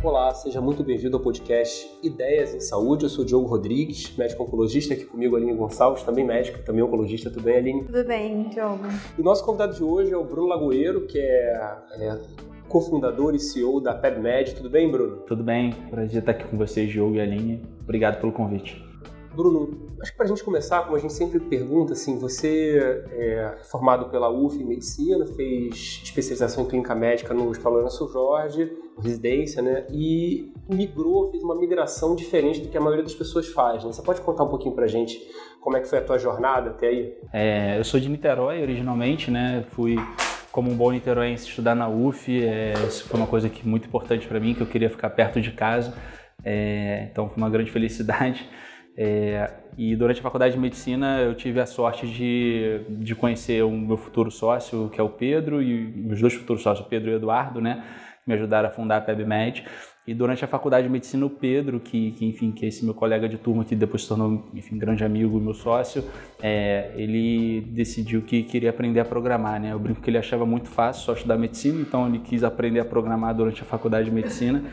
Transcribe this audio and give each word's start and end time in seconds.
Olá, 0.00 0.32
seja 0.32 0.60
muito 0.60 0.84
bem-vindo 0.84 1.16
ao 1.16 1.22
podcast 1.22 1.86
Ideias 2.02 2.54
em 2.54 2.60
Saúde. 2.60 3.04
Eu 3.04 3.08
sou 3.08 3.24
o 3.24 3.26
Diogo 3.26 3.46
Rodrigues, 3.46 4.16
médico 4.16 4.42
oncologista, 4.44 4.94
aqui 4.94 5.04
comigo 5.04 5.36
Aline 5.36 5.54
Gonçalves, 5.54 6.02
também 6.02 6.24
médico, 6.24 6.60
também 6.60 6.82
oncologista. 6.82 7.30
Tudo 7.30 7.42
bem, 7.42 7.56
Aline? 7.56 7.84
Tudo 7.84 8.04
bem, 8.04 8.48
Diogo. 8.48 8.84
E 9.18 9.20
o 9.20 9.24
nosso 9.24 9.44
convidado 9.44 9.74
de 9.74 9.82
hoje 9.82 10.12
é 10.12 10.16
o 10.16 10.24
Bruno 10.24 10.48
Lagoeiro, 10.48 11.06
que 11.06 11.18
é, 11.18 11.78
é 11.98 12.18
cofundador 12.68 13.34
e 13.34 13.38
CEO 13.38 13.80
da 13.80 13.94
PebMed. 13.94 14.54
Tudo 14.54 14.70
bem, 14.70 14.90
Bruno? 14.90 15.16
Tudo 15.26 15.42
bem, 15.42 15.72
prazer 15.90 16.20
estar 16.20 16.32
aqui 16.32 16.44
com 16.44 16.56
vocês, 16.56 16.88
Diogo 16.90 17.16
e 17.16 17.20
Aline. 17.20 17.62
Obrigado 17.82 18.20
pelo 18.20 18.32
convite. 18.32 18.87
Bruno, 19.38 19.86
acho 20.02 20.10
que 20.10 20.16
para 20.16 20.26
a 20.26 20.28
gente 20.28 20.42
começar, 20.42 20.82
como 20.82 20.96
a 20.96 20.98
gente 20.98 21.12
sempre 21.12 21.38
pergunta, 21.38 21.92
assim, 21.92 22.18
você 22.18 23.04
é 23.12 23.58
formado 23.70 24.10
pela 24.10 24.28
UF 24.28 24.60
em 24.60 24.64
Medicina, 24.64 25.24
fez 25.28 26.00
especialização 26.02 26.64
em 26.64 26.66
Clínica 26.66 26.92
Médica 26.92 27.32
no 27.32 27.48
Hospital 27.48 27.74
Lourenço 27.74 28.08
Jorge, 28.08 28.68
residência, 29.00 29.62
né? 29.62 29.86
E 29.92 30.52
migrou, 30.68 31.30
fez 31.30 31.40
uma 31.44 31.54
migração 31.54 32.16
diferente 32.16 32.60
do 32.60 32.68
que 32.68 32.76
a 32.76 32.80
maioria 32.80 33.04
das 33.04 33.14
pessoas 33.14 33.46
faz, 33.46 33.84
né? 33.84 33.92
Você 33.92 34.02
pode 34.02 34.20
contar 34.22 34.42
um 34.42 34.48
pouquinho 34.48 34.74
para 34.74 34.86
a 34.86 34.88
gente 34.88 35.24
como 35.60 35.76
é 35.76 35.80
que 35.80 35.86
foi 35.86 35.98
a 36.00 36.02
tua 36.02 36.18
jornada 36.18 36.70
até 36.70 36.88
aí? 36.88 37.14
É, 37.32 37.78
eu 37.78 37.84
sou 37.84 38.00
de 38.00 38.08
Niterói 38.08 38.60
originalmente, 38.60 39.30
né? 39.30 39.64
Fui 39.70 39.94
como 40.50 40.68
um 40.68 40.76
bom 40.76 40.90
niteróiense 40.90 41.48
estudar 41.48 41.76
na 41.76 41.88
UF, 41.88 42.44
é, 42.44 42.72
isso 42.88 43.04
foi 43.04 43.20
uma 43.20 43.28
coisa 43.28 43.48
que 43.48 43.64
muito 43.68 43.86
importante 43.86 44.26
para 44.26 44.40
mim, 44.40 44.52
que 44.52 44.62
eu 44.62 44.66
queria 44.66 44.90
ficar 44.90 45.10
perto 45.10 45.40
de 45.40 45.52
casa, 45.52 45.94
é, 46.44 47.06
então 47.12 47.28
foi 47.28 47.36
uma 47.36 47.48
grande 47.48 47.70
felicidade. 47.70 48.44
É, 49.00 49.48
e 49.76 49.94
durante 49.94 50.18
a 50.18 50.22
faculdade 50.24 50.54
de 50.54 50.60
medicina 50.60 51.20
eu 51.20 51.32
tive 51.32 51.60
a 51.60 51.66
sorte 51.66 52.04
de, 52.04 52.80
de 52.98 53.14
conhecer 53.14 53.62
o 53.62 53.70
meu 53.70 53.96
futuro 53.96 54.28
sócio, 54.28 54.90
que 54.92 55.00
é 55.00 55.04
o 55.04 55.08
Pedro, 55.08 55.62
e 55.62 55.86
meus 55.86 56.20
dois 56.20 56.34
futuros 56.34 56.62
sócios, 56.62 56.84
o 56.84 56.90
Pedro 56.90 57.12
e 57.12 57.14
o 57.14 57.16
Eduardo, 57.16 57.60
né, 57.60 57.84
me 58.26 58.34
ajudaram 58.34 58.68
a 58.68 58.72
fundar 58.72 58.96
a 58.96 59.00
PebMed. 59.00 59.64
E 60.04 60.14
durante 60.14 60.44
a 60.44 60.48
faculdade 60.48 60.86
de 60.86 60.92
medicina, 60.92 61.26
o 61.26 61.30
Pedro, 61.30 61.78
que, 61.78 62.12
que, 62.12 62.26
enfim, 62.26 62.50
que 62.50 62.64
é 62.64 62.68
esse 62.68 62.84
meu 62.84 62.94
colega 62.94 63.28
de 63.28 63.36
turma 63.38 63.64
que 63.64 63.76
depois 63.76 64.02
se 64.02 64.08
tornou, 64.08 64.50
enfim, 64.52 64.76
grande 64.78 65.04
amigo, 65.04 65.38
meu 65.38 65.54
sócio, 65.54 66.02
é, 66.42 66.92
ele 66.96 67.60
decidiu 67.72 68.22
que 68.22 68.42
queria 68.42 68.70
aprender 68.70 69.00
a 69.00 69.04
programar, 69.04 69.60
né? 69.60 69.72
Eu 69.72 69.78
brinco 69.78 70.00
que 70.00 70.08
ele 70.08 70.16
achava 70.16 70.46
muito 70.46 70.70
fácil 70.70 71.04
só 71.04 71.12
estudar 71.12 71.36
medicina, 71.36 71.82
então 71.82 72.08
ele 72.08 72.20
quis 72.20 72.42
aprender 72.42 72.80
a 72.80 72.86
programar 72.86 73.34
durante 73.34 73.62
a 73.62 73.66
faculdade 73.66 74.08
de 74.08 74.14
medicina. 74.14 74.64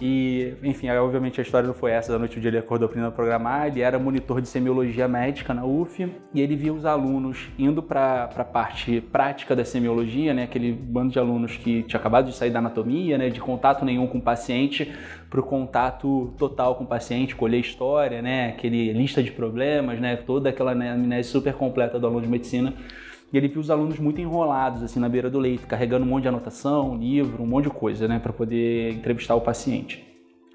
E, 0.00 0.54
enfim, 0.62 0.88
obviamente 0.90 1.40
a 1.40 1.42
história 1.42 1.66
não 1.66 1.74
foi 1.74 1.92
essa, 1.92 2.12
da 2.12 2.18
noite 2.18 2.36
o 2.36 2.40
dia 2.40 2.50
ele 2.50 2.58
acordou 2.58 2.86
aprendendo 2.86 3.08
a 3.08 3.12
programar, 3.12 3.68
ele 3.68 3.80
era 3.80 3.96
monitor 3.96 4.40
de 4.40 4.48
semiologia 4.48 5.06
médica 5.06 5.54
na 5.54 5.64
UF 5.64 6.12
e 6.32 6.40
ele 6.40 6.56
via 6.56 6.74
os 6.74 6.84
alunos 6.84 7.48
indo 7.56 7.80
para 7.80 8.24
a 8.24 8.44
parte 8.44 9.00
prática 9.00 9.54
da 9.54 9.64
semiologia, 9.64 10.34
né, 10.34 10.44
aquele 10.44 10.72
bando 10.72 11.12
de 11.12 11.18
alunos 11.18 11.56
que 11.56 11.84
tinha 11.84 12.00
acabado 12.00 12.26
de 12.26 12.36
sair 12.36 12.50
da 12.50 12.58
anatomia, 12.58 13.16
né, 13.16 13.30
de 13.30 13.40
contato 13.40 13.84
nenhum 13.84 14.08
com 14.08 14.18
o 14.18 14.22
paciente, 14.22 14.92
para 15.30 15.38
o 15.38 15.42
contato 15.44 16.34
total 16.36 16.74
com 16.74 16.82
o 16.82 16.86
paciente, 16.86 17.36
colher 17.36 17.60
história, 17.60 18.20
né, 18.20 18.48
aquele 18.48 18.92
lista 18.92 19.22
de 19.22 19.30
problemas, 19.30 20.00
né, 20.00 20.16
toda 20.16 20.48
aquela 20.48 20.74
né, 20.74 20.90
amnésia 20.90 21.30
super 21.30 21.54
completa 21.54 22.00
do 22.00 22.06
aluno 22.06 22.22
de 22.22 22.28
medicina 22.28 22.74
e 23.32 23.36
ele 23.36 23.48
viu 23.48 23.60
os 23.60 23.70
alunos 23.70 23.98
muito 23.98 24.20
enrolados 24.20 24.82
assim 24.82 25.00
na 25.00 25.08
beira 25.08 25.28
do 25.28 25.38
leito, 25.38 25.66
carregando 25.66 26.04
um 26.04 26.08
monte 26.08 26.22
de 26.22 26.28
anotação, 26.28 26.96
livro, 26.96 27.42
um 27.42 27.46
monte 27.46 27.64
de 27.64 27.70
coisa, 27.70 28.06
né, 28.06 28.18
para 28.18 28.32
poder 28.32 28.92
entrevistar 28.92 29.34
o 29.34 29.40
paciente. 29.40 30.04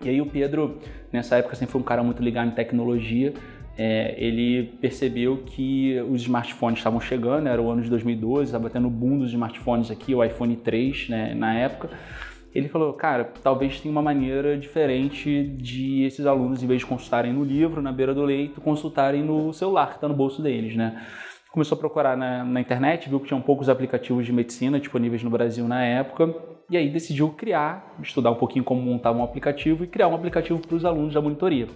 E 0.02 0.09
aí 0.09 0.22
o 0.22 0.25
Pedro, 0.25 0.78
nessa 1.12 1.36
época, 1.36 1.56
sempre 1.56 1.73
foi 1.73 1.81
um 1.81 1.84
cara 1.84 2.02
muito 2.02 2.23
ligado 2.23 2.47
em 2.47 2.52
tecnologia. 2.52 3.34
É, 3.78 4.16
ele 4.17 4.78
percebeu 4.81 5.44
que 5.45 6.00
os 6.09 6.22
smartphones 6.22 6.80
estavam 6.80 7.00
chegando, 7.00 7.47
era 7.47 7.62
o 7.62 7.70
ano 7.70 7.81
de 7.81 7.90
2012, 7.90 8.46
estava 8.46 8.69
tendo 8.69 8.88
o 8.88 8.91
boom 8.91 9.19
dos 9.19 9.30
smartphones 9.31 9.91
aqui, 9.91 10.16
o 10.16 10.24
iPhone 10.24 10.56
3, 10.56 11.09
né, 11.09 11.34
na 11.34 11.53
época. 11.53 11.90
Ele 12.53 12.68
falou, 12.68 12.94
cara, 12.94 13.31
talvez 13.44 13.80
tenha 13.80 13.91
uma 13.91 14.01
maneira 14.01 14.57
diferente 14.57 15.44
de 15.44 16.03
esses 16.03 16.25
alunos, 16.25 16.63
em 16.63 16.68
vez 16.68 16.80
de 16.80 16.86
consultarem 16.86 17.31
no 17.31 17.44
livro, 17.44 17.81
na 17.81 17.91
beira 17.91 18.13
do 18.13 18.24
leito, 18.24 18.59
consultarem 18.59 19.24
no 19.24 19.53
celular 19.53 19.90
que 19.90 19.96
está 19.96 20.07
no 20.07 20.16
bolso 20.16 20.41
deles, 20.41 20.75
né? 20.75 21.06
Começou 21.52 21.76
a 21.76 21.80
procurar 21.80 22.16
na, 22.16 22.44
na, 22.44 22.62
internet, 22.62 23.10
viu 23.10 23.20
que 23.20 23.28
tinham 23.28 23.42
poucos 23.42 23.70
aplicativos 23.70 24.26
de 24.26 24.32
medicina 24.32 24.80
disponíveis 24.80 25.24
no 25.24 25.30
Brasil 25.30 25.68
na 25.68 25.84
época, 25.84 26.34
e 26.70 26.78
aí 26.78 26.90
decidiu 26.90 27.30
criar, 27.30 27.96
estudar 28.02 28.32
um 28.32 28.36
pouquinho 28.36 28.64
como 28.64 28.82
montar 28.82 29.12
um 29.12 29.24
aplicativo 29.24 29.84
e 29.84 29.88
criar 29.88 30.08
um 30.08 30.16
aplicativo 30.16 30.60
para 30.60 30.76
os 30.76 30.86
alunos 30.86 31.14
da 31.14 31.22
monitoria. 31.22 31.68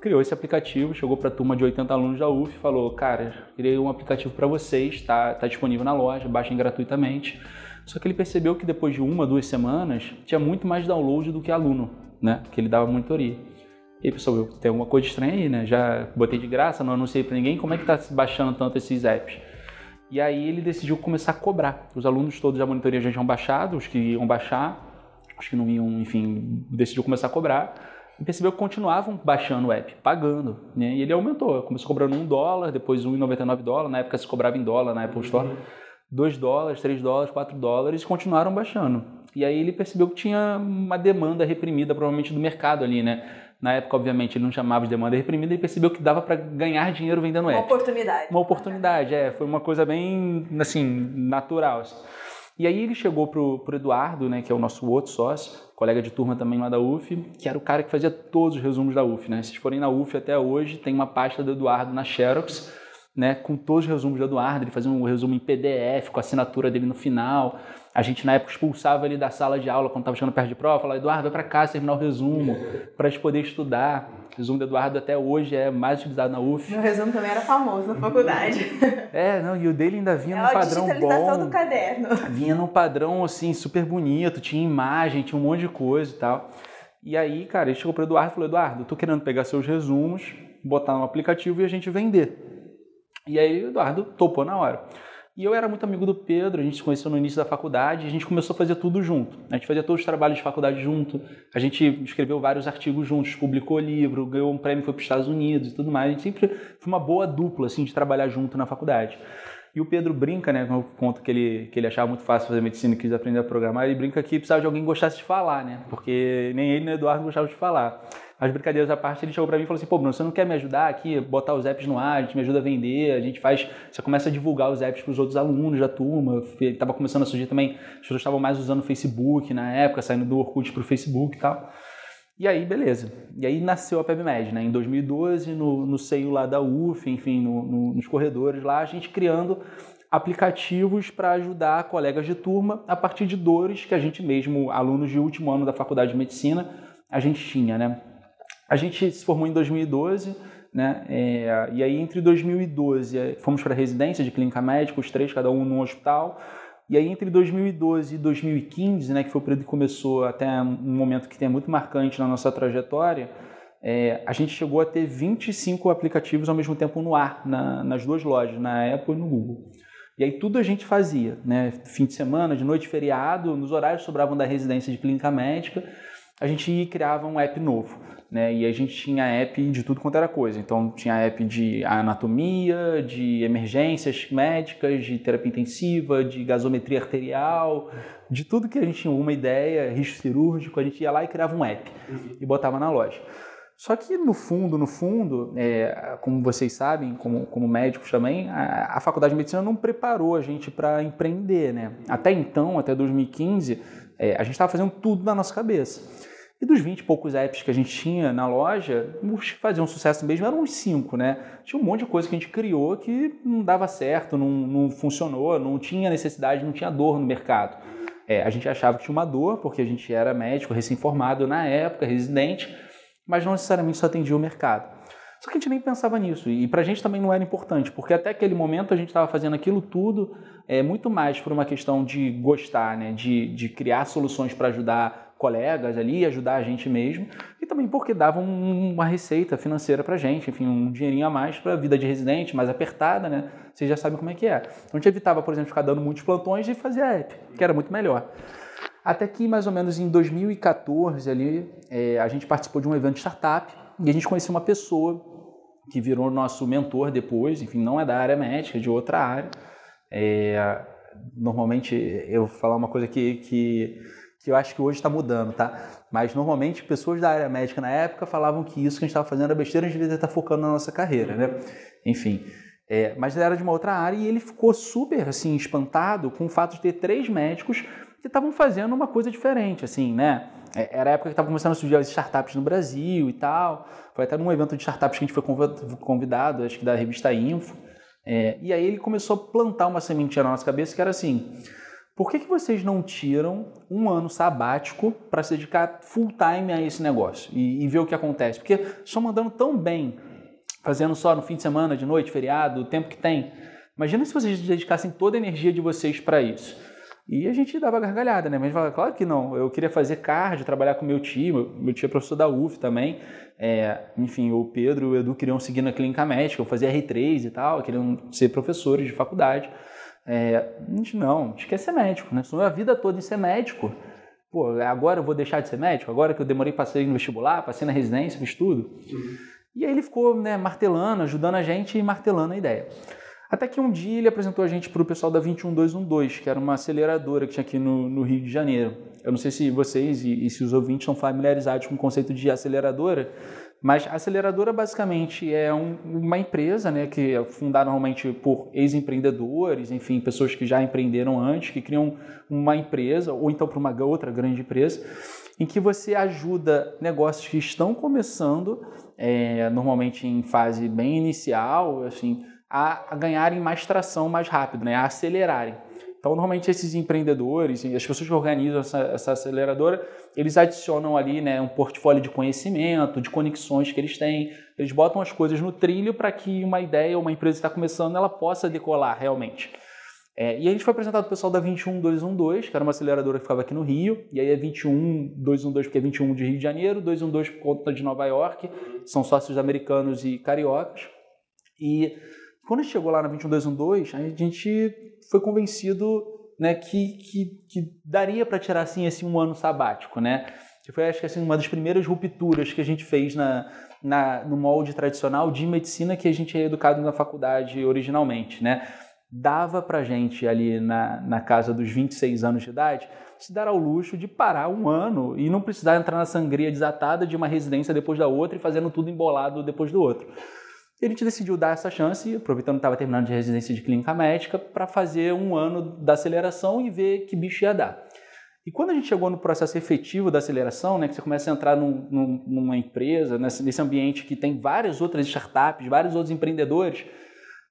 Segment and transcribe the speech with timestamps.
[0.00, 3.46] Criou esse aplicativo, chegou para a turma de 80 alunos da UF e falou: Cara,
[3.56, 7.40] criei um aplicativo para vocês, está tá disponível na loja, baixem gratuitamente.
[7.86, 11.40] Só que ele percebeu que depois de uma, duas semanas, tinha muito mais download do
[11.40, 12.42] que aluno, né?
[12.50, 13.36] Que ele dava monitoria.
[14.02, 15.64] E aí, pessoal, tem alguma coisa estranha aí, né?
[15.64, 19.04] Já botei de graça, não anunciei para ninguém, como é que tá baixando tanto esses
[19.04, 19.38] apps?
[20.10, 21.88] E aí ele decidiu começar a cobrar.
[21.94, 24.76] Os alunos todos da monitoria já tinham baixado, os que iam baixar,
[25.38, 27.74] os que não iam, enfim, decidiu começar a cobrar.
[28.18, 30.58] E percebeu que continuavam baixando o app, pagando.
[30.74, 30.96] Né?
[30.96, 34.64] E ele aumentou, começou cobrando um dólar, depois 1,99 dólar, na época se cobrava em
[34.64, 35.48] dólar na Apple Store.
[36.10, 39.02] 2 dólares, 3 dólares, 4 dólares, continuaram baixando.
[39.34, 43.41] E aí ele percebeu que tinha uma demanda reprimida, provavelmente, do mercado ali, né?
[43.62, 46.92] Na época, obviamente, ele não chamava de demanda reprimida e percebeu que dava para ganhar
[46.92, 47.58] dinheiro vendendo app.
[47.58, 48.26] Uma oportunidade.
[48.28, 49.30] Uma oportunidade, é.
[49.30, 50.84] Foi uma coisa bem, assim,
[51.14, 51.80] natural.
[51.82, 51.94] Assim.
[52.58, 56.02] E aí ele chegou pro, pro Eduardo, né, que é o nosso outro sócio, colega
[56.02, 58.96] de turma também lá da UF, que era o cara que fazia todos os resumos
[58.96, 59.42] da UF, né?
[59.42, 62.72] Se vocês forem na UF até hoje, tem uma pasta do Eduardo na Xerox,
[63.14, 66.20] né, com todos os resumos do Eduardo, ele fazia um resumo em PDF, com a
[66.20, 67.58] assinatura dele no final.
[67.94, 70.54] A gente, na época, expulsava ele da sala de aula quando estava chegando perto de
[70.54, 72.56] prova, falava, Eduardo, vai para casa terminar o resumo,
[72.96, 74.10] para a gente poder estudar.
[74.32, 76.72] O resumo do Eduardo até hoje é mais utilizado na UF.
[76.72, 78.60] Meu resumo também era famoso na faculdade.
[79.12, 81.44] É, não, e o dele ainda vinha é num padrão bom.
[81.44, 82.08] do caderno.
[82.30, 86.50] Vinha num padrão, assim, super bonito, tinha imagem, tinha um monte de coisa e tal.
[87.02, 90.34] E aí, cara, ele chegou para Eduardo e falou, Eduardo, tô querendo pegar seus resumos,
[90.64, 92.61] botar no aplicativo e a gente vender.
[93.26, 94.84] E aí o Eduardo topou na hora.
[95.36, 98.06] E eu era muito amigo do Pedro, a gente se conheceu no início da faculdade,
[98.06, 99.38] a gente começou a fazer tudo junto.
[99.50, 101.22] A gente fazia todos os trabalhos de faculdade junto,
[101.54, 105.28] a gente escreveu vários artigos juntos, publicou livro, ganhou um prêmio, foi para os Estados
[105.28, 106.08] Unidos e tudo mais.
[106.08, 109.16] A gente sempre foi uma boa dupla assim, de trabalhar junto na faculdade.
[109.74, 110.66] E o Pedro brinca, né?
[110.68, 113.44] Eu conto que ele, que ele achava muito fácil fazer medicina e quis aprender a
[113.44, 113.86] programar.
[113.86, 115.80] Ele brinca que precisava de alguém que gostasse de falar, né?
[115.88, 118.02] Porque nem ele nem o Eduardo gostavam de falar.
[118.38, 120.30] As brincadeiras à parte, ele chegou para mim e falou assim: pô, Bruno, você não
[120.30, 123.12] quer me ajudar aqui, botar os apps no ar, a gente me ajuda a vender,
[123.12, 123.66] a gente faz.
[123.90, 126.42] Você começa a divulgar os apps para os outros alunos da turma.
[126.60, 130.02] Ele estava começando a surgir também, as pessoas estavam mais usando o Facebook na época,
[130.02, 131.72] saindo do Orkut para o Facebook e tal.
[132.38, 133.12] E aí, beleza.
[133.36, 134.62] E aí nasceu a PebMed, né?
[134.62, 138.84] Em 2012, no, no seio lá da UF, enfim, no, no, nos corredores lá, a
[138.84, 139.58] gente criando
[140.10, 145.10] aplicativos para ajudar colegas de turma a partir de dores que a gente mesmo, alunos
[145.10, 146.68] de último ano da faculdade de medicina,
[147.10, 148.00] a gente tinha, né?
[148.68, 150.36] A gente se formou em 2012,
[150.72, 151.04] né?
[151.08, 155.32] É, e aí entre 2012 é, fomos para a residência de clínica médica, os três,
[155.32, 156.40] cada um num hospital.
[156.90, 160.96] E aí entre 2012 e 2015, né, que foi o período que começou até um
[160.96, 163.30] momento que tem muito marcante na nossa trajetória,
[163.82, 168.06] é, a gente chegou a ter 25 aplicativos ao mesmo tempo no ar, na, nas
[168.06, 169.70] duas lojas, na Apple e no Google.
[170.18, 171.72] E aí tudo a gente fazia, né?
[171.86, 175.82] Fim de semana, de noite, feriado, nos horários sobravam da residência de clínica médica,
[176.40, 177.98] a gente criava um app novo.
[178.32, 178.54] Né?
[178.54, 180.58] E a gente tinha app de tudo quanto era coisa.
[180.58, 187.90] Então tinha app de anatomia, de emergências médicas, de terapia intensiva, de gasometria arterial,
[188.30, 191.28] de tudo que a gente tinha uma ideia, risco cirúrgico, a gente ia lá e
[191.28, 191.92] criava um app
[192.40, 193.20] e botava na loja.
[193.76, 198.96] Só que no fundo, no fundo, é, como vocês sabem, como, como médicos também, a,
[198.96, 201.92] a, faculdade de medicina não preparou a gente para empreender, né?
[202.08, 203.82] Até então, até 2015,
[204.18, 206.31] é, a gente estava fazendo tudo na nossa cabeça.
[206.62, 209.84] E dos 20 e poucos apps que a gente tinha na loja, os que faziam
[209.84, 211.58] sucesso mesmo eram uns 5, né?
[211.64, 214.88] Tinha um monte de coisa que a gente criou que não dava certo, não, não
[214.88, 217.76] funcionou, não tinha necessidade, não tinha dor no mercado.
[218.28, 221.66] É, a gente achava que tinha uma dor, porque a gente era médico, recém-formado na
[221.66, 222.72] época, residente,
[223.26, 224.88] mas não necessariamente só atendia o mercado.
[225.40, 227.90] Só que a gente nem pensava nisso, e para a gente também não era importante,
[227.90, 230.36] porque até aquele momento a gente estava fazendo aquilo tudo
[230.68, 233.10] é, muito mais por uma questão de gostar, né?
[233.10, 237.26] de, de criar soluções para ajudar colegas ali, ajudar a gente mesmo,
[237.60, 241.58] e também porque davam uma receita financeira para a gente, enfim, um dinheirinho a mais
[241.58, 243.50] para a vida de residente, mais apertada, né?
[243.74, 244.58] Vocês já sabem como é que é.
[244.58, 247.74] Então a gente evitava, por exemplo, ficar dando muitos plantões e fazia app, que era
[247.74, 248.30] muito melhor.
[249.04, 253.14] Até que mais ou menos em 2014 ali, é, a gente participou de um evento
[253.14, 255.20] de startup e a gente conheceu uma pessoa
[255.90, 259.50] que virou nosso mentor depois, enfim, não é da área médica, é de outra área.
[260.08, 260.84] É,
[261.36, 261.96] normalmente
[262.28, 263.98] eu vou falar uma coisa que, que
[264.42, 265.90] que eu acho que hoje está mudando, tá?
[266.10, 269.28] Mas normalmente pessoas da área médica na época falavam que isso que a gente estava
[269.28, 271.60] fazendo era besteira, a gente devia estar focando na nossa carreira, né?
[272.04, 272.44] Enfim.
[272.88, 276.46] É, mas ele era de uma outra área e ele ficou super assim espantado com
[276.46, 277.82] o fato de ter três médicos
[278.20, 280.50] que estavam fazendo uma coisa diferente, assim, né?
[280.74, 283.86] É, era a época que estava começando a surgir as startups no Brasil e tal.
[284.14, 285.42] Foi até num evento de startups que a gente foi
[286.00, 287.76] convidado, acho que da revista Info.
[288.24, 291.52] É, e aí ele começou a plantar uma sementinha na nossa cabeça que era assim:
[292.14, 296.80] por que, que vocês não tiram um ano sabático para se dedicar full time a
[296.80, 298.58] esse negócio e, e, ver o que acontece?
[298.58, 300.18] Porque estão mandando tão bem,
[300.84, 303.50] fazendo só no fim de semana, de noite, feriado, o tempo que tem.
[303.96, 306.76] Imagina se vocês dedicassem toda a energia de vocês para isso.
[307.28, 308.58] E a gente dava gargalhada, né?
[308.58, 309.56] Mas falava, claro que não.
[309.56, 311.74] Eu queria fazer cardio, trabalhar com meu tio.
[311.78, 313.20] Meu tio é professor da UF também.
[313.58, 316.60] É, enfim, o Pedro e o Edu queriam seguir na clínica médica.
[316.60, 319.70] Eu fazia R3 e tal, queriam ser professores de faculdade.
[320.26, 322.42] É, a gente não, a gente quer ser médico, né?
[322.42, 323.92] Sonhou a vida toda em ser médico.
[324.50, 326.10] Pô, agora eu vou deixar de ser médico?
[326.10, 328.90] Agora que eu demorei para sair no vestibular, passei na residência, fiz tudo.
[329.10, 329.36] Uhum.
[329.74, 332.86] E aí ele ficou né, martelando, ajudando a gente e martelando a ideia.
[333.50, 336.58] Até que um dia ele apresentou a gente para o pessoal da 21212, que era
[336.58, 338.96] uma aceleradora que tinha aqui no, no Rio de Janeiro.
[339.22, 342.32] Eu não sei se vocês e, e se os ouvintes são familiarizados com o conceito
[342.32, 343.30] de aceleradora,
[343.82, 349.90] mas a aceleradora basicamente é um, uma empresa né, que é fundada normalmente por ex-empreendedores,
[349.90, 352.16] enfim, pessoas que já empreenderam antes, que criam
[352.48, 355.04] uma empresa, ou então para uma outra grande empresa,
[355.58, 358.86] em que você ajuda negócios que estão começando,
[359.18, 364.94] é, normalmente em fase bem inicial, assim, a, a ganharem mais tração mais rápido, né,
[364.94, 365.74] a acelerarem.
[366.22, 371.60] Então, normalmente, esses empreendedores, as pessoas que organizam essa, essa aceleradora, eles adicionam ali né,
[371.60, 374.52] um portfólio de conhecimento, de conexões que eles têm.
[374.78, 378.14] Eles botam as coisas no trilho para que uma ideia uma empresa que está começando
[378.14, 379.72] ela possa decolar realmente.
[380.36, 383.44] É, e a gente foi apresentado o pessoal da 21212, que era uma aceleradora que
[383.44, 387.00] ficava aqui no Rio, e aí é 21212 porque é 21 de Rio de Janeiro,
[387.00, 388.70] 212 por conta de Nova York,
[389.04, 391.02] são sócios americanos e cariocas.
[391.80, 392.16] E
[392.68, 396.22] quando a gente chegou lá na 21212, a gente foi convencido
[396.58, 400.46] né, que, que, que daria para tirar assim esse um ano sabático, né?
[400.84, 403.70] Que foi acho que assim uma das primeiras rupturas que a gente fez na,
[404.02, 408.86] na no molde tradicional de medicina que a gente é educado na faculdade originalmente, né?
[409.30, 413.76] Dava para gente ali na, na casa dos 26 anos de idade se dar ao
[413.76, 417.92] luxo de parar um ano e não precisar entrar na sangria desatada de uma residência
[417.92, 420.28] depois da outra e fazendo tudo embolado depois do outro.
[421.02, 424.14] E a gente decidiu dar essa chance, aproveitando que estava terminando de residência de clínica
[424.14, 428.06] médica, para fazer um ano da aceleração e ver que bicho ia dar.
[428.64, 431.54] E quando a gente chegou no processo efetivo da aceleração, né, que você começa a
[431.54, 437.04] entrar num, num, numa empresa, nesse, ambiente que tem várias outras startups, vários outros empreendedores,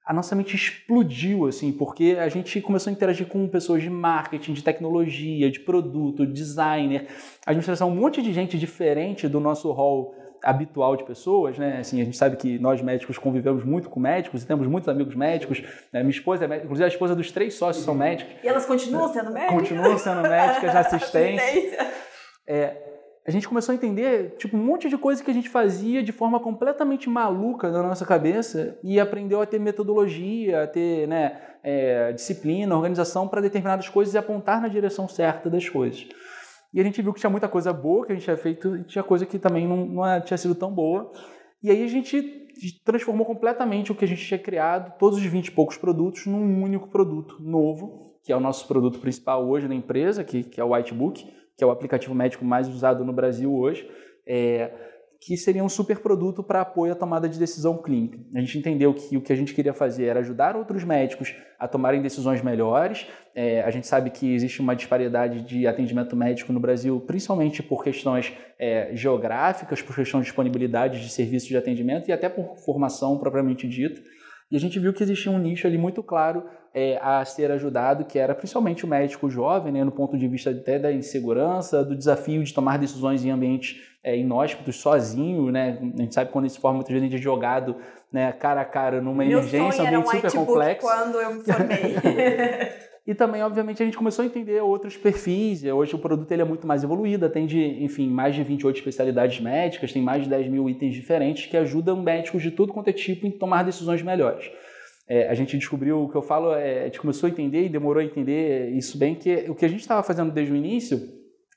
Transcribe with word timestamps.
a 0.06 0.12
nossa 0.12 0.36
mente 0.36 0.54
explodiu, 0.54 1.46
assim, 1.46 1.72
porque 1.72 2.18
a 2.20 2.28
gente 2.28 2.60
começou 2.60 2.90
a 2.90 2.92
interagir 2.92 3.26
com 3.28 3.48
pessoas 3.48 3.82
de 3.82 3.88
marketing, 3.88 4.52
de 4.52 4.62
tecnologia, 4.62 5.50
de 5.50 5.60
produto, 5.60 6.26
designer, 6.26 7.06
administração, 7.46 7.88
um 7.88 7.94
monte 7.94 8.20
de 8.20 8.30
gente 8.30 8.58
diferente 8.58 9.26
do 9.26 9.40
nosso 9.40 9.72
hall 9.72 10.14
habitual 10.42 10.96
de 10.96 11.04
pessoas, 11.04 11.58
né? 11.58 11.78
Assim, 11.78 12.00
a 12.00 12.04
gente 12.04 12.16
sabe 12.16 12.36
que 12.36 12.58
nós 12.58 12.82
médicos 12.82 13.16
convivemos 13.18 13.64
muito 13.64 13.88
com 13.88 14.00
médicos 14.00 14.42
e 14.42 14.46
temos 14.46 14.66
muitos 14.66 14.88
amigos 14.88 15.14
médicos. 15.14 15.62
Né? 15.92 16.00
Minha 16.00 16.10
esposa 16.10 16.44
é 16.44 16.48
médica, 16.48 16.64
inclusive 16.64 16.84
a 16.84 16.88
esposa 16.88 17.14
dos 17.14 17.30
três 17.30 17.54
sócios 17.54 17.84
são 17.84 17.94
médicos. 17.94 18.34
E 18.42 18.48
elas 18.48 18.66
continuam 18.66 19.12
sendo 19.12 19.32
médicas? 19.32 19.54
Continuam 19.54 19.98
sendo 19.98 20.22
médicas, 20.28 20.74
assistência. 20.74 21.44
assistência. 21.44 21.92
É, 22.46 22.76
a 23.24 23.30
gente 23.30 23.48
começou 23.48 23.72
a 23.72 23.76
entender 23.76 24.34
tipo, 24.36 24.56
um 24.56 24.60
monte 24.60 24.88
de 24.88 24.98
coisa 24.98 25.22
que 25.22 25.30
a 25.30 25.34
gente 25.34 25.48
fazia 25.48 26.02
de 26.02 26.10
forma 26.10 26.40
completamente 26.40 27.08
maluca 27.08 27.70
na 27.70 27.82
nossa 27.82 28.04
cabeça 28.04 28.76
e 28.82 28.98
aprendeu 28.98 29.40
a 29.40 29.46
ter 29.46 29.60
metodologia, 29.60 30.64
a 30.64 30.66
ter 30.66 31.06
né, 31.06 31.40
é, 31.62 32.12
disciplina, 32.12 32.74
organização 32.74 33.28
para 33.28 33.40
determinadas 33.40 33.88
coisas 33.88 34.12
e 34.14 34.18
apontar 34.18 34.60
na 34.60 34.66
direção 34.66 35.06
certa 35.06 35.48
das 35.48 35.68
coisas. 35.68 36.04
E 36.72 36.80
a 36.80 36.84
gente 36.84 37.02
viu 37.02 37.12
que 37.12 37.20
tinha 37.20 37.30
muita 37.30 37.48
coisa 37.48 37.72
boa 37.72 38.06
que 38.06 38.12
a 38.12 38.14
gente 38.14 38.24
tinha 38.24 38.36
feito 38.36 38.76
e 38.76 38.84
tinha 38.84 39.04
coisa 39.04 39.26
que 39.26 39.38
também 39.38 39.66
não, 39.66 39.86
não 39.86 40.20
tinha 40.20 40.38
sido 40.38 40.54
tão 40.54 40.72
boa. 40.72 41.12
E 41.62 41.70
aí 41.70 41.82
a 41.82 41.88
gente 41.88 42.48
transformou 42.84 43.26
completamente 43.26 43.92
o 43.92 43.94
que 43.94 44.04
a 44.04 44.08
gente 44.08 44.24
tinha 44.24 44.38
criado, 44.38 44.96
todos 44.98 45.18
os 45.18 45.24
20 45.24 45.46
e 45.46 45.50
poucos 45.50 45.76
produtos, 45.76 46.26
num 46.26 46.62
único 46.62 46.88
produto 46.88 47.36
novo, 47.40 48.16
que 48.22 48.32
é 48.32 48.36
o 48.36 48.40
nosso 48.40 48.66
produto 48.66 48.98
principal 48.98 49.46
hoje 49.48 49.68
na 49.68 49.74
empresa, 49.74 50.24
que, 50.24 50.42
que 50.42 50.60
é 50.60 50.64
o 50.64 50.72
Whitebook 50.72 51.24
que 51.56 51.64
é 51.64 51.66
o 51.66 51.70
aplicativo 51.70 52.14
médico 52.14 52.44
mais 52.44 52.68
usado 52.68 53.04
no 53.04 53.12
Brasil 53.12 53.54
hoje, 53.54 53.88
é, 54.26 54.72
que 55.24 55.36
seria 55.36 55.62
um 55.62 55.68
super 55.68 56.00
produto 56.00 56.42
para 56.42 56.62
apoio 56.62 56.92
à 56.92 56.96
tomada 56.96 57.28
de 57.28 57.38
decisão 57.38 57.80
clínica. 57.80 58.18
A 58.34 58.40
gente 58.40 58.58
entendeu 58.58 58.92
que 58.92 59.16
o 59.16 59.20
que 59.20 59.32
a 59.32 59.36
gente 59.36 59.54
queria 59.54 59.72
fazer 59.72 60.06
era 60.06 60.18
ajudar 60.18 60.56
outros 60.56 60.82
médicos 60.82 61.32
a 61.60 61.68
tomarem 61.68 62.02
decisões 62.02 62.42
melhores. 62.42 63.06
É, 63.32 63.62
a 63.62 63.70
gente 63.70 63.86
sabe 63.86 64.10
que 64.10 64.34
existe 64.34 64.60
uma 64.60 64.74
disparidade 64.74 65.42
de 65.42 65.64
atendimento 65.64 66.16
médico 66.16 66.52
no 66.52 66.58
Brasil, 66.58 66.98
principalmente 67.06 67.62
por 67.62 67.84
questões 67.84 68.32
é, 68.58 68.90
geográficas, 68.96 69.80
por 69.80 69.94
questão 69.94 70.18
de 70.18 70.26
disponibilidade 70.26 71.00
de 71.00 71.08
serviços 71.08 71.48
de 71.48 71.56
atendimento 71.56 72.08
e 72.08 72.12
até 72.12 72.28
por 72.28 72.56
formação 72.56 73.16
propriamente 73.16 73.68
dita. 73.68 74.02
E 74.50 74.56
a 74.56 74.60
gente 74.60 74.76
viu 74.80 74.92
que 74.92 75.04
existia 75.04 75.30
um 75.30 75.38
nicho 75.38 75.68
ali 75.68 75.78
muito 75.78 76.02
claro 76.02 76.44
é, 76.74 76.98
a 77.00 77.24
ser 77.24 77.50
ajudado, 77.52 78.04
que 78.04 78.18
era 78.18 78.34
principalmente 78.34 78.84
o 78.84 78.88
médico 78.88 79.30
jovem, 79.30 79.72
né, 79.72 79.84
no 79.84 79.92
ponto 79.92 80.18
de 80.18 80.26
vista 80.26 80.50
até 80.50 80.80
da 80.80 80.92
insegurança, 80.92 81.84
do 81.84 81.96
desafio 81.96 82.42
de 82.42 82.52
tomar 82.52 82.76
decisões 82.76 83.24
em 83.24 83.30
ambientes 83.30 83.91
é, 84.02 84.16
inóspitos, 84.16 84.76
sozinho, 84.76 85.50
né? 85.50 85.78
A 85.80 86.02
gente 86.02 86.14
sabe 86.14 86.30
quando 86.30 86.46
isso 86.46 86.60
forma 86.60 86.76
muitas 86.76 86.92
vezes 86.92 87.08
a 87.08 87.10
gente 87.10 87.20
é 87.20 87.22
jogado 87.22 87.76
né, 88.12 88.32
cara 88.32 88.60
a 88.60 88.64
cara 88.64 89.00
numa 89.00 89.24
Meu 89.24 89.38
emergência, 89.38 89.82
ambiente 89.82 89.96
um 89.96 90.10
super 90.10 90.32
complexo. 90.32 90.86
quando 90.86 91.20
eu 91.20 91.34
me 91.34 91.42
formei. 91.42 92.82
E 93.04 93.14
também, 93.14 93.42
obviamente, 93.42 93.82
a 93.82 93.84
gente 93.84 93.96
começou 93.96 94.22
a 94.22 94.26
entender 94.26 94.60
outros 94.60 94.96
perfis. 94.96 95.64
Hoje 95.64 95.92
o 95.92 95.98
produto 95.98 96.30
ele 96.30 96.42
é 96.42 96.44
muito 96.44 96.68
mais 96.68 96.84
evoluído, 96.84 97.26
atende, 97.26 97.58
enfim, 97.82 98.08
mais 98.08 98.32
de 98.32 98.44
28 98.44 98.76
especialidades 98.76 99.40
médicas, 99.40 99.92
tem 99.92 100.00
mais 100.00 100.22
de 100.22 100.30
10 100.30 100.46
mil 100.48 100.70
itens 100.70 100.94
diferentes 100.94 101.46
que 101.46 101.56
ajudam 101.56 102.00
médicos 102.00 102.40
de 102.40 102.52
tudo 102.52 102.72
quanto 102.72 102.88
é 102.88 102.92
tipo 102.92 103.26
em 103.26 103.30
tomar 103.32 103.64
decisões 103.64 104.02
melhores. 104.02 104.48
É, 105.08 105.28
a 105.28 105.34
gente 105.34 105.58
descobriu, 105.58 106.04
o 106.04 106.08
que 106.08 106.16
eu 106.16 106.22
falo, 106.22 106.54
é, 106.54 106.82
a 106.82 106.84
gente 106.84 107.00
começou 107.00 107.26
a 107.26 107.30
entender 107.30 107.64
e 107.64 107.68
demorou 107.68 108.00
a 108.00 108.04
entender 108.04 108.70
isso 108.70 108.96
bem, 108.96 109.16
que 109.16 109.46
o 109.48 109.54
que 109.56 109.64
a 109.64 109.68
gente 109.68 109.80
estava 109.80 110.04
fazendo 110.04 110.30
desde 110.30 110.52
o 110.52 110.56
início 110.56 111.00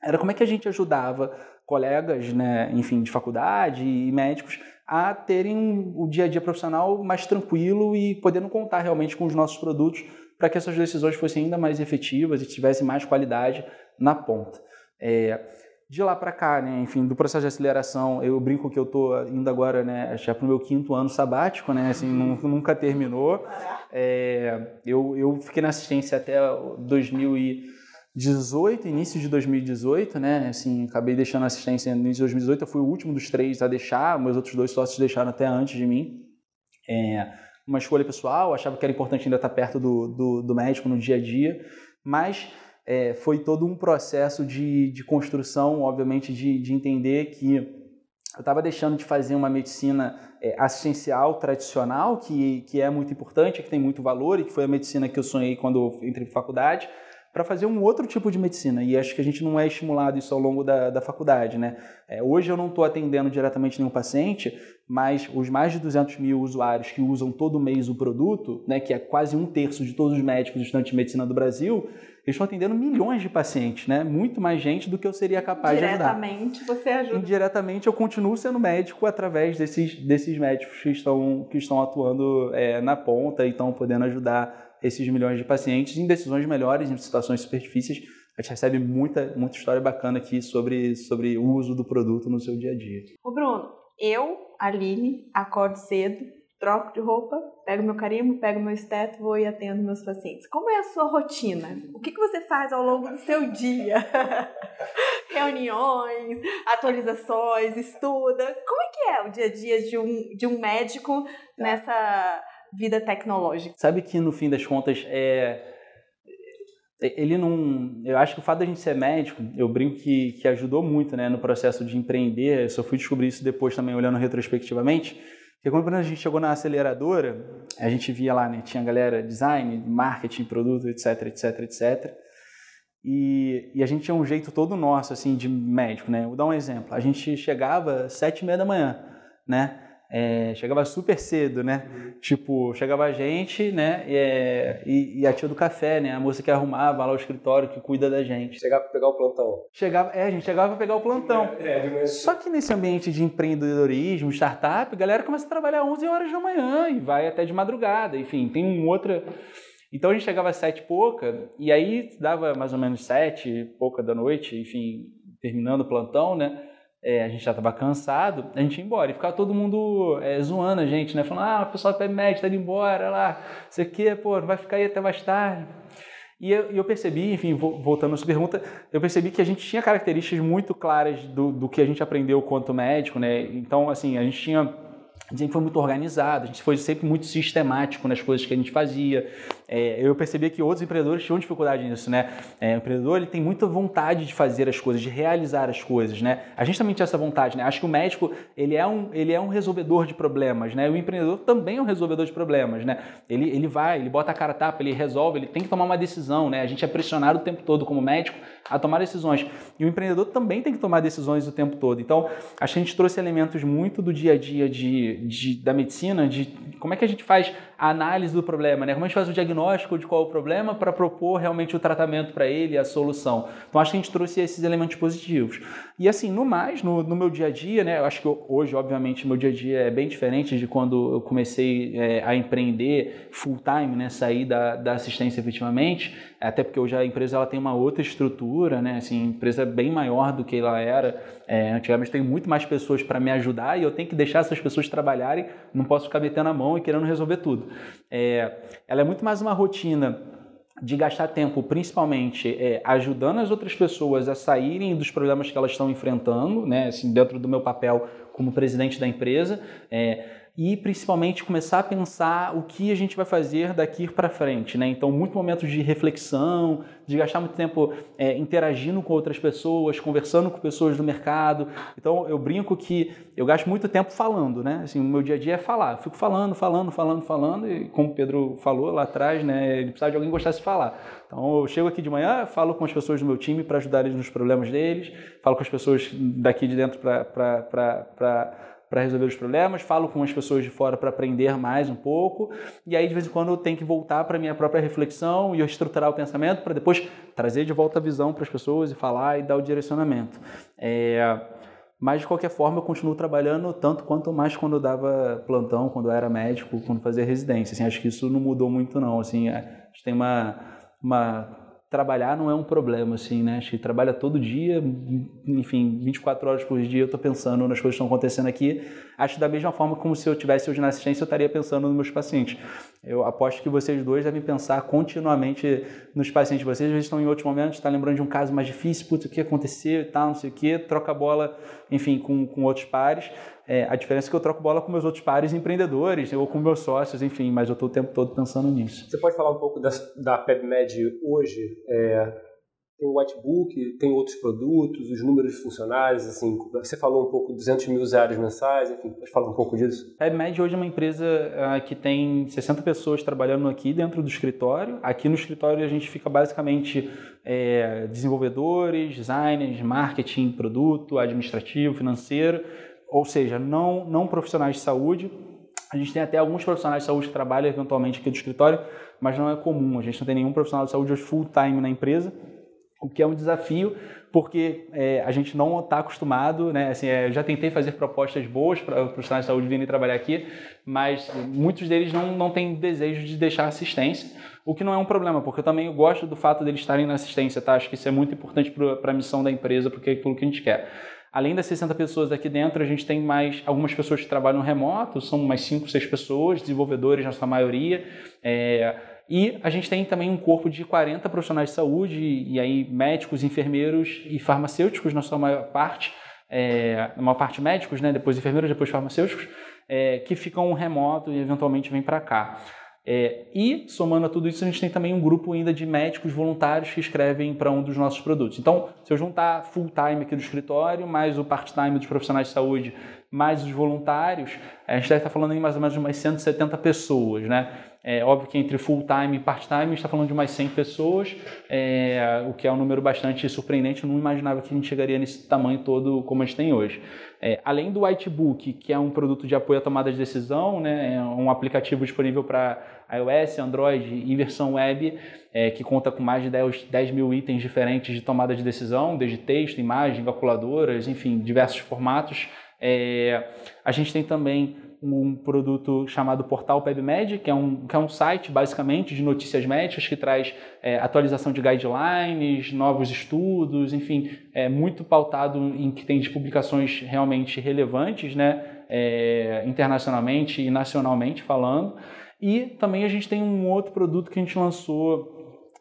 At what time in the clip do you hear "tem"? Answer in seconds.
53.70-53.80, 158.50-158.64, 193.26-193.42, 205.48-205.64, 210.62-210.74, 237.46-237.60, 242.12-242.22, 310.06-310.14, 342.98-343.10, 344.00-344.12, 351.94-352.48, 366.12-366.22, 370.26-370.36, 393.06-393.20, 399.90-400.06, 414.82-414.90, 436.56-436.72, 454.12-454.24, 466.06-466.20, 473.30-473.42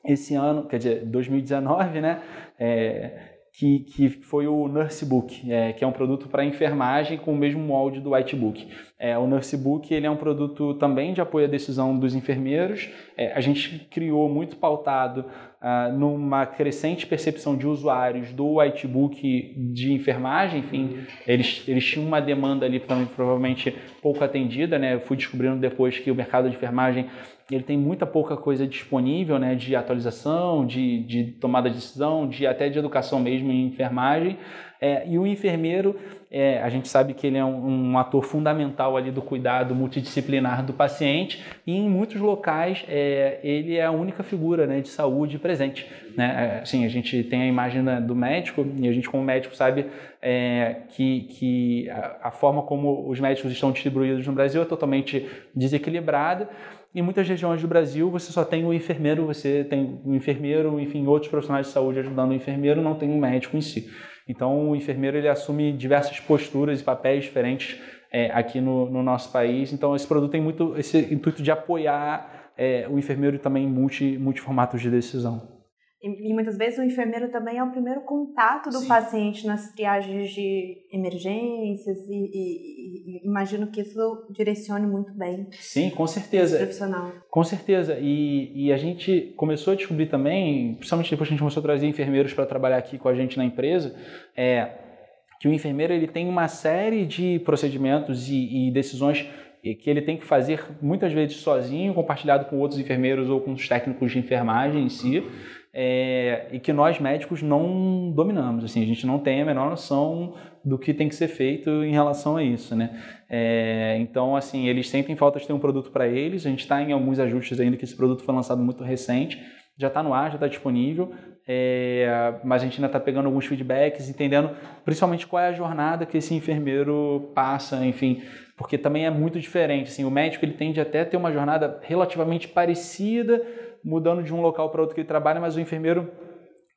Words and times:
esse 0.05 0.35
ano, 0.35 0.67
quer 0.67 0.79
dizer, 0.79 1.05
2019, 1.07 2.01
né, 2.01 2.21
é, 2.59 3.34
que, 3.57 3.81
que 3.81 4.09
foi 4.09 4.49
o 4.49 4.67
Nursebook, 4.67 5.51
é, 5.51 5.73
que 5.73 5.85
é 5.85 5.87
um 5.87 5.93
produto 5.93 6.29
para 6.29 6.45
enfermagem 6.45 7.17
com 7.17 7.33
o 7.33 7.37
mesmo 7.37 7.61
molde 7.61 8.01
do 8.01 8.11
Whitebook. 8.11 8.67
É, 8.99 9.17
o 9.17 9.29
Nursebook 9.29 9.95
ele 9.95 10.07
é 10.07 10.11
um 10.11 10.17
produto 10.17 10.75
também 10.75 11.13
de 11.13 11.21
apoio 11.21 11.47
à 11.47 11.49
decisão 11.49 11.97
dos 11.97 12.17
enfermeiros. 12.17 12.91
É, 13.17 13.33
a 13.33 13.41
gente 13.41 13.87
criou 13.91 14.29
muito 14.29 14.57
pautado 14.57 15.25
ah, 15.61 15.89
numa 15.89 16.45
crescente 16.45 17.07
percepção 17.07 17.57
de 17.57 17.67
usuários 17.67 18.33
do 18.33 18.59
Whitebook 18.59 19.55
de 19.73 19.93
enfermagem. 19.93 20.61
Enfim, 20.61 20.99
eles, 21.27 21.63
eles 21.69 21.85
tinham 21.85 22.07
uma 22.07 22.21
demanda 22.21 22.67
ali 22.67 22.81
também 22.81 23.07
provavelmente 23.07 23.75
pouco 24.03 24.23
atendida. 24.23 24.79
Né? 24.79 24.95
Eu 24.95 25.01
fui 25.01 25.17
descobrindo 25.17 25.57
depois 25.57 25.97
que 25.97 26.11
o 26.11 26.15
mercado 26.15 26.51
de 26.51 26.57
enfermagem 26.57 27.09
ele 27.51 27.63
tem 27.63 27.77
muita 27.77 28.07
pouca 28.07 28.37
coisa 28.37 28.67
disponível, 28.67 29.39
né, 29.39 29.55
de 29.55 29.77
atualização, 29.77 30.67
de, 30.67 31.01
de 31.01 31.25
tomada 31.25 31.69
de 31.69 31.77
decisão, 31.77 32.27
de 32.27 32.47
até 32.47 32.69
de 32.69 32.79
educação 32.79 33.21
mesmo 33.21 33.51
em 33.53 33.67
enfermagem. 33.67 34.39
É, 34.81 35.09
e 35.09 35.19
o 35.19 35.27
enfermeiro, 35.27 35.97
é, 36.31 36.61
a 36.61 36.69
gente 36.69 36.89
sabe 36.89 37.15
que 37.15 37.27
ele 37.27 37.39
é 37.39 37.45
um, 37.45 37.93
um, 37.93 37.99
ator 37.99 38.23
fundamental 38.23 38.99
ali 38.99 39.11
do 39.11 39.23
cuidado 39.23 39.75
multidisciplinar 39.75 40.63
do 40.63 40.75
paciente 40.75 41.43
e 41.67 41.75
em 41.75 41.89
muitos 41.89 42.21
locais 42.21 42.85
é, 42.87 43.41
ele 43.43 43.77
é 43.77 43.85
a 43.85 43.91
única 43.91 44.23
figura 44.23 44.67
né, 44.67 44.81
de 44.81 44.89
saúde 44.89 45.39
presente. 45.39 45.87
Né? 46.15 46.57
É, 46.57 46.63
assim, 46.63 46.85
a 46.85 46.89
gente 46.89 47.23
tem 47.25 47.43
a 47.43 47.47
imagem 47.47 47.83
do 48.03 48.15
médico 48.15 48.67
e 48.77 48.87
a 48.87 48.93
gente 48.93 49.09
como 49.09 49.23
médico 49.23 49.57
sabe 49.57 49.87
é, 50.21 50.83
que, 50.91 51.21
que 51.31 51.89
a, 51.89 52.29
a 52.29 52.31
forma 52.31 52.63
como 52.63 53.09
os 53.09 53.19
médicos 53.19 53.53
estão 53.53 53.73
distribuídos 53.73 54.27
no 54.27 54.35
Brasil 54.35 54.61
é 54.61 54.67
totalmente 54.67 55.27
desequilibrada 55.55 56.49
em 56.95 57.03
muitas 57.03 57.29
regiões 57.29 57.61
do 57.61 57.69
Brasil 57.69 58.11
você 58.11 58.31
só 58.31 58.45
tem 58.45 58.65
o 58.65 58.73
enfermeiro, 58.73 59.27
você 59.27 59.65
tem 59.65 60.01
o 60.05 60.15
enfermeiro, 60.15 60.79
enfim, 60.79 61.07
outros 61.07 61.31
profissionais 61.31 61.67
de 61.67 61.73
saúde 61.73 61.99
ajudando 61.99 62.31
o 62.31 62.35
enfermeiro, 62.35 62.81
não 62.81 62.95
tem 62.95 63.11
um 63.11 63.19
médico 63.19 63.57
em 63.57 63.61
si. 63.61 63.91
Então 64.29 64.71
o 64.71 64.77
enfermeiro 64.77 65.17
ele 65.17 65.29
assume 65.29 65.73
diversas 65.73 66.21
posturas 66.21 66.81
e 66.81 66.85
papéis 66.85 67.25
diferentes 67.25 67.81
é, 68.13 68.31
aqui 68.33 68.61
no, 68.61 68.89
no, 68.89 69.03
nosso 69.03 69.33
país. 69.33 69.73
Então 69.73 69.97
esse 69.97 70.07
produto 70.07 70.31
tem 70.31 70.41
muito 70.41 70.77
esse 70.79 70.99
intuito 71.13 71.43
de 71.43 71.51
apoiar 71.51 72.53
é, 72.57 72.87
o 72.89 72.99
enfermeiro 72.99 73.39
também 73.39 73.65
em 73.65 73.71
multi, 73.71 74.17
multiformatos 74.17 74.81
de 74.81 74.89
decisão. 74.89 75.64
E, 76.05 76.29
e, 76.29 76.35
muitas 76.35 76.59
vezes 76.59 76.79
o 76.79 76.83
enfermeiro 76.83 77.31
também 77.31 77.57
é 77.57 77.65
o 77.65 77.71
primeiro 77.71 78.03
contato 78.03 78.69
do 78.69 78.81
Sim. 78.81 78.89
paciente 78.89 79.47
nas 79.47 79.73
triagens 79.73 80.31
de 80.33 80.77
emergências 80.93 81.99
e, 82.11 82.13
e, 82.13 83.23
e, 83.23 83.27
imagino 83.27 83.69
que 83.69 83.81
isso 83.81 84.27
direcione 84.31 84.87
muito 84.87 85.15
bem. 85.15 85.49
Sim, 85.53 85.89
com 85.89 86.07
certeza. 86.07 86.59
Profissional. 86.59 87.11
Com 87.31 87.43
certeza. 87.43 87.97
E, 87.99 88.71
a 88.71 88.77
gente 88.77 89.33
começou 89.35 89.73
a 89.73 89.77
descobrir 89.77 90.07
também, 90.07 90.75
principalmente 90.75 91.11
depois 91.11 91.27
que 91.27 91.33
a 91.33 91.35
gente 91.35 91.41
começou 91.41 91.61
a 91.61 91.63
trazer 91.63 91.87
enfermeiros 91.87 92.35
para 92.35 92.45
trabalhar 92.45 92.77
aqui 92.77 92.99
com 92.99 93.09
a 93.09 93.15
gente 93.15 93.39
na 93.39 93.45
empresa, 93.45 93.95
é, 94.37 94.73
que 95.41 95.49
o 95.49 95.53
enfermeiro 95.55 95.95
ele 95.95 96.07
tem 96.07 96.29
uma 96.29 96.49
série 96.49 97.07
de 97.07 97.39
procedimentos 97.47 98.29
e, 98.29 98.69
e 98.69 98.71
decisões 98.73 99.27
que 99.63 99.89
ele 99.89 100.03
tem 100.03 100.19
que 100.19 100.27
fazer 100.27 100.63
muitas 100.83 101.15
vezes 101.15 101.37
sozinho, 101.39 101.95
compartilhado 101.95 102.45
com 102.47 102.59
outros 102.59 102.79
enfermeiros 102.79 103.31
ou 103.31 103.41
com 103.41 103.53
os 103.53 103.67
técnicos 103.67 104.13
de 104.13 104.19
enfermagem 104.19 104.85
em 104.85 104.89
si 104.91 105.25
é, 105.77 106.47
e 106.53 106.61
que 106.61 106.73
nós 106.73 107.01
médicos 107.01 107.43
não 107.43 108.13
dominamos. 108.13 108.65
Assim, 108.65 108.81
a 108.81 108.87
gente 108.87 109.05
não 109.05 109.19
tem 109.19 109.43
a 109.43 109.45
menor 109.45 109.69
noção 109.69 110.35
do 110.65 110.79
que 110.79 110.95
tem 110.95 111.09
que 111.09 111.17
ser 111.17 111.27
feito 111.27 111.69
em 111.83 111.91
relação 111.91 112.37
a 112.37 112.45
isso, 112.45 112.77
né? 112.77 113.03
É, 113.29 113.97
então, 113.99 114.37
assim, 114.37 114.69
eles 114.69 114.89
sentem 114.89 115.17
falta 115.17 115.41
de 115.41 115.47
ter 115.47 115.53
um 115.53 115.59
produto 115.59 115.91
para 115.91 116.07
eles. 116.07 116.47
A 116.47 116.49
gente 116.49 116.61
está 116.61 116.81
em 116.81 116.93
alguns 116.93 117.19
ajustes 117.19 117.59
ainda 117.59 117.77
que 117.77 117.85
esse 117.85 117.97
produto 117.97 118.23
foi 118.23 118.33
lançado 118.33 118.63
muito 118.63 118.85
recente, 118.85 119.43
já 119.77 119.89
está 119.89 120.01
no 120.01 120.15
ar, 120.15 120.31
já 120.31 120.37
está 120.37 120.47
disponível. 120.47 121.13
É, 121.47 122.37
mas 122.45 122.63
a 122.63 122.65
gente 122.65 122.77
ainda 122.77 122.87
está 122.87 123.01
pegando 123.01 123.27
alguns 123.27 123.45
feedbacks, 123.45 124.09
entendendo 124.09 124.51
principalmente 124.85 125.27
qual 125.27 125.43
é 125.43 125.49
a 125.49 125.53
jornada 125.53 126.07
que 126.07 126.17
esse 126.17 126.35
enfermeiro 126.35 127.33
passa, 127.35 127.85
enfim, 127.85 128.23
porque 128.57 128.79
também 128.79 129.05
é 129.05 129.11
muito 129.11 129.39
diferente. 129.39 129.89
Assim, 129.89 130.05
o 130.05 130.11
médico 130.11 130.45
ele 130.45 130.55
tende 130.55 130.81
até 130.81 131.01
a 131.01 131.05
ter 131.05 131.19
uma 131.19 131.33
jornada 131.33 131.81
relativamente 131.83 132.49
parecida 132.49 133.43
mudando 133.85 134.23
de 134.23 134.33
um 134.33 134.41
local 134.41 134.71
para 134.71 134.81
outro 134.81 134.95
que 134.95 135.03
ele 135.03 135.09
trabalha, 135.09 135.41
mas 135.41 135.57
o 135.57 135.61
enfermeiro, 135.61 136.11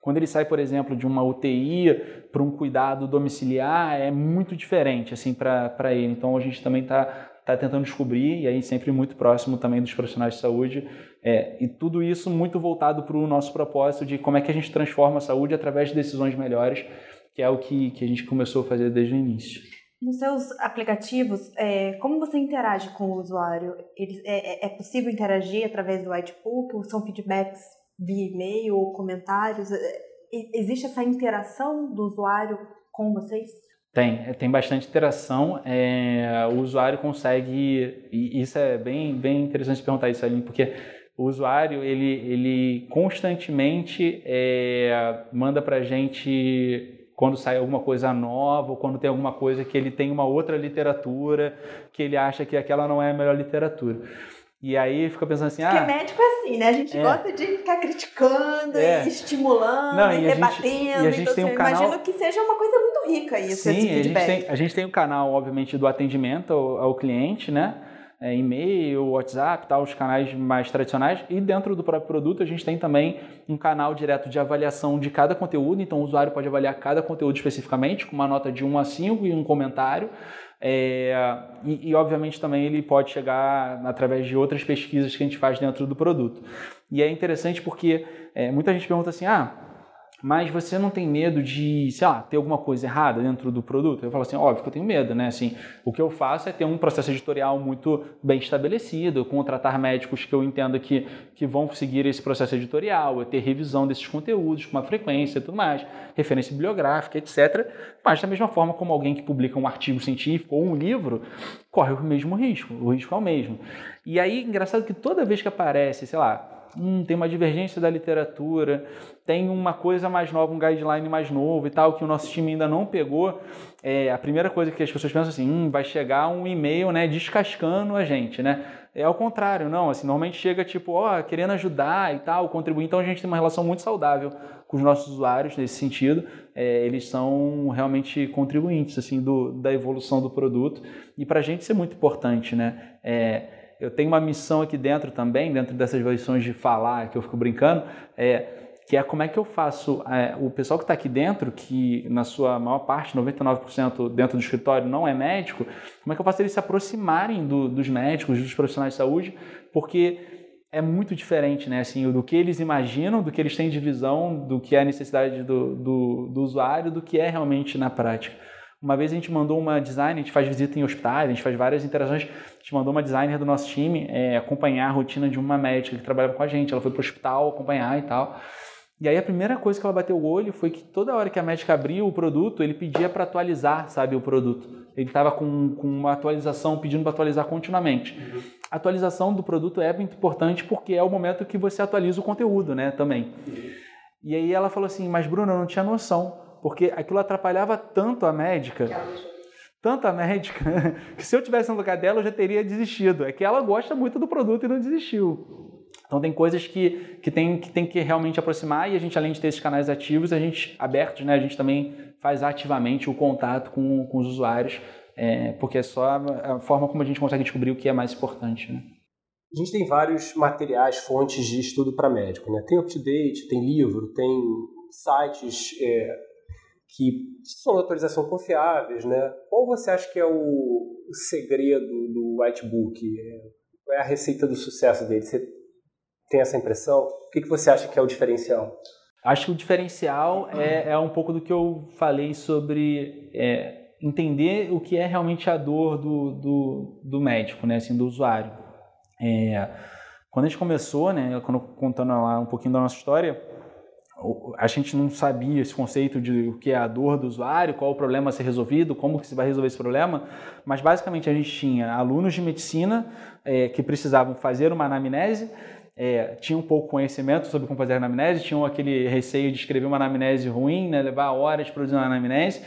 quando 0.01 0.17
ele 0.17 0.27
sai, 0.27 0.45
por 0.45 0.59
exemplo, 0.59 0.95
de 0.95 1.07
uma 1.07 1.23
UTI 1.23 1.93
para 2.31 2.43
um 2.43 2.51
cuidado 2.51 3.07
domiciliar, 3.07 3.99
é 3.99 4.11
muito 4.11 4.55
diferente 4.55 5.13
assim 5.13 5.33
para 5.33 5.93
ele. 5.93 6.11
Então 6.11 6.35
a 6.35 6.39
gente 6.39 6.61
também 6.61 6.81
está 6.81 7.05
tá 7.45 7.55
tentando 7.55 7.83
descobrir, 7.83 8.41
e 8.41 8.47
aí 8.47 8.61
sempre 8.61 8.91
muito 8.91 9.15
próximo 9.15 9.57
também 9.57 9.81
dos 9.81 9.93
profissionais 9.93 10.33
de 10.33 10.41
saúde, 10.41 10.85
é, 11.23 11.57
e 11.63 11.67
tudo 11.67 12.03
isso 12.03 12.29
muito 12.29 12.59
voltado 12.59 13.03
para 13.03 13.15
o 13.15 13.25
nosso 13.25 13.53
propósito 13.53 14.05
de 14.05 14.17
como 14.17 14.35
é 14.35 14.41
que 14.41 14.51
a 14.51 14.53
gente 14.53 14.71
transforma 14.71 15.17
a 15.17 15.21
saúde 15.21 15.53
através 15.53 15.89
de 15.89 15.95
decisões 15.95 16.35
melhores, 16.35 16.85
que 17.33 17.41
é 17.41 17.49
o 17.49 17.57
que, 17.57 17.91
que 17.91 18.03
a 18.03 18.07
gente 18.07 18.23
começou 18.25 18.63
a 18.63 18.65
fazer 18.65 18.89
desde 18.89 19.13
o 19.13 19.17
início. 19.17 19.76
Nos 19.99 20.19
seus 20.19 20.51
aplicativos, 20.59 21.51
é, 21.57 21.93
como 21.93 22.19
você 22.19 22.37
interage 22.37 22.91
com 22.91 23.05
o 23.05 23.19
usuário? 23.19 23.75
Ele, 23.95 24.21
é, 24.25 24.65
é, 24.65 24.65
é 24.67 24.69
possível 24.69 25.11
interagir 25.11 25.65
através 25.65 26.03
do 26.03 26.11
Whitebook? 26.11 26.87
São 26.87 27.03
feedbacks 27.03 27.61
via 27.97 28.27
e-mail 28.27 28.75
ou 28.75 28.93
comentários? 28.93 29.71
É, 29.71 29.77
existe 30.53 30.85
essa 30.85 31.03
interação 31.03 31.91
do 31.95 32.03
usuário 32.03 32.59
com 32.91 33.11
vocês? 33.11 33.49
Tem, 33.91 34.19
é, 34.27 34.33
tem 34.33 34.51
bastante 34.51 34.87
interação. 34.87 35.59
É, 35.65 36.47
o 36.51 36.59
usuário 36.59 36.99
consegue, 36.99 38.07
e 38.11 38.39
isso 38.39 38.59
é 38.59 38.77
bem, 38.77 39.15
bem 39.15 39.45
interessante 39.45 39.81
perguntar 39.81 40.09
isso, 40.11 40.23
Aline, 40.23 40.43
porque 40.43 40.75
o 41.17 41.23
usuário 41.23 41.83
ele, 41.83 42.31
ele 42.31 42.87
constantemente 42.91 44.23
manda 45.33 45.59
para 45.59 45.77
a 45.77 45.81
gente 45.81 46.96
quando 47.17 47.35
sai 47.35 47.57
alguma 47.57 47.79
coisa 47.79 48.13
nova, 48.13 48.69
ou 48.69 48.77
quando 48.77 48.99
tem 48.99 49.09
alguma 49.09 49.33
coisa 49.33 49.65
que 49.65 49.75
ele 49.75 49.89
tem 49.89 50.11
uma 50.11 50.23
outra 50.23 50.55
literatura, 50.55 51.57
que 51.91 52.03
ele 52.03 52.15
acha 52.15 52.45
que 52.45 52.55
aquela 52.55 52.87
não 52.87 53.01
é 53.01 53.09
a 53.09 53.13
melhor 53.13 53.35
literatura. 53.35 54.03
E 54.61 54.77
aí 54.77 55.09
fica 55.09 55.25
pensando 55.25 55.47
assim, 55.47 55.63
Porque 55.63 55.77
ah... 55.77 55.81
Porque 55.81 55.93
médico 55.97 56.21
é 56.21 56.25
assim, 56.25 56.57
né? 56.57 56.67
A 56.67 56.73
gente 56.73 56.95
é. 56.95 57.01
gosta 57.01 57.33
de 57.33 57.45
ficar 57.47 57.77
criticando 57.77 58.77
é. 58.77 59.03
e 59.03 59.07
estimulando 59.07 59.97
não, 59.97 60.13
e, 60.13 60.25
e 60.25 60.27
rebatendo. 60.27 60.67
Gente, 60.67 60.85
e 60.85 60.91
a 60.93 61.11
gente 61.11 61.21
então, 61.21 61.33
tem 61.33 61.43
um 61.43 61.47
assim, 61.47 61.57
canal... 61.57 61.81
imagino 61.81 61.99
que 62.03 62.13
seja 62.13 62.39
uma 62.39 62.55
coisa 62.55 62.77
muito 62.77 63.11
rica 63.11 63.39
isso, 63.39 63.63
Sim, 63.63 63.77
esse 63.77 63.87
feedback. 63.87 64.23
A 64.23 64.27
gente, 64.27 64.41
tem, 64.41 64.51
a 64.51 64.55
gente 64.55 64.75
tem 64.75 64.85
um 64.85 64.91
canal, 64.91 65.33
obviamente, 65.33 65.75
do 65.75 65.87
atendimento 65.87 66.53
ao, 66.53 66.77
ao 66.77 66.95
cliente, 66.95 67.51
né? 67.51 67.81
É, 68.19 68.35
e-mail, 68.35 69.05
WhatsApp, 69.09 69.67
tal, 69.67 69.83
os 69.83 69.93
canais 69.93 70.33
mais 70.33 70.71
tradicionais. 70.71 71.23
E 71.29 71.39
dentro 71.39 71.75
do 71.75 71.83
próprio 71.83 72.07
produto 72.07 72.41
a 72.41 72.45
gente 72.45 72.65
tem 72.65 72.77
também 72.77 73.19
um 73.47 73.55
canal 73.55 73.93
direto 73.93 74.27
de 74.29 74.39
avaliação 74.39 74.99
de 74.99 75.09
cada 75.09 75.35
conteúdo. 75.35 75.81
Então 75.81 75.99
o 75.99 76.03
usuário 76.03 76.31
pode 76.31 76.47
avaliar 76.47 76.75
cada 76.75 77.01
conteúdo 77.01 77.35
especificamente, 77.35 78.05
com 78.05 78.15
uma 78.15 78.27
nota 78.27 78.51
de 78.51 78.65
1 78.65 78.77
a 78.77 78.83
5 78.83 79.25
e 79.25 79.33
um 79.33 79.43
comentário. 79.43 80.09
É, 80.59 81.37
e, 81.63 81.89
e, 81.89 81.95
obviamente 81.95 82.41
também 82.41 82.65
ele 82.65 82.81
pode 82.81 83.11
chegar 83.11 83.79
através 83.85 84.25
de 84.25 84.35
outras 84.35 84.63
pesquisas 84.63 85.15
que 85.15 85.21
a 85.21 85.27
gente 85.27 85.37
faz 85.37 85.59
dentro 85.59 85.85
do 85.85 85.95
produto. 85.95 86.41
E 86.91 87.03
é 87.03 87.11
interessante 87.11 87.61
porque 87.61 88.07
é, 88.33 88.51
muita 88.51 88.73
gente 88.73 88.87
pergunta 88.87 89.11
assim: 89.11 89.25
ah, 89.25 89.51
mas 90.27 90.49
você 90.49 90.77
não 90.77 90.89
tem 90.89 91.07
medo 91.07 91.41
de, 91.41 91.89
sei 91.89 92.05
lá, 92.05 92.21
ter 92.21 92.35
alguma 92.35 92.57
coisa 92.57 92.85
errada 92.85 93.21
dentro 93.21 93.49
do 93.49 93.63
produto? 93.63 94.03
Eu 94.03 94.11
falo 94.11 94.23
assim, 94.23 94.35
óbvio 94.35 94.61
que 94.61 94.67
eu 94.67 94.73
tenho 94.73 94.83
medo, 94.83 95.15
né? 95.15 95.27
Assim, 95.27 95.55
o 95.85 95.93
que 95.93 96.01
eu 96.01 96.09
faço 96.09 96.49
é 96.49 96.51
ter 96.51 96.65
um 96.65 96.77
processo 96.77 97.09
editorial 97.11 97.57
muito 97.57 98.03
bem 98.21 98.37
estabelecido, 98.37 99.23
contratar 99.23 99.79
médicos 99.79 100.25
que 100.25 100.35
eu 100.35 100.43
entendo 100.43 100.77
que, 100.81 101.07
que 101.33 101.47
vão 101.47 101.71
seguir 101.71 102.05
esse 102.05 102.21
processo 102.21 102.55
editorial, 102.55 103.19
eu 103.19 103.25
ter 103.25 103.39
revisão 103.39 103.87
desses 103.87 104.05
conteúdos 104.05 104.65
com 104.65 104.77
uma 104.77 104.83
frequência 104.83 105.39
e 105.39 105.41
tudo 105.41 105.55
mais, 105.55 105.87
referência 106.13 106.51
bibliográfica, 106.51 107.17
etc. 107.17 107.65
Mas 108.03 108.21
da 108.21 108.27
mesma 108.27 108.49
forma 108.49 108.73
como 108.73 108.91
alguém 108.91 109.15
que 109.15 109.21
publica 109.21 109.57
um 109.57 109.65
artigo 109.65 110.01
científico 110.01 110.57
ou 110.57 110.65
um 110.65 110.75
livro, 110.75 111.21
corre 111.71 111.93
o 111.93 112.03
mesmo 112.03 112.35
risco, 112.35 112.73
o 112.73 112.91
risco 112.91 113.15
é 113.15 113.17
o 113.17 113.21
mesmo. 113.21 113.59
E 114.05 114.19
aí, 114.19 114.43
engraçado 114.43 114.83
que 114.83 114.93
toda 114.93 115.23
vez 115.23 115.41
que 115.41 115.47
aparece, 115.47 116.05
sei 116.05 116.19
lá, 116.19 116.56
hum, 116.75 117.03
tem 117.05 117.15
uma 117.15 117.29
divergência 117.29 117.79
da 117.79 117.89
literatura, 117.89 118.85
tem 119.25 119.49
uma 119.49 119.73
coisa 119.73 120.09
mais 120.09 120.31
nova, 120.31 120.53
um 120.53 120.59
guideline 120.59 121.07
mais 121.07 121.29
novo 121.29 121.67
e 121.67 121.69
tal, 121.69 121.93
que 121.93 122.03
o 122.03 122.07
nosso 122.07 122.31
time 122.31 122.53
ainda 122.53 122.67
não 122.67 122.85
pegou, 122.85 123.39
é, 123.83 124.11
a 124.11 124.17
primeira 124.17 124.49
coisa 124.49 124.71
que 124.71 124.81
as 124.81 124.91
pessoas 124.91 125.13
pensam 125.13 125.29
assim, 125.29 125.49
hum, 125.49 125.69
vai 125.69 125.83
chegar 125.83 126.27
um 126.29 126.47
e-mail, 126.47 126.91
né, 126.91 127.07
descascando 127.07 127.95
a 127.95 128.03
gente, 128.03 128.41
né? 128.41 128.65
É 128.95 129.03
ao 129.03 129.13
contrário, 129.13 129.69
não, 129.69 129.91
assim, 129.91 130.07
normalmente 130.07 130.37
chega 130.37 130.65
tipo, 130.65 130.93
ó, 130.93 131.21
querendo 131.21 131.51
ajudar 131.51 132.15
e 132.15 132.19
tal, 132.19 132.49
contribuir, 132.49 132.85
então 132.85 132.97
a 132.97 133.03
gente 133.03 133.21
tem 133.21 133.29
uma 133.29 133.37
relação 133.37 133.63
muito 133.63 133.83
saudável 133.83 134.31
com 134.67 134.75
os 134.75 134.83
nossos 134.83 135.13
usuários 135.13 135.55
nesse 135.55 135.75
sentido, 135.75 136.23
é, 136.55 136.85
eles 136.85 137.07
são 137.07 137.69
realmente 137.69 138.27
contribuintes, 138.27 138.97
assim, 138.97 139.21
do, 139.21 139.51
da 139.51 139.71
evolução 139.71 140.21
do 140.21 140.29
produto, 140.29 140.81
e 141.17 141.25
para 141.25 141.39
a 141.39 141.43
gente 141.43 141.61
isso 141.61 141.71
é 141.71 141.75
muito 141.75 141.95
importante, 141.95 142.55
né? 142.55 142.95
É, 143.03 143.43
eu 143.79 143.91
tenho 143.91 144.07
uma 144.07 144.19
missão 144.19 144.61
aqui 144.61 144.77
dentro 144.77 145.11
também, 145.11 145.53
dentro 145.53 145.75
dessas 145.75 146.01
versões 146.01 146.43
de 146.43 146.53
falar, 146.53 147.09
que 147.09 147.17
eu 147.17 147.21
fico 147.21 147.37
brincando, 147.37 147.83
é, 148.17 148.57
que 148.87 148.95
é 148.95 149.03
como 149.03 149.21
é 149.21 149.27
que 149.27 149.37
eu 149.37 149.43
faço 149.43 150.01
é, 150.09 150.35
o 150.39 150.49
pessoal 150.49 150.77
que 150.77 150.85
está 150.85 150.93
aqui 150.93 151.09
dentro, 151.09 151.51
que 151.51 152.07
na 152.09 152.23
sua 152.23 152.57
maior 152.57 152.79
parte, 152.79 153.17
99% 153.17 154.09
dentro 154.13 154.37
do 154.37 154.41
escritório 154.41 154.87
não 154.87 155.07
é 155.07 155.13
médico, 155.13 155.65
como 156.03 156.13
é 156.13 156.15
que 156.15 156.21
eu 156.21 156.25
faço 156.25 156.41
eles 156.41 156.53
se 156.53 156.59
aproximarem 156.59 157.45
do, 157.45 157.67
dos 157.67 157.89
médicos, 157.89 158.39
dos 158.41 158.53
profissionais 158.53 158.93
de 158.93 158.97
saúde, 158.97 159.35
porque 159.73 160.19
é 160.71 160.81
muito 160.81 161.15
diferente, 161.15 161.69
né? 161.69 161.81
Assim, 161.81 162.09
do 162.11 162.23
que 162.23 162.35
eles 162.35 162.59
imaginam, 162.59 163.21
do 163.21 163.31
que 163.31 163.41
eles 163.41 163.55
têm 163.55 163.69
de 163.69 163.79
visão, 163.79 164.47
do 164.47 164.59
que 164.59 164.75
é 164.75 164.81
a 164.81 164.85
necessidade 164.85 165.43
do, 165.43 165.75
do, 165.75 166.27
do 166.33 166.41
usuário, 166.41 166.91
do 166.91 167.01
que 167.01 167.19
é 167.19 167.29
realmente 167.29 167.77
na 167.77 167.89
prática. 167.89 168.35
Uma 168.81 168.95
vez 168.95 169.11
a 169.11 169.15
gente 169.15 169.31
mandou 169.31 169.59
uma 169.59 169.81
designer, 169.81 170.13
a 170.13 170.23
gente 170.23 170.31
faz 170.31 170.47
visita 170.47 170.77
em 170.77 170.83
hospitais, 170.83 171.25
a 171.25 171.33
gente 171.33 171.41
faz 171.41 171.55
várias 171.55 171.83
interações, 171.83 172.23
a 172.23 172.59
gente 172.59 172.73
mandou 172.73 172.91
uma 172.91 173.01
designer 173.01 173.39
do 173.39 173.45
nosso 173.45 173.67
time 173.67 174.05
é, 174.07 174.37
acompanhar 174.37 174.89
a 174.89 174.91
rotina 174.91 175.27
de 175.27 175.39
uma 175.39 175.57
médica 175.57 175.97
que 175.97 176.03
trabalhava 176.03 176.35
com 176.35 176.43
a 176.43 176.47
gente. 176.47 176.73
Ela 176.73 176.81
foi 176.81 176.91
para 176.91 176.99
o 176.99 177.01
hospital 177.01 177.49
acompanhar 177.49 177.97
e 177.97 178.03
tal. 178.03 178.39
E 179.01 179.09
aí 179.09 179.17
a 179.17 179.21
primeira 179.21 179.57
coisa 179.57 179.79
que 179.79 179.85
ela 179.85 179.93
bateu 179.93 180.15
o 180.15 180.23
olho 180.23 180.53
foi 180.53 180.69
que 180.69 180.83
toda 180.83 181.15
hora 181.15 181.29
que 181.29 181.39
a 181.39 181.43
médica 181.43 181.73
abria 181.73 182.05
o 182.05 182.11
produto, 182.11 182.61
ele 182.61 182.73
pedia 182.73 183.09
para 183.09 183.23
atualizar, 183.23 183.89
sabe, 183.89 184.15
o 184.15 184.21
produto. 184.21 184.67
Ele 184.95 185.07
estava 185.07 185.31
com, 185.31 185.75
com 185.75 185.87
uma 185.87 186.13
atualização, 186.13 186.77
pedindo 186.77 187.03
para 187.03 187.11
atualizar 187.11 187.45
continuamente. 187.45 188.17
Uhum. 188.17 188.41
A 188.69 188.75
atualização 188.75 189.33
do 189.33 189.41
produto 189.41 189.81
é 189.81 189.91
muito 189.91 190.15
importante 190.15 190.63
porque 190.63 190.93
é 190.93 191.01
o 191.01 191.09
momento 191.09 191.45
que 191.45 191.57
você 191.57 191.81
atualiza 191.81 192.19
o 192.19 192.23
conteúdo, 192.23 192.75
né, 192.75 192.91
também. 192.91 193.33
Uhum. 193.47 193.69
E 194.23 194.35
aí 194.35 194.53
ela 194.53 194.69
falou 194.69 194.85
assim, 194.85 195.07
mas 195.07 195.25
Bruno, 195.25 195.51
eu 195.51 195.57
não 195.57 195.65
tinha 195.67 195.83
noção 195.83 196.46
porque 196.61 196.91
aquilo 196.95 197.19
atrapalhava 197.19 197.77
tanto 197.77 198.25
a 198.25 198.33
médica, 198.33 198.89
tanto 199.81 200.07
a 200.07 200.13
médica, 200.13 200.95
que 201.15 201.25
se 201.25 201.35
eu 201.35 201.41
tivesse 201.41 201.69
no 201.69 201.77
lugar 201.77 201.97
dela 201.97 202.19
eu 202.19 202.23
já 202.23 202.31
teria 202.31 202.63
desistido. 202.63 203.25
É 203.25 203.31
que 203.31 203.43
ela 203.43 203.61
gosta 203.61 203.95
muito 203.95 204.19
do 204.19 204.27
produto 204.27 204.65
e 204.65 204.67
não 204.67 204.79
desistiu. 204.79 205.57
Então 206.05 206.21
tem 206.21 206.31
coisas 206.31 206.65
que, 206.65 207.17
que, 207.21 207.29
tem, 207.29 207.59
que 207.59 207.69
tem 207.69 207.85
que 207.85 207.99
realmente 207.99 208.39
aproximar 208.39 208.91
e 208.91 208.95
a 208.95 208.99
gente, 208.99 209.17
além 209.17 209.31
de 209.31 209.41
ter 209.41 209.47
esses 209.47 209.59
canais 209.59 209.89
ativos, 209.89 210.31
a 210.31 210.39
gente 210.39 210.75
abertos, 210.79 211.25
né, 211.25 211.33
a 211.33 211.39
gente 211.39 211.57
também 211.57 211.95
faz 212.21 212.41
ativamente 212.43 213.09
o 213.09 213.13
contato 213.13 213.71
com, 213.71 214.07
com 214.07 214.17
os 214.17 214.27
usuários, 214.27 214.79
é, 215.15 215.51
porque 215.53 215.77
é 215.77 215.83
só 215.83 216.05
a, 216.05 216.55
a, 216.55 216.59
forma 216.59 216.87
como 216.87 217.01
a 217.01 217.05
gente 217.05 217.19
consegue 217.19 217.43
descobrir 217.43 217.71
o 217.71 217.75
que 217.75 217.89
é 217.89 217.93
mais 217.93 218.13
importante. 218.13 218.71
Né? 218.71 218.81
A 219.53 219.59
gente 219.59 219.71
tem 219.71 219.85
vários 219.85 220.33
materiais, 220.35 220.97
fontes 220.99 221.45
de 221.45 221.59
estudo 221.59 221.95
para 221.95 222.09
médico. 222.09 222.51
Né? 222.51 222.63
Tem 222.67 222.77
up-to-date, 222.79 223.47
tem 223.49 223.65
livro, 223.65 224.13
tem 224.13 224.43
sites 224.91 225.71
é, 225.81 226.15
que 226.95 227.11
são 227.43 227.77
atualização 227.77 228.29
confiáveis, 228.29 229.03
né? 229.03 229.33
Qual 229.49 229.65
você 229.65 229.91
acha 229.91 230.11
que 230.11 230.19
é 230.19 230.25
o 230.25 230.97
segredo 231.29 231.85
do 231.85 232.37
Whitebook? 232.39 232.99
Qual 233.83 233.97
é 233.97 234.01
a 234.01 234.05
receita 234.05 234.47
do 234.47 234.55
sucesso 234.55 235.07
dele? 235.07 235.21
Você 235.21 235.45
tem 236.29 236.39
essa 236.39 236.57
impressão? 236.57 236.99
O 236.99 237.29
que 237.31 237.47
você 237.47 237.69
acha 237.69 237.87
que 237.87 237.99
é 237.99 238.01
o 238.01 238.07
diferencial? 238.07 238.79
Acho 239.23 239.47
que 239.47 239.51
o 239.51 239.55
diferencial 239.55 240.49
é, 240.51 240.89
é 240.89 240.97
um 240.97 241.09
pouco 241.09 241.33
do 241.33 241.41
que 241.41 241.51
eu 241.51 241.89
falei 241.97 242.33
sobre 242.33 243.29
é, 243.33 243.87
entender 244.01 244.71
o 244.71 244.79
que 244.79 244.95
é 244.95 245.05
realmente 245.05 245.49
a 245.49 245.57
dor 245.57 245.97
do, 245.97 246.31
do, 246.39 247.01
do 247.03 247.19
médico, 247.19 247.67
né? 247.67 247.75
Assim, 247.75 247.97
do 247.97 248.05
usuário. 248.05 248.51
É, 249.21 249.69
quando 250.29 250.45
a 250.45 250.49
gente 250.49 250.57
começou, 250.57 251.11
né, 251.11 251.41
quando, 251.43 251.59
contando 251.59 252.09
lá 252.09 252.39
um 252.39 252.45
pouquinho 252.45 252.73
da 252.73 252.79
nossa 252.79 252.95
história, 252.95 253.33
a 254.57 254.65
gente 254.65 254.95
não 254.95 255.09
sabia 255.09 255.61
esse 255.61 255.73
conceito 255.73 256.19
de 256.19 256.47
o 256.49 256.57
que 256.57 256.71
é 256.71 256.75
a 256.75 256.87
dor 256.87 257.17
do 257.17 257.27
usuário, 257.27 257.75
qual 257.75 257.91
o 257.91 257.95
problema 257.95 258.29
a 258.29 258.33
ser 258.33 258.43
resolvido, 258.43 258.95
como 258.95 259.19
que 259.19 259.27
se 259.27 259.35
vai 259.35 259.45
resolver 259.45 259.67
esse 259.67 259.77
problema, 259.77 260.23
mas 260.65 260.81
basicamente 260.81 261.29
a 261.29 261.33
gente 261.33 261.51
tinha 261.51 261.93
alunos 261.93 262.33
de 262.33 262.41
medicina 262.41 263.05
é, 263.45 263.69
que 263.69 263.83
precisavam 263.83 264.33
fazer 264.33 264.73
uma 264.73 264.85
anamnese, 264.85 265.51
é, 265.95 266.35
tinham 266.41 266.61
pouco 266.61 266.87
conhecimento 266.87 267.47
sobre 267.47 267.67
como 267.67 267.77
fazer 267.77 267.93
anamnese, 267.93 268.43
tinham 268.43 268.65
aquele 268.65 269.07
receio 269.07 269.51
de 269.51 269.59
escrever 269.59 269.85
uma 269.85 269.97
anamnese 269.97 270.49
ruim, 270.49 270.89
né, 270.89 271.01
levar 271.01 271.31
horas 271.31 271.69
produzindo 271.69 271.99
uma 271.99 272.07
anamnese, 272.07 272.63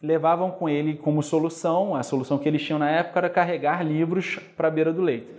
levavam 0.00 0.52
com 0.52 0.68
ele 0.68 0.94
como 0.94 1.22
solução, 1.22 1.96
a 1.96 2.02
solução 2.02 2.38
que 2.38 2.48
eles 2.48 2.62
tinham 2.62 2.78
na 2.78 2.90
época 2.90 3.20
era 3.20 3.30
carregar 3.30 3.84
livros 3.84 4.38
para 4.56 4.68
a 4.68 4.70
beira 4.70 4.92
do 4.92 5.02
leito. 5.02 5.32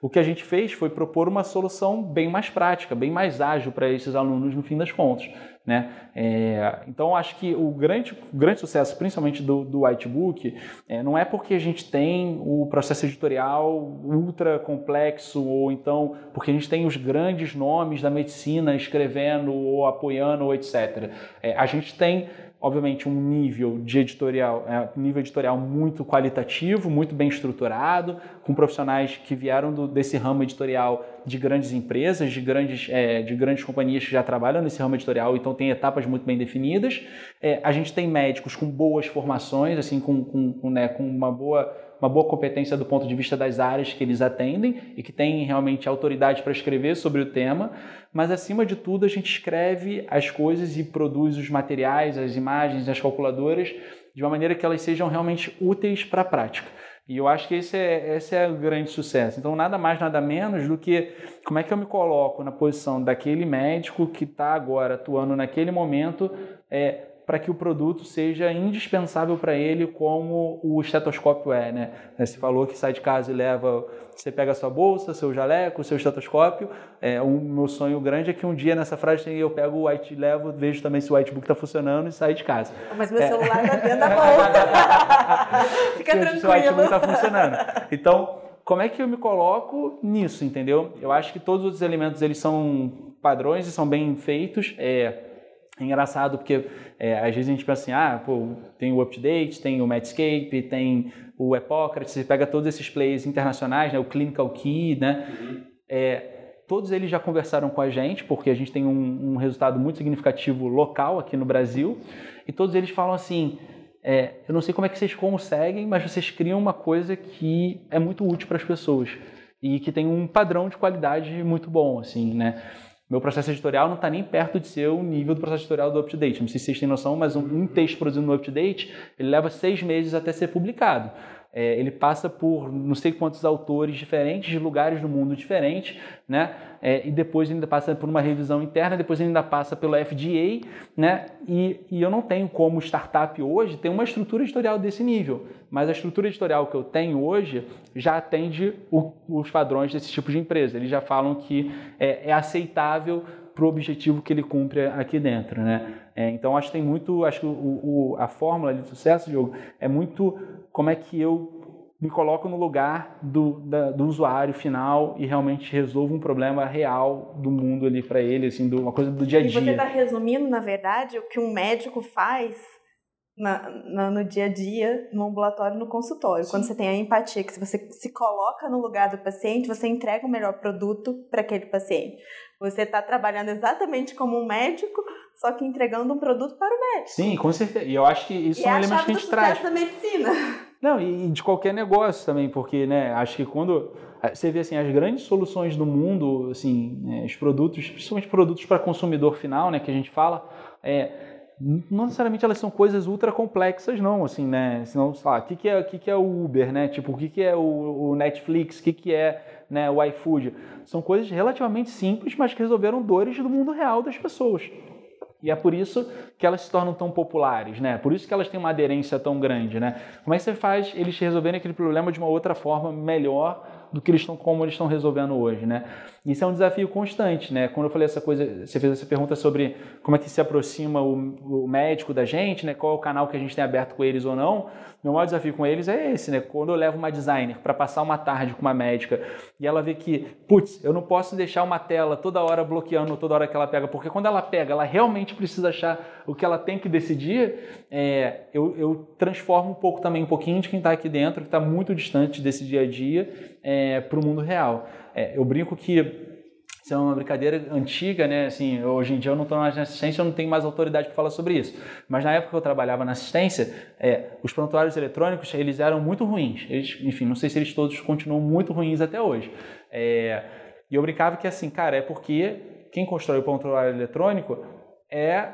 O 0.00 0.08
que 0.08 0.18
a 0.18 0.22
gente 0.22 0.42
fez 0.42 0.72
foi 0.72 0.88
propor 0.88 1.28
uma 1.28 1.44
solução 1.44 2.02
bem 2.02 2.28
mais 2.28 2.48
prática, 2.48 2.94
bem 2.94 3.10
mais 3.10 3.40
ágil 3.40 3.70
para 3.70 3.88
esses 3.90 4.14
alunos 4.14 4.54
no 4.54 4.62
fim 4.62 4.78
das 4.78 4.90
contas. 4.90 5.28
Né? 5.66 5.90
É, 6.16 6.78
então, 6.88 7.14
acho 7.14 7.36
que 7.36 7.54
o 7.54 7.70
grande, 7.70 8.16
o 8.32 8.36
grande 8.36 8.60
sucesso, 8.60 8.96
principalmente 8.96 9.42
do, 9.42 9.62
do 9.62 9.82
Whitebook, 9.82 10.56
é, 10.88 11.02
não 11.02 11.18
é 11.18 11.24
porque 11.24 11.52
a 11.52 11.58
gente 11.58 11.90
tem 11.90 12.40
o 12.40 12.66
processo 12.70 13.04
editorial 13.04 13.70
ultra 14.02 14.58
complexo 14.58 15.46
ou 15.46 15.70
então 15.70 16.16
porque 16.32 16.50
a 16.50 16.54
gente 16.54 16.68
tem 16.68 16.86
os 16.86 16.96
grandes 16.96 17.54
nomes 17.54 18.00
da 18.00 18.08
medicina 18.08 18.74
escrevendo 18.74 19.52
ou 19.52 19.86
apoiando 19.86 20.44
ou 20.46 20.54
etc. 20.54 21.10
É, 21.42 21.54
a 21.54 21.66
gente 21.66 21.94
tem 21.94 22.28
obviamente 22.60 23.08
um 23.08 23.14
nível 23.14 23.80
de 23.82 23.98
editorial, 23.98 24.66
é, 24.68 24.88
nível 24.96 25.20
editorial 25.20 25.56
muito 25.56 26.04
qualitativo, 26.04 26.90
muito 26.90 27.14
bem 27.14 27.28
estruturado, 27.28 28.18
com 28.42 28.54
profissionais 28.54 29.16
que 29.16 29.34
vieram 29.34 29.72
do, 29.72 29.88
desse 29.88 30.16
ramo 30.18 30.42
editorial 30.42 31.06
de 31.24 31.38
grandes 31.38 31.72
empresas, 31.72 32.30
de 32.30 32.40
grandes, 32.40 32.88
é, 32.90 33.22
de 33.22 33.34
grandes 33.34 33.64
companhias 33.64 34.04
que 34.04 34.10
já 34.10 34.22
trabalham 34.22 34.60
nesse 34.60 34.80
ramo 34.80 34.94
editorial, 34.94 35.36
então 35.36 35.54
tem 35.54 35.70
etapas 35.70 36.04
muito 36.04 36.26
bem 36.26 36.36
definidas. 36.36 37.02
É, 37.40 37.60
a 37.62 37.72
gente 37.72 37.92
tem 37.94 38.06
médicos 38.06 38.54
com 38.54 38.66
boas 38.66 39.06
formações, 39.06 39.78
assim, 39.78 39.98
com, 39.98 40.22
com, 40.22 40.52
com, 40.52 40.70
né, 40.70 40.88
com 40.88 41.02
uma 41.02 41.32
boa 41.32 41.89
uma 42.00 42.08
boa 42.08 42.26
competência 42.28 42.76
do 42.76 42.84
ponto 42.84 43.06
de 43.06 43.14
vista 43.14 43.36
das 43.36 43.60
áreas 43.60 43.92
que 43.92 44.02
eles 44.02 44.22
atendem 44.22 44.94
e 44.96 45.02
que 45.02 45.12
têm 45.12 45.44
realmente 45.44 45.88
autoridade 45.88 46.42
para 46.42 46.52
escrever 46.52 46.96
sobre 46.96 47.20
o 47.20 47.32
tema, 47.32 47.72
mas 48.12 48.30
acima 48.30 48.64
de 48.64 48.74
tudo 48.74 49.04
a 49.04 49.08
gente 49.08 49.30
escreve 49.30 50.06
as 50.08 50.30
coisas 50.30 50.76
e 50.76 50.84
produz 50.84 51.36
os 51.36 51.50
materiais, 51.50 52.16
as 52.16 52.36
imagens, 52.36 52.88
as 52.88 53.00
calculadoras 53.00 53.72
de 54.14 54.22
uma 54.22 54.30
maneira 54.30 54.54
que 54.54 54.64
elas 54.64 54.82
sejam 54.82 55.08
realmente 55.08 55.56
úteis 55.60 56.04
para 56.04 56.22
a 56.22 56.24
prática. 56.24 56.68
E 57.10 57.16
eu 57.16 57.26
acho 57.26 57.48
que 57.48 57.56
esse 57.56 57.76
é, 57.76 58.16
esse 58.16 58.36
é 58.36 58.48
o 58.48 58.54
grande 58.54 58.90
sucesso. 58.90 59.40
Então, 59.40 59.56
nada 59.56 59.76
mais, 59.76 59.98
nada 59.98 60.20
menos 60.20 60.68
do 60.68 60.78
que 60.78 61.12
como 61.44 61.58
é 61.58 61.62
que 61.64 61.72
eu 61.72 61.76
me 61.76 61.86
coloco 61.86 62.44
na 62.44 62.52
posição 62.52 63.02
daquele 63.02 63.44
médico 63.44 64.06
que 64.06 64.22
está 64.22 64.54
agora 64.54 64.94
atuando 64.94 65.34
naquele 65.34 65.72
momento 65.72 66.30
é, 66.70 67.09
para 67.30 67.38
que 67.38 67.48
o 67.48 67.54
produto 67.54 68.02
seja 68.02 68.52
indispensável 68.52 69.36
para 69.36 69.54
ele, 69.54 69.86
como 69.86 70.58
o 70.64 70.80
estetoscópio 70.80 71.52
é, 71.52 71.70
né? 71.70 71.90
Você 72.18 72.36
falou 72.36 72.66
que 72.66 72.76
sai 72.76 72.92
de 72.92 73.00
casa 73.00 73.30
e 73.30 73.34
leva, 73.36 73.86
você 74.16 74.32
pega 74.32 74.50
a 74.50 74.54
sua 74.54 74.68
bolsa, 74.68 75.14
seu 75.14 75.32
jaleco, 75.32 75.84
seu 75.84 75.96
estetoscópio. 75.96 76.68
É, 77.00 77.22
o 77.22 77.28
meu 77.28 77.68
sonho 77.68 78.00
grande 78.00 78.30
é 78.30 78.32
que 78.32 78.44
um 78.44 78.52
dia 78.52 78.74
nessa 78.74 78.96
frase 78.96 79.32
eu 79.32 79.48
pego 79.48 79.76
o 79.76 79.88
white, 79.88 80.12
levo, 80.12 80.50
vejo 80.50 80.82
também 80.82 81.00
se 81.00 81.12
o 81.12 81.14
whitebook 81.14 81.44
está 81.44 81.54
funcionando 81.54 82.08
e 82.08 82.12
saio 82.12 82.34
de 82.34 82.42
casa. 82.42 82.72
Mas 82.96 83.12
meu 83.12 83.22
é. 83.22 83.28
celular 83.28 83.64
está 83.64 83.76
dentro 83.76 84.00
da 84.00 84.08
bolsa. 84.10 85.68
Fica 85.98 86.18
tranquilo. 86.18 86.48
O 86.48 86.52
whitebook 86.52 86.82
está 86.82 86.98
funcionando. 86.98 87.56
Então, 87.92 88.38
como 88.64 88.82
é 88.82 88.88
que 88.88 89.00
eu 89.00 89.06
me 89.06 89.16
coloco 89.16 90.00
nisso, 90.02 90.44
entendeu? 90.44 90.94
Eu 91.00 91.12
acho 91.12 91.32
que 91.32 91.38
todos 91.38 91.64
os 91.64 91.80
elementos 91.80 92.22
eles 92.22 92.38
são 92.38 92.90
padrões 93.22 93.68
e 93.68 93.70
são 93.70 93.86
bem 93.86 94.16
feitos. 94.16 94.74
É, 94.76 95.29
é 95.82 95.86
engraçado 95.86 96.38
porque 96.38 96.66
é, 96.98 97.18
às 97.18 97.34
vezes 97.34 97.48
a 97.48 97.52
gente 97.52 97.64
pensa 97.64 97.82
assim, 97.82 97.92
ah, 97.92 98.20
pô, 98.24 98.48
tem 98.78 98.92
o 98.92 99.00
UpToDate, 99.00 99.60
tem 99.60 99.80
o 99.80 99.86
Medscape, 99.86 100.62
tem 100.68 101.12
o 101.38 101.56
Epocrates, 101.56 102.12
você 102.12 102.24
pega 102.24 102.46
todos 102.46 102.66
esses 102.66 102.88
players 102.88 103.26
internacionais, 103.26 103.92
né, 103.92 103.98
o 103.98 104.04
Clinical 104.04 104.50
Key, 104.50 104.96
né, 105.00 105.26
uhum. 105.40 105.60
é, 105.88 106.16
todos 106.68 106.92
eles 106.92 107.10
já 107.10 107.18
conversaram 107.18 107.70
com 107.70 107.80
a 107.80 107.90
gente, 107.90 108.22
porque 108.24 108.50
a 108.50 108.54
gente 108.54 108.70
tem 108.70 108.84
um, 108.84 109.32
um, 109.32 109.36
resultado 109.36 109.78
muito 109.78 109.98
significativo 109.98 110.68
local 110.68 111.18
aqui 111.18 111.36
no 111.36 111.44
Brasil, 111.44 111.98
e 112.46 112.52
todos 112.52 112.74
eles 112.74 112.90
falam 112.90 113.14
assim, 113.14 113.58
é, 114.02 114.34
eu 114.48 114.54
não 114.54 114.60
sei 114.60 114.72
como 114.72 114.86
é 114.86 114.88
que 114.88 114.98
vocês 114.98 115.14
conseguem, 115.14 115.86
mas 115.86 116.02
vocês 116.02 116.30
criam 116.30 116.58
uma 116.58 116.72
coisa 116.72 117.16
que 117.16 117.80
é 117.90 117.98
muito 117.98 118.26
útil 118.26 118.46
para 118.46 118.56
as 118.56 118.64
pessoas 118.64 119.10
e 119.62 119.78
que 119.78 119.92
tem 119.92 120.06
um 120.06 120.26
padrão 120.26 120.68
de 120.68 120.76
qualidade 120.76 121.30
muito 121.44 121.68
bom, 121.68 121.98
assim, 121.98 122.34
né? 122.34 122.62
Meu 123.10 123.20
processo 123.20 123.50
editorial 123.50 123.88
não 123.88 123.96
está 123.96 124.08
nem 124.08 124.22
perto 124.22 124.60
de 124.60 124.68
ser 124.68 124.88
o 124.88 125.02
nível 125.02 125.34
do 125.34 125.40
processo 125.40 125.64
editorial 125.64 125.90
do 125.90 125.98
UpToDate. 125.98 126.40
Não 126.40 126.46
sei 126.46 126.60
se 126.60 126.66
vocês 126.66 126.78
têm 126.78 126.88
noção, 126.88 127.16
mas 127.16 127.34
um, 127.34 127.66
texto 127.66 127.98
produzido 127.98 128.24
no 128.24 128.32
UpToDate, 128.32 128.94
ele 129.18 129.28
leva 129.28 129.50
seis 129.50 129.82
meses 129.82 130.14
até 130.14 130.30
ser 130.30 130.46
publicado. 130.46 131.10
É, 131.52 131.76
ele 131.80 131.90
passa 131.90 132.30
por 132.30 132.72
não 132.72 132.94
sei 132.94 133.10
quantos 133.10 133.44
autores 133.44 133.96
diferentes, 133.96 134.48
de 134.48 134.60
lugares 134.60 135.00
do 135.00 135.08
mundo 135.08 135.34
diferentes, 135.34 135.98
né? 136.28 136.54
É, 136.80 137.04
e 137.04 137.10
depois 137.10 137.50
ainda 137.50 137.66
passa 137.66 137.92
por 137.96 138.08
uma 138.08 138.20
revisão 138.20 138.62
interna, 138.62 138.96
depois 138.96 139.20
ainda 139.20 139.42
passa 139.42 139.74
pelo 139.74 139.96
FDA, 139.96 140.64
né? 140.96 141.26
E, 141.48 141.80
e, 141.90 142.00
eu 142.00 142.08
não 142.08 142.22
tenho 142.22 142.48
como 142.48 142.78
startup 142.78 143.42
hoje 143.42 143.76
ter 143.76 143.88
uma 143.88 144.04
estrutura 144.04 144.44
editorial 144.44 144.78
desse 144.78 145.02
nível, 145.02 145.48
mas 145.70 145.88
a 145.88 145.92
estrutura 145.92 146.28
editorial 146.28 146.66
que 146.66 146.74
eu 146.74 146.82
tenho 146.82 147.22
hoje 147.22 147.66
já 147.94 148.16
atende 148.16 148.74
o, 148.90 149.12
os 149.28 149.50
padrões 149.50 149.92
desse 149.92 150.10
tipo 150.10 150.30
de 150.30 150.38
empresa. 150.38 150.76
Eles 150.76 150.90
já 150.90 151.00
falam 151.00 151.36
que 151.36 151.70
é, 151.98 152.30
é 152.30 152.32
aceitável 152.32 153.24
para 153.54 153.64
o 153.64 153.68
objetivo 153.68 154.22
que 154.22 154.32
ele 154.32 154.42
cumpre 154.42 154.86
aqui 154.86 155.18
dentro, 155.18 155.60
né? 155.60 155.94
É, 156.16 156.28
então 156.30 156.56
acho 156.56 156.68
que 156.68 156.72
tem 156.72 156.82
muito, 156.82 157.24
acho 157.24 157.40
que 157.40 157.46
o, 157.46 157.50
o, 157.50 158.16
a 158.18 158.26
fórmula 158.26 158.74
de 158.74 158.86
sucesso, 158.86 159.30
Diogo, 159.30 159.54
é 159.78 159.86
muito 159.86 160.38
como 160.72 160.90
é 160.90 160.96
que 160.96 161.20
eu 161.20 161.60
me 162.00 162.08
coloco 162.08 162.48
no 162.48 162.56
lugar 162.56 163.18
do, 163.20 163.60
da, 163.60 163.90
do 163.90 164.06
usuário 164.06 164.54
final 164.54 165.14
e 165.18 165.26
realmente 165.26 165.70
resolvo 165.70 166.14
um 166.14 166.18
problema 166.18 166.64
real 166.64 167.34
do 167.38 167.50
mundo 167.50 167.86
ali 167.86 168.02
para 168.02 168.22
ele, 168.22 168.46
assim, 168.46 168.68
do, 168.68 168.80
uma 168.80 168.92
coisa 168.92 169.10
do 169.10 169.26
dia 169.26 169.40
a 169.40 169.42
dia. 169.42 169.50
E 169.50 169.64
você 169.64 169.70
está 169.72 169.84
resumindo, 169.84 170.48
na 170.48 170.60
verdade, 170.60 171.18
o 171.18 171.28
que 171.28 171.38
um 171.38 171.52
médico 171.52 172.00
faz 172.00 172.79
na, 173.40 173.70
na, 173.86 174.10
no 174.10 174.22
dia 174.22 174.44
a 174.44 174.48
dia, 174.48 175.08
no 175.14 175.28
ambulatório, 175.28 175.78
no 175.78 175.86
consultório. 175.86 176.44
Sim. 176.44 176.50
Quando 176.50 176.64
você 176.64 176.74
tem 176.74 176.88
a 176.88 176.94
empatia, 176.94 177.42
que 177.42 177.52
se 177.52 177.58
você 177.58 177.78
se 177.90 178.12
coloca 178.12 178.68
no 178.68 178.78
lugar 178.78 179.08
do 179.08 179.16
paciente, 179.16 179.66
você 179.66 179.88
entrega 179.88 180.26
o 180.26 180.30
melhor 180.30 180.60
produto 180.60 181.14
para 181.30 181.40
aquele 181.40 181.66
paciente. 181.66 182.22
Você 182.60 182.82
está 182.82 183.00
trabalhando 183.00 183.48
exatamente 183.48 184.14
como 184.14 184.38
um 184.38 184.46
médico, 184.46 185.02
só 185.34 185.52
que 185.52 185.64
entregando 185.64 186.12
um 186.12 186.18
produto 186.18 186.56
para 186.58 186.68
o 186.68 186.80
médico. 186.80 187.16
Sim, 187.16 187.34
com 187.36 187.50
certeza. 187.50 187.86
E 187.86 187.94
eu 187.94 188.04
acho 188.04 188.26
que 188.26 188.34
isso 188.34 188.60
e 188.60 188.64
é 188.66 188.74
um 188.74 188.76
elemento 188.76 189.04
que 189.06 189.10
a 189.10 189.14
gente 189.14 189.30
traz. 189.30 189.62
da 189.62 189.70
medicina. 189.70 190.28
Não, 190.82 191.00
e 191.00 191.30
de 191.30 191.42
qualquer 191.42 191.72
negócio 191.72 192.24
também, 192.24 192.48
porque, 192.48 192.86
né, 192.86 193.12
acho 193.14 193.36
que 193.36 193.44
quando 193.44 193.92
você 194.22 194.50
vê 194.50 194.60
assim 194.60 194.76
as 194.76 194.90
grandes 194.92 195.24
soluções 195.24 195.76
do 195.76 195.84
mundo, 195.84 196.48
assim, 196.50 196.98
né, 197.02 197.24
os 197.24 197.36
produtos, 197.36 197.88
principalmente 197.88 198.28
produtos 198.28 198.64
para 198.66 198.78
consumidor 198.78 199.36
final, 199.36 199.70
né, 199.70 199.78
que 199.78 199.90
a 199.90 199.94
gente 199.94 200.10
fala, 200.10 200.48
é, 200.82 201.39
não 201.60 202.04
necessariamente 202.04 202.42
elas 202.42 202.56
são 202.56 202.70
coisas 202.70 203.06
ultra 203.06 203.30
complexas, 203.30 204.00
não, 204.00 204.24
assim, 204.24 204.46
né? 204.46 204.82
Senão, 204.86 205.12
sei 205.12 205.30
lá, 205.30 205.38
o 205.38 205.42
que, 205.42 205.56
que, 205.56 205.68
é, 205.68 205.82
que, 205.82 205.98
que 205.98 206.10
é 206.10 206.16
o 206.16 206.44
Uber, 206.44 206.72
né? 206.72 206.88
Tipo, 206.88 207.12
o 207.12 207.16
que, 207.16 207.28
que 207.28 207.42
é 207.42 207.54
o, 207.54 208.10
o 208.10 208.16
Netflix, 208.16 208.80
o 208.80 208.82
que, 208.82 208.92
que 208.94 209.12
é 209.12 209.64
né, 209.68 209.90
o 209.90 210.02
iFood? 210.02 210.54
São 210.86 211.02
coisas 211.02 211.30
relativamente 211.30 211.90
simples, 211.90 212.34
mas 212.34 212.54
que 212.54 212.62
resolveram 212.62 213.02
dores 213.02 213.36
do 213.36 213.48
mundo 213.48 213.72
real 213.72 214.02
das 214.02 214.16
pessoas. 214.16 214.70
E 215.42 215.50
é 215.50 215.56
por 215.56 215.74
isso 215.74 216.10
que 216.38 216.46
elas 216.46 216.62
se 216.62 216.70
tornam 216.70 216.94
tão 216.94 217.10
populares, 217.10 217.78
né? 217.78 217.98
Por 217.98 218.12
isso 218.12 218.26
que 218.26 218.32
elas 218.32 218.48
têm 218.48 218.58
uma 218.58 218.70
aderência 218.70 219.18
tão 219.18 219.38
grande, 219.38 219.78
né? 219.78 220.00
Como 220.24 220.34
é 220.34 220.38
que 220.38 220.42
você 220.42 220.54
faz 220.54 220.92
eles 220.94 221.18
resolverem 221.18 221.58
aquele 221.58 221.74
problema 221.74 222.10
de 222.10 222.18
uma 222.18 222.28
outra 222.28 222.54
forma 222.54 222.90
melhor 222.92 223.66
do 223.92 224.00
que 224.00 224.10
eles 224.10 224.20
estão, 224.20 224.36
como 224.36 224.64
eles 224.64 224.74
estão 224.74 224.86
resolvendo 224.86 225.34
hoje, 225.34 225.66
né? 225.66 225.84
Isso 226.24 226.44
é 226.44 226.46
um 226.46 226.52
desafio 226.52 226.88
constante, 226.88 227.52
né? 227.52 227.68
Quando 227.68 227.86
eu 227.86 227.90
falei 227.90 228.04
essa 228.04 228.20
coisa, 228.20 228.66
você 228.66 228.78
fez 228.78 228.92
essa 228.92 229.06
pergunta 229.06 229.34
sobre 229.34 229.76
como 230.02 230.16
é 230.16 230.18
que 230.18 230.28
se 230.28 230.40
aproxima 230.40 231.00
o, 231.00 231.64
o 231.64 231.68
médico 231.68 232.12
da 232.12 232.24
gente, 232.24 232.66
né? 232.66 232.74
Qual 232.74 232.92
é 232.92 232.96
o 232.96 233.00
canal 233.00 233.28
que 233.28 233.36
a 233.36 233.40
gente 233.40 233.54
tem 233.54 233.64
aberto 233.64 233.94
com 233.94 234.04
eles 234.04 234.24
ou 234.24 234.36
não? 234.36 234.66
Meu 235.02 235.14
maior 235.14 235.24
desafio 235.24 235.54
com 235.54 235.64
eles 235.64 235.88
é 235.88 236.12
esse, 236.12 236.30
né? 236.30 236.40
Quando 236.40 236.68
eu 236.68 236.74
levo 236.74 236.98
uma 236.98 237.10
designer 237.10 237.56
para 237.58 237.72
passar 237.72 238.02
uma 238.02 238.18
tarde 238.18 238.52
com 238.52 238.60
uma 238.60 238.74
médica 238.74 239.18
e 239.58 239.66
ela 239.66 239.80
vê 239.80 239.94
que, 239.94 240.26
putz, 240.46 240.84
eu 240.84 240.92
não 240.92 241.00
posso 241.00 241.34
deixar 241.34 241.62
uma 241.62 241.78
tela 241.78 242.18
toda 242.18 242.42
hora 242.42 242.62
bloqueando 242.62 243.16
toda 243.16 243.32
hora 243.32 243.46
que 243.46 243.56
ela 243.56 243.66
pega, 243.66 243.88
porque 243.88 244.10
quando 244.10 244.26
ela 244.26 244.42
pega, 244.42 244.72
ela 244.72 244.84
realmente 244.84 245.34
precisa 245.34 245.70
achar 245.70 246.22
o 246.26 246.34
que 246.34 246.44
ela 246.44 246.58
tem 246.58 246.78
que 246.78 246.86
decidir, 246.86 247.84
é, 247.90 248.42
eu, 248.52 248.76
eu, 248.76 249.08
transformo 249.16 249.70
um 249.70 249.74
pouco 249.74 250.02
também, 250.02 250.22
um 250.22 250.26
pouquinho 250.26 250.60
de 250.60 250.68
quem 250.68 250.78
está 250.78 250.92
aqui 250.92 251.08
dentro, 251.08 251.40
que 251.40 251.48
está 251.48 251.58
muito 251.58 251.94
distante 251.94 252.42
desse 252.42 252.62
dia 252.62 252.82
a 252.82 252.86
dia, 252.86 253.56
é, 253.62 254.02
para 254.02 254.20
o 254.20 254.24
mundo 254.24 254.42
real. 254.42 254.86
É, 255.14 255.36
eu 255.36 255.44
brinco 255.46 255.74
que 255.74 256.29
isso 256.82 256.94
é 256.94 256.96
uma 256.96 257.14
brincadeira 257.14 257.62
antiga, 257.70 258.26
né? 258.26 258.46
Assim, 258.46 258.82
hoje 258.82 259.14
em 259.14 259.18
dia 259.18 259.32
eu 259.32 259.36
não 259.36 259.42
estou 259.42 259.58
mais 259.58 259.76
na 259.76 259.82
assistência, 259.82 260.22
eu 260.22 260.24
não 260.24 260.32
tenho 260.32 260.48
mais 260.48 260.64
autoridade 260.64 261.08
para 261.08 261.14
falar 261.14 261.30
sobre 261.30 261.54
isso. 261.54 261.78
Mas 262.08 262.24
na 262.24 262.32
época 262.32 262.50
que 262.50 262.56
eu 262.56 262.60
trabalhava 262.60 263.04
na 263.04 263.12
assistência, 263.12 263.72
é, 263.98 264.30
os 264.42 264.52
prontuários 264.52 264.96
eletrônicos 264.96 265.52
eles 265.52 265.78
eram 265.78 266.00
muito 266.00 266.24
ruins. 266.24 266.66
Eles, 266.70 266.98
enfim, 267.02 267.26
não 267.26 267.34
sei 267.34 267.50
se 267.50 267.58
eles 267.58 267.74
todos 267.74 268.00
continuam 268.00 268.40
muito 268.40 268.72
ruins 268.72 269.00
até 269.00 269.20
hoje. 269.20 269.52
É, 269.92 270.42
e 270.90 270.94
eu 270.94 271.02
brincava 271.02 271.36
que 271.36 271.46
assim, 271.46 271.68
cara, 271.68 271.96
é 271.96 272.02
porque 272.02 272.88
quem 272.90 273.04
constrói 273.04 273.38
o 273.38 273.42
prontuário 273.42 273.94
eletrônico 273.94 274.64
é 275.10 275.48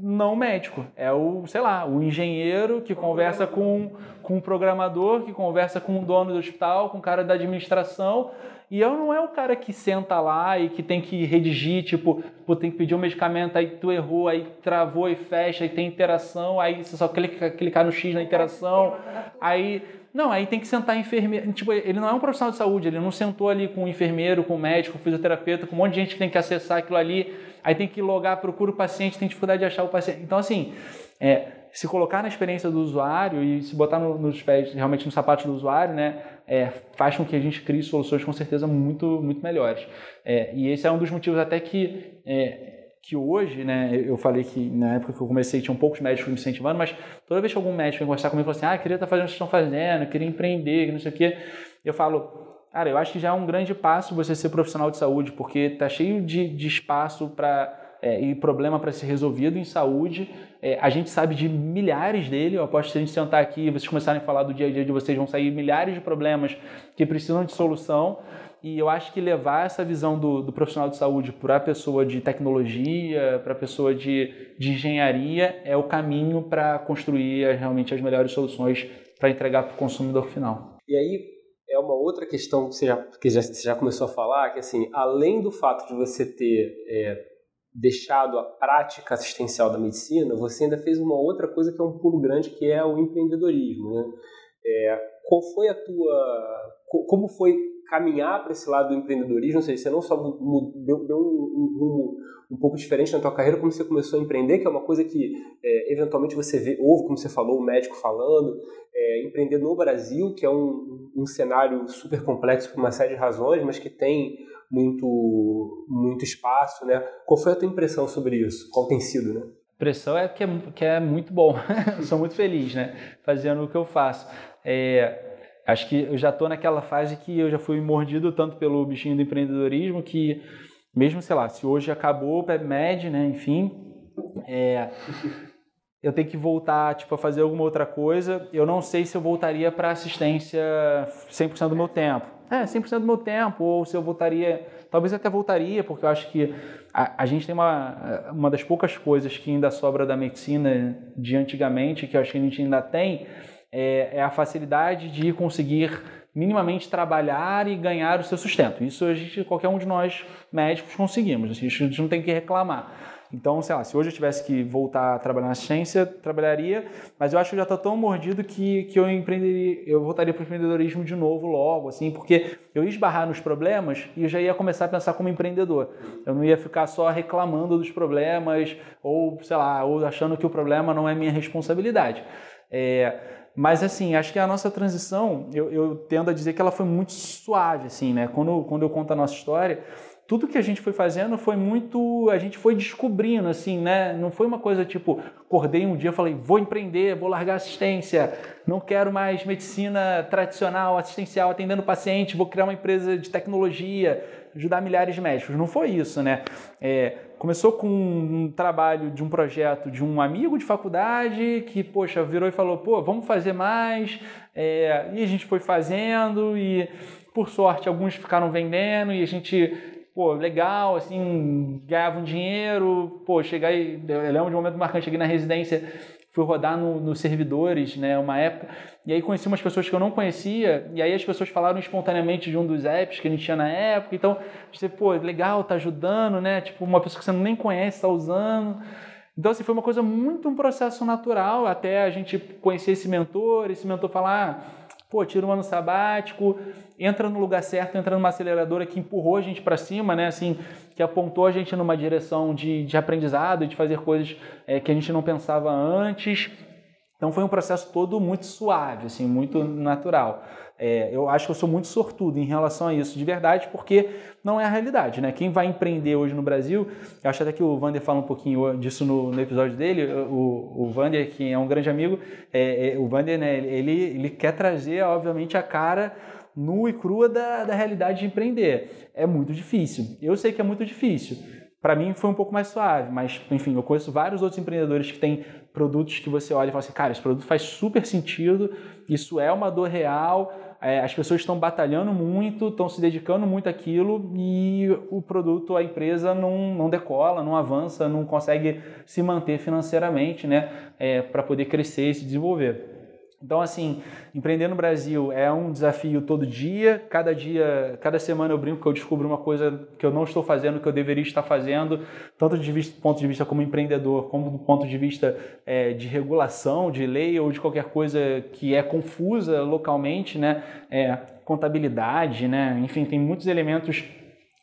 não 0.00 0.36
médico, 0.36 0.86
é 0.94 1.10
o, 1.10 1.44
sei 1.46 1.60
lá, 1.60 1.84
o 1.84 2.00
engenheiro 2.02 2.82
que 2.82 2.94
conversa 2.94 3.46
com, 3.46 3.90
com 4.22 4.38
o 4.38 4.42
programador, 4.42 5.22
que 5.22 5.32
conversa 5.32 5.80
com 5.80 6.00
o 6.00 6.04
dono 6.04 6.32
do 6.32 6.38
hospital, 6.38 6.90
com 6.90 6.98
o 6.98 7.02
cara 7.02 7.24
da 7.24 7.34
administração 7.34 8.30
e 8.70 8.80
eu 8.80 8.90
não 8.90 9.14
é 9.14 9.20
o 9.20 9.28
cara 9.28 9.56
que 9.56 9.72
senta 9.72 10.20
lá 10.20 10.58
e 10.58 10.68
que 10.68 10.82
tem 10.82 11.00
que 11.00 11.24
redigir, 11.24 11.82
tipo, 11.84 12.22
pô, 12.46 12.54
tem 12.54 12.70
que 12.70 12.76
pedir 12.76 12.94
um 12.94 12.98
medicamento, 12.98 13.56
aí 13.56 13.66
tu 13.66 13.90
errou, 13.90 14.28
aí 14.28 14.46
travou 14.62 15.08
e 15.08 15.16
fecha, 15.16 15.64
aí 15.64 15.70
tem 15.70 15.86
interação, 15.86 16.60
aí 16.60 16.84
você 16.84 16.94
só 16.94 17.08
clica, 17.08 17.50
clicar 17.50 17.84
no 17.84 17.92
X 17.92 18.14
na 18.14 18.22
interação, 18.22 18.94
aí. 19.40 19.82
Não, 20.12 20.32
aí 20.32 20.46
tem 20.46 20.58
que 20.58 20.66
sentar 20.66 20.96
enfermeiro. 20.96 21.52
Tipo, 21.52 21.72
ele 21.72 22.00
não 22.00 22.08
é 22.08 22.12
um 22.12 22.18
profissional 22.18 22.50
de 22.50 22.56
saúde, 22.56 22.88
ele 22.88 22.98
não 22.98 23.12
sentou 23.12 23.48
ali 23.48 23.68
com 23.68 23.84
um 23.84 23.88
enfermeiro, 23.88 24.42
com 24.42 24.56
um 24.56 24.58
médico, 24.58 24.94
com 24.94 24.98
um 24.98 25.02
fisioterapeuta, 25.02 25.66
com 25.66 25.76
um 25.76 25.78
monte 25.78 25.94
de 25.94 26.00
gente 26.00 26.12
que 26.14 26.18
tem 26.18 26.30
que 26.30 26.38
acessar 26.38 26.78
aquilo 26.78 26.96
ali, 26.96 27.34
aí 27.62 27.74
tem 27.74 27.86
que 27.86 28.02
logar, 28.02 28.38
procura 28.38 28.70
o 28.70 28.74
paciente, 28.74 29.18
tem 29.18 29.28
dificuldade 29.28 29.60
de 29.60 29.66
achar 29.66 29.84
o 29.84 29.88
paciente. 29.88 30.22
Então, 30.22 30.38
assim, 30.38 30.72
é, 31.20 31.48
se 31.72 31.86
colocar 31.86 32.22
na 32.22 32.28
experiência 32.28 32.70
do 32.70 32.80
usuário 32.80 33.42
e 33.42 33.62
se 33.62 33.74
botar 33.74 33.98
no, 33.98 34.18
nos 34.18 34.42
pés, 34.42 34.72
realmente 34.72 35.06
no 35.06 35.12
sapato 35.12 35.46
do 35.46 35.54
usuário, 35.54 35.94
né, 35.94 36.22
é, 36.46 36.70
faz 36.96 37.16
com 37.16 37.24
que 37.24 37.36
a 37.36 37.40
gente 37.40 37.62
crie 37.62 37.82
soluções 37.82 38.24
com 38.24 38.32
certeza 38.32 38.66
muito, 38.66 39.06
muito 39.22 39.42
melhores. 39.42 39.86
É, 40.24 40.54
e 40.54 40.68
esse 40.68 40.86
é 40.86 40.90
um 40.90 40.98
dos 40.98 41.10
motivos 41.10 41.38
até 41.38 41.60
que, 41.60 42.20
é, 42.24 42.88
que 43.02 43.14
hoje, 43.14 43.64
né, 43.64 44.02
eu 44.04 44.16
falei 44.16 44.44
que 44.44 44.68
na 44.70 44.94
época 44.94 45.12
que 45.12 45.20
eu 45.20 45.26
comecei 45.26 45.60
tinha 45.60 45.74
um 45.74 45.78
poucos 45.78 46.00
médicos 46.00 46.28
me 46.28 46.34
incentivando, 46.34 46.78
mas 46.78 46.94
toda 47.26 47.40
vez 47.40 47.52
que 47.52 47.58
algum 47.58 47.74
médico 47.74 47.98
vem 48.00 48.06
conversar 48.06 48.30
comigo 48.30 48.50
e 48.50 48.54
fala 48.54 48.56
assim, 48.56 48.76
ah, 48.76 48.82
queria 48.82 48.96
estar 48.96 49.06
fazendo 49.06 49.24
o 49.24 49.28
que 49.28 49.32
estão 49.32 49.48
fazendo, 49.48 50.06
queria 50.06 50.26
empreender, 50.26 50.90
não 50.92 50.98
sei 50.98 51.12
o 51.12 51.14
quê, 51.14 51.36
eu 51.84 51.92
falo, 51.92 52.48
cara, 52.72 52.90
eu 52.90 52.98
acho 52.98 53.12
que 53.12 53.18
já 53.18 53.28
é 53.28 53.32
um 53.32 53.46
grande 53.46 53.74
passo 53.74 54.14
você 54.14 54.34
ser 54.34 54.48
profissional 54.48 54.90
de 54.90 54.96
saúde, 54.96 55.32
porque 55.32 55.70
tá 55.70 55.88
cheio 55.88 56.22
de, 56.22 56.48
de 56.48 56.66
espaço 56.66 57.28
para 57.28 57.77
é, 58.00 58.20
e 58.20 58.34
problema 58.34 58.78
para 58.78 58.92
ser 58.92 59.06
resolvido 59.06 59.58
em 59.58 59.64
saúde. 59.64 60.30
É, 60.62 60.78
a 60.80 60.88
gente 60.88 61.10
sabe 61.10 61.34
de 61.34 61.48
milhares 61.48 62.28
dele. 62.28 62.56
Eu 62.56 62.64
aposto 62.64 62.86
que 62.86 62.92
se 62.92 62.98
a 62.98 63.00
gente 63.00 63.10
sentar 63.12 63.42
aqui 63.42 63.66
e 63.66 63.70
vocês 63.70 63.88
começarem 63.88 64.20
a 64.20 64.24
falar 64.24 64.42
do 64.42 64.54
dia 64.54 64.66
a 64.66 64.70
dia 64.70 64.84
de 64.84 64.92
vocês, 64.92 65.16
vão 65.16 65.26
sair 65.26 65.50
milhares 65.50 65.94
de 65.94 66.00
problemas 66.00 66.56
que 66.96 67.04
precisam 67.06 67.44
de 67.44 67.52
solução. 67.52 68.18
E 68.62 68.76
eu 68.76 68.88
acho 68.88 69.12
que 69.12 69.20
levar 69.20 69.66
essa 69.66 69.84
visão 69.84 70.18
do, 70.18 70.42
do 70.42 70.52
profissional 70.52 70.88
de 70.88 70.96
saúde 70.96 71.32
para 71.32 71.56
a 71.56 71.60
pessoa 71.60 72.04
de 72.04 72.20
tecnologia, 72.20 73.40
para 73.44 73.52
a 73.52 73.56
pessoa 73.56 73.94
de, 73.94 74.54
de 74.58 74.72
engenharia, 74.72 75.60
é 75.64 75.76
o 75.76 75.84
caminho 75.84 76.42
para 76.42 76.78
construir 76.80 77.56
realmente 77.56 77.94
as 77.94 78.00
melhores 78.00 78.32
soluções 78.32 78.84
para 79.18 79.30
entregar 79.30 79.64
para 79.64 79.74
o 79.74 79.76
consumidor 79.76 80.26
final. 80.26 80.76
E 80.88 80.96
aí, 80.96 81.38
é 81.70 81.78
uma 81.78 81.94
outra 81.94 82.26
questão 82.26 82.68
que 82.68 82.74
você 82.74 82.86
já, 82.86 82.96
que 82.96 83.30
já, 83.30 83.42
você 83.42 83.62
já 83.62 83.74
começou 83.76 84.06
a 84.06 84.10
falar, 84.10 84.50
que 84.50 84.58
assim, 84.58 84.88
além 84.92 85.40
do 85.40 85.52
fato 85.52 85.86
de 85.86 85.94
você 85.94 86.24
ter 86.26 86.74
é, 86.88 87.27
deixado 87.80 88.38
a 88.38 88.42
prática 88.42 89.14
assistencial 89.14 89.70
da 89.70 89.78
medicina, 89.78 90.34
você 90.34 90.64
ainda 90.64 90.78
fez 90.78 90.98
uma 90.98 91.14
outra 91.14 91.46
coisa 91.46 91.72
que 91.72 91.80
é 91.80 91.84
um 91.84 91.98
pulo 91.98 92.20
grande, 92.20 92.50
que 92.50 92.66
é 92.66 92.84
o 92.84 92.98
empreendedorismo. 92.98 93.90
Né? 93.94 94.04
É, 94.66 95.00
qual 95.24 95.42
foi 95.54 95.68
a 95.68 95.74
tua... 95.74 96.74
Como 97.06 97.28
foi 97.28 97.56
caminhar 97.88 98.42
para 98.42 98.52
esse 98.52 98.68
lado 98.68 98.88
do 98.88 98.94
empreendedorismo? 98.94 99.58
Ou 99.58 99.62
seja, 99.62 99.82
você 99.82 99.90
não 99.90 100.02
só 100.02 100.16
deu, 100.16 101.06
deu 101.06 101.16
um 101.16 101.76
rumo 101.78 102.16
um, 102.50 102.54
um, 102.54 102.58
pouco 102.58 102.76
diferente 102.76 103.12
na 103.12 103.20
tua 103.20 103.34
carreira, 103.34 103.58
como 103.58 103.70
você 103.70 103.84
começou 103.84 104.18
a 104.18 104.22
empreender, 104.22 104.58
que 104.58 104.66
é 104.66 104.70
uma 104.70 104.84
coisa 104.84 105.04
que 105.04 105.32
é, 105.62 105.92
eventualmente 105.92 106.34
você 106.34 106.58
vê, 106.58 106.76
ouve, 106.80 107.04
como 107.04 107.16
você 107.16 107.28
falou, 107.28 107.58
o 107.58 107.62
médico 107.62 107.94
falando, 107.96 108.58
é, 108.94 109.26
empreender 109.26 109.58
no 109.58 109.76
Brasil, 109.76 110.34
que 110.34 110.44
é 110.44 110.50
um, 110.50 111.10
um 111.16 111.26
cenário 111.26 111.86
super 111.88 112.24
complexo 112.24 112.72
por 112.72 112.80
uma 112.80 112.90
série 112.90 113.14
de 113.14 113.20
razões, 113.20 113.62
mas 113.62 113.78
que 113.78 113.90
tem 113.90 114.36
muito, 114.70 115.86
muito 115.88 116.24
espaço, 116.24 116.84
né? 116.86 117.00
Qual 117.26 117.40
foi 117.40 117.52
a 117.52 117.56
tua 117.56 117.68
impressão 117.68 118.06
sobre 118.06 118.36
isso? 118.36 118.70
Qual 118.70 118.86
tem 118.86 119.00
sido, 119.00 119.34
né? 119.34 119.46
Impressão 119.76 120.18
é 120.18 120.28
que 120.28 120.44
é, 120.44 120.48
que 120.74 120.84
é 120.84 121.00
muito 121.00 121.32
bom. 121.32 121.54
sou 122.02 122.18
muito 122.18 122.34
feliz, 122.34 122.74
né? 122.74 122.94
Fazendo 123.24 123.62
o 123.62 123.68
que 123.68 123.76
eu 123.76 123.84
faço. 123.84 124.28
É, 124.64 125.36
acho 125.66 125.88
que 125.88 126.02
eu 126.02 126.18
já 126.18 126.30
estou 126.30 126.48
naquela 126.48 126.82
fase 126.82 127.16
que 127.16 127.38
eu 127.38 127.50
já 127.50 127.58
fui 127.58 127.80
mordido 127.80 128.32
tanto 128.32 128.56
pelo 128.56 128.84
bichinho 128.84 129.16
do 129.16 129.22
empreendedorismo 129.22 130.02
que, 130.02 130.42
mesmo, 130.94 131.22
sei 131.22 131.36
lá, 131.36 131.48
se 131.48 131.66
hoje 131.66 131.90
acabou 131.90 132.40
o 132.40 132.44
PebMed, 132.44 133.08
né? 133.08 133.26
Enfim, 133.26 133.70
é, 134.46 134.90
eu 136.02 136.12
tenho 136.12 136.28
que 136.28 136.36
voltar 136.36 136.94
tipo, 136.96 137.14
a 137.14 137.18
fazer 137.18 137.40
alguma 137.40 137.62
outra 137.62 137.86
coisa. 137.86 138.48
Eu 138.52 138.66
não 138.66 138.82
sei 138.82 139.06
se 139.06 139.16
eu 139.16 139.20
voltaria 139.20 139.72
para 139.72 139.90
assistência 139.90 140.60
100% 141.30 141.68
do 141.68 141.76
meu 141.76 141.88
tempo 141.88 142.37
é, 142.50 142.64
100% 142.64 143.00
do 143.00 143.06
meu 143.06 143.18
tempo, 143.18 143.64
ou 143.64 143.84
se 143.84 143.96
eu 143.96 144.02
voltaria, 144.02 144.66
talvez 144.90 145.12
até 145.12 145.28
voltaria, 145.28 145.84
porque 145.84 146.04
eu 146.04 146.08
acho 146.08 146.30
que 146.30 146.54
a, 146.92 147.22
a, 147.22 147.26
gente 147.26 147.46
tem 147.46 147.54
uma, 147.54 148.30
uma 148.32 148.50
das 148.50 148.62
poucas 148.62 148.96
coisas 148.96 149.36
que 149.36 149.50
ainda 149.50 149.70
sobra 149.70 150.06
da 150.06 150.16
medicina 150.16 150.96
de 151.16 151.36
antigamente, 151.36 152.06
que 152.06 152.16
eu 152.16 152.20
acho 152.20 152.32
que 152.32 152.38
a 152.38 152.40
gente 152.40 152.62
ainda 152.62 152.80
tem, 152.80 153.26
é, 153.70 154.10
é 154.12 154.22
a 154.22 154.30
facilidade 154.30 155.10
de 155.10 155.32
conseguir 155.32 156.00
minimamente 156.34 156.88
trabalhar 156.88 157.66
e 157.66 157.74
ganhar 157.74 158.20
o 158.20 158.24
seu 158.24 158.38
sustento. 158.38 158.84
Isso 158.84 159.04
a 159.04 159.14
gente, 159.14 159.42
qualquer 159.44 159.68
um 159.68 159.78
de 159.78 159.86
nós 159.86 160.24
médicos 160.52 160.94
conseguimos, 160.94 161.50
a 161.50 161.54
gente 161.54 162.00
não 162.00 162.08
tem 162.08 162.22
que 162.22 162.32
reclamar. 162.32 163.17
Então, 163.32 163.60
sei 163.60 163.74
lá, 163.74 163.84
se 163.84 163.96
hoje 163.96 164.08
eu 164.08 164.12
tivesse 164.12 164.44
que 164.44 164.62
voltar 164.62 165.14
a 165.14 165.18
trabalhar 165.18 165.48
na 165.48 165.54
ciência, 165.54 166.06
trabalharia, 166.06 166.86
mas 167.18 167.32
eu 167.32 167.38
acho 167.38 167.50
que 167.50 167.56
já 167.56 167.62
estou 167.62 167.76
tão 167.76 167.96
mordido 167.96 168.42
que, 168.42 168.84
que 168.84 168.98
eu 168.98 169.08
empreenderia, 169.10 169.82
eu 169.86 170.02
voltaria 170.02 170.32
para 170.32 170.40
o 170.40 170.44
empreendedorismo 170.44 171.04
de 171.04 171.14
novo 171.14 171.46
logo, 171.46 171.88
assim, 171.88 172.10
porque 172.10 172.58
eu 172.74 172.82
ia 172.82 172.88
esbarrar 172.88 173.26
nos 173.26 173.38
problemas 173.38 174.08
e 174.16 174.22
eu 174.22 174.28
já 174.28 174.40
ia 174.40 174.54
começar 174.54 174.86
a 174.86 174.88
pensar 174.88 175.12
como 175.12 175.28
empreendedor. 175.28 175.90
Eu 176.24 176.34
não 176.34 176.42
ia 176.42 176.56
ficar 176.56 176.86
só 176.86 177.10
reclamando 177.10 177.76
dos 177.76 177.90
problemas 177.90 178.74
ou, 179.02 179.38
sei 179.42 179.56
lá, 179.56 179.84
ou 179.84 180.04
achando 180.06 180.36
que 180.36 180.46
o 180.46 180.50
problema 180.50 180.94
não 180.94 181.06
é 181.06 181.14
minha 181.14 181.30
responsabilidade. 181.30 182.24
É, 182.70 183.38
mas 183.54 183.82
assim, 183.82 184.14
acho 184.14 184.32
que 184.32 184.38
a 184.38 184.46
nossa 184.46 184.70
transição, 184.70 185.50
eu, 185.52 185.72
eu 185.72 185.96
tendo 185.96 186.30
a 186.30 186.32
dizer 186.32 186.52
que 186.52 186.60
ela 186.60 186.70
foi 186.70 186.86
muito 186.86 187.12
suave, 187.12 187.86
assim, 187.86 188.14
né? 188.14 188.28
Quando, 188.28 188.62
quando 188.64 188.82
eu 188.82 188.90
conto 188.90 189.12
a 189.12 189.16
nossa 189.16 189.34
história, 189.34 189.82
tudo 190.28 190.46
que 190.46 190.58
a 190.58 190.62
gente 190.62 190.82
foi 190.82 190.92
fazendo 190.92 191.38
foi 191.38 191.56
muito. 191.56 192.28
A 192.30 192.36
gente 192.36 192.58
foi 192.58 192.74
descobrindo, 192.74 193.48
assim, 193.48 193.80
né? 193.80 194.12
Não 194.12 194.30
foi 194.30 194.46
uma 194.46 194.58
coisa 194.58 194.84
tipo, 194.84 195.22
acordei 195.40 195.86
um 195.86 195.96
dia 195.96 196.12
falei, 196.12 196.34
vou 196.34 196.58
empreender, 196.58 197.16
vou 197.16 197.30
largar 197.30 197.54
assistência, 197.54 198.38
não 198.66 198.78
quero 198.78 199.10
mais 199.10 199.46
medicina 199.46 200.22
tradicional, 200.30 200.98
assistencial, 200.98 201.50
atendendo 201.50 201.82
paciente, 201.82 202.36
vou 202.36 202.46
criar 202.46 202.64
uma 202.64 202.74
empresa 202.74 203.16
de 203.16 203.30
tecnologia, 203.30 204.22
ajudar 204.54 204.82
milhares 204.82 205.14
de 205.14 205.20
médicos. 205.22 205.56
Não 205.56 205.66
foi 205.66 205.88
isso, 205.88 206.22
né? 206.22 206.42
É, 206.78 207.16
começou 207.38 207.72
com 207.72 207.88
um 207.88 208.52
trabalho 208.54 209.10
de 209.10 209.24
um 209.24 209.30
projeto 209.30 209.90
de 209.90 210.04
um 210.04 210.20
amigo 210.20 210.58
de 210.58 210.64
faculdade 210.66 211.64
que, 211.68 211.82
poxa, 211.82 212.22
virou 212.22 212.46
e 212.46 212.52
falou, 212.52 212.76
pô, 212.76 213.00
vamos 213.00 213.24
fazer 213.24 213.54
mais. 213.54 214.20
É, 214.54 215.08
e 215.14 215.24
a 215.24 215.26
gente 215.26 215.46
foi 215.46 215.58
fazendo 215.58 216.54
e, 216.54 216.86
por 217.32 217.48
sorte, 217.48 217.88
alguns 217.88 218.14
ficaram 218.14 218.50
vendendo 218.50 219.10
e 219.10 219.22
a 219.22 219.26
gente 219.26 219.96
pô, 220.18 220.32
legal, 220.32 220.96
assim, 220.96 221.80
ganhava 221.86 222.18
um 222.18 222.24
dinheiro, 222.24 223.22
pô, 223.24 223.40
cheguei, 223.40 224.02
eu 224.08 224.32
lembro 224.32 224.50
de 224.50 224.56
um 224.56 224.58
momento 224.58 224.76
marcante, 224.76 225.04
cheguei 225.04 225.16
na 225.16 225.24
residência, 225.24 225.92
fui 226.32 226.44
rodar 226.44 226.76
no, 226.76 226.98
nos 226.98 227.20
servidores, 227.20 227.96
né, 227.96 228.18
uma 228.18 228.36
época, 228.36 228.66
e 229.06 229.12
aí 229.12 229.22
conheci 229.22 229.46
umas 229.46 229.62
pessoas 229.62 229.88
que 229.88 229.94
eu 229.94 230.00
não 230.00 230.10
conhecia, 230.10 230.90
e 230.92 231.00
aí 231.00 231.14
as 231.14 231.24
pessoas 231.24 231.50
falaram 231.50 231.78
espontaneamente 231.78 232.50
de 232.50 232.58
um 232.58 232.66
dos 232.66 232.84
apps 232.84 233.20
que 233.20 233.28
a 233.28 233.30
gente 233.30 233.44
tinha 233.44 233.56
na 233.56 233.68
época, 233.68 234.16
então, 234.16 234.36
você, 234.72 234.88
pô, 234.88 235.12
legal, 235.12 235.62
tá 235.62 235.76
ajudando, 235.76 236.40
né, 236.40 236.62
tipo, 236.62 236.84
uma 236.84 237.00
pessoa 237.00 237.20
que 237.20 237.24
você 237.24 237.30
nem 237.30 237.54
conhece 237.54 238.00
tá 238.00 238.08
usando, 238.08 238.82
então, 239.38 239.52
assim, 239.52 239.62
foi 239.62 239.72
uma 239.72 239.82
coisa 239.82 240.02
muito 240.02 240.48
um 240.48 240.56
processo 240.56 241.04
natural, 241.04 241.64
até 241.64 242.02
a 242.02 242.10
gente 242.10 242.40
conhecer 242.60 242.90
esse 242.90 243.08
mentor, 243.08 243.70
esse 243.70 243.86
mentor 243.86 244.10
falar, 244.10 244.66
ah, 244.66 244.77
pô, 245.10 245.24
tira 245.24 245.46
um 245.46 245.52
ano 245.52 245.62
sabático, 245.62 246.58
entra 246.98 247.28
no 247.30 247.38
lugar 247.38 247.62
certo, 247.62 247.96
entra 247.96 248.14
numa 248.14 248.28
aceleradora 248.28 248.84
que 248.84 249.00
empurrou 249.00 249.36
a 249.36 249.40
gente 249.40 249.62
para 249.62 249.76
cima, 249.76 250.14
né? 250.14 250.26
Assim, 250.26 250.58
que 250.94 251.02
apontou 251.02 251.46
a 251.46 251.50
gente 251.50 251.74
numa 251.74 251.96
direção 251.96 252.54
de, 252.54 252.84
de 252.84 252.96
aprendizado, 252.96 253.66
de 253.66 253.74
fazer 253.74 254.00
coisas 254.00 254.36
é, 254.66 254.78
que 254.80 254.90
a 254.90 254.94
gente 254.94 255.10
não 255.10 255.22
pensava 255.22 255.70
antes. 255.70 256.50
Então 257.18 257.32
foi 257.32 257.42
um 257.42 257.48
processo 257.48 257.92
todo 257.92 258.20
muito 258.20 258.46
suave, 258.46 259.06
assim, 259.06 259.26
muito 259.26 259.64
natural. 259.64 260.44
É, 260.78 261.10
eu 261.12 261.28
acho 261.28 261.46
que 261.46 261.50
eu 261.50 261.56
sou 261.56 261.68
muito 261.68 261.88
sortudo 261.88 262.38
em 262.38 262.44
relação 262.44 262.86
a 262.86 262.94
isso, 262.94 263.18
de 263.18 263.24
verdade, 263.24 263.68
porque 263.72 264.08
não 264.44 264.60
é 264.60 264.64
a 264.64 264.68
realidade, 264.68 265.20
né? 265.20 265.32
Quem 265.32 265.50
vai 265.50 265.66
empreender 265.66 266.14
hoje 266.14 266.32
no 266.32 266.42
Brasil, 266.42 266.86
eu 267.24 267.28
acho 267.28 267.42
até 267.42 267.52
que 267.52 267.62
o 267.62 267.76
Vander 267.76 268.00
fala 268.00 268.20
um 268.20 268.22
pouquinho 268.22 268.78
disso 268.78 269.04
no, 269.04 269.32
no 269.32 269.40
episódio 269.40 269.76
dele, 269.76 270.06
o, 270.30 270.84
o 270.84 270.90
Vander, 270.92 271.28
que 271.30 271.50
é 271.50 271.58
um 271.58 271.66
grande 271.66 271.90
amigo, 271.90 272.20
é, 272.52 272.92
é, 272.92 272.98
o 272.98 273.08
Vander, 273.08 273.36
né, 273.36 273.58
ele, 273.58 273.90
ele 273.90 274.30
quer 274.30 274.52
trazer, 274.52 275.02
obviamente, 275.02 275.56
a 275.56 275.62
cara 275.64 276.14
nua 276.54 276.90
e 276.90 276.92
crua 276.92 277.28
da, 277.28 277.64
da 277.64 277.74
realidade 277.74 278.20
de 278.20 278.26
empreender. 278.26 279.10
É 279.12 279.26
muito 279.26 279.52
difícil. 279.52 280.16
Eu 280.22 280.36
sei 280.36 280.52
que 280.52 280.60
é 280.60 280.64
muito 280.64 280.84
difícil. 280.84 281.36
Para 281.80 281.94
mim 281.94 282.12
foi 282.12 282.28
um 282.28 282.34
pouco 282.34 282.52
mais 282.52 282.66
suave, 282.68 283.12
mas 283.12 283.40
enfim, 283.52 283.74
eu 283.74 283.82
conheço 283.84 284.10
vários 284.10 284.42
outros 284.42 284.60
empreendedores 284.60 285.12
que 285.12 285.18
têm 285.18 285.44
produtos 285.72 286.18
que 286.18 286.28
você 286.28 286.52
olha 286.52 286.68
e 286.68 286.72
fala 286.72 286.80
assim, 286.80 286.92
cara, 286.92 287.12
esse 287.12 287.20
produto 287.20 287.44
faz 287.44 287.62
super 287.62 288.04
sentido, 288.04 288.72
isso 289.08 289.38
é 289.38 289.52
uma 289.52 289.70
dor 289.70 289.88
real, 289.88 290.52
é, 290.80 291.00
as 291.00 291.12
pessoas 291.12 291.40
estão 291.40 291.58
batalhando 291.58 292.12
muito, 292.12 292.68
estão 292.68 292.88
se 292.88 293.00
dedicando 293.00 293.46
muito 293.46 293.68
àquilo 293.68 294.30
e 294.36 294.88
o 295.10 295.20
produto, 295.20 295.76
a 295.76 295.82
empresa 295.82 296.34
não, 296.34 296.74
não 296.74 296.88
decola, 296.88 297.42
não 297.42 297.56
avança, 297.56 298.08
não 298.08 298.24
consegue 298.24 298.80
se 299.04 299.22
manter 299.22 299.58
financeiramente 299.58 300.46
né, 300.46 300.70
é, 300.98 301.20
para 301.20 301.42
poder 301.42 301.64
crescer 301.64 302.10
e 302.10 302.14
se 302.14 302.24
desenvolver. 302.24 302.97
Então, 303.40 303.60
assim, 303.60 304.02
empreender 304.34 304.66
no 304.66 304.74
Brasil 304.74 305.30
é 305.30 305.50
um 305.52 305.70
desafio 305.70 306.20
todo 306.22 306.44
dia. 306.44 307.00
Cada 307.08 307.32
dia, 307.32 307.96
cada 308.00 308.18
semana 308.18 308.52
eu 308.52 308.58
brinco 308.58 308.82
que 308.82 308.88
eu 308.88 308.92
descubro 308.92 309.28
uma 309.28 309.38
coisa 309.38 309.86
que 309.96 310.04
eu 310.04 310.10
não 310.10 310.24
estou 310.24 310.42
fazendo, 310.42 310.80
que 310.80 310.88
eu 310.88 310.92
deveria 310.92 311.22
estar 311.22 311.44
fazendo, 311.44 312.00
tanto 312.36 312.58
de 312.58 312.72
vista, 312.72 313.00
ponto 313.00 313.20
de 313.20 313.26
vista 313.28 313.44
como 313.44 313.62
empreendedor, 313.62 314.28
como 314.28 314.50
do 314.50 314.58
ponto 314.58 314.88
de 314.88 314.98
vista 314.98 315.36
é, 315.64 315.92
de 315.92 316.08
regulação, 316.08 316.90
de 316.90 317.06
lei 317.06 317.38
ou 317.38 317.52
de 317.52 317.60
qualquer 317.60 317.84
coisa 317.84 318.44
que 318.54 318.74
é 318.74 318.82
confusa 318.82 319.62
localmente, 319.62 320.36
né? 320.36 320.64
É, 320.90 321.16
contabilidade, 321.44 322.48
né? 322.48 322.78
Enfim, 322.84 323.04
tem 323.04 323.20
muitos 323.20 323.46
elementos 323.46 324.04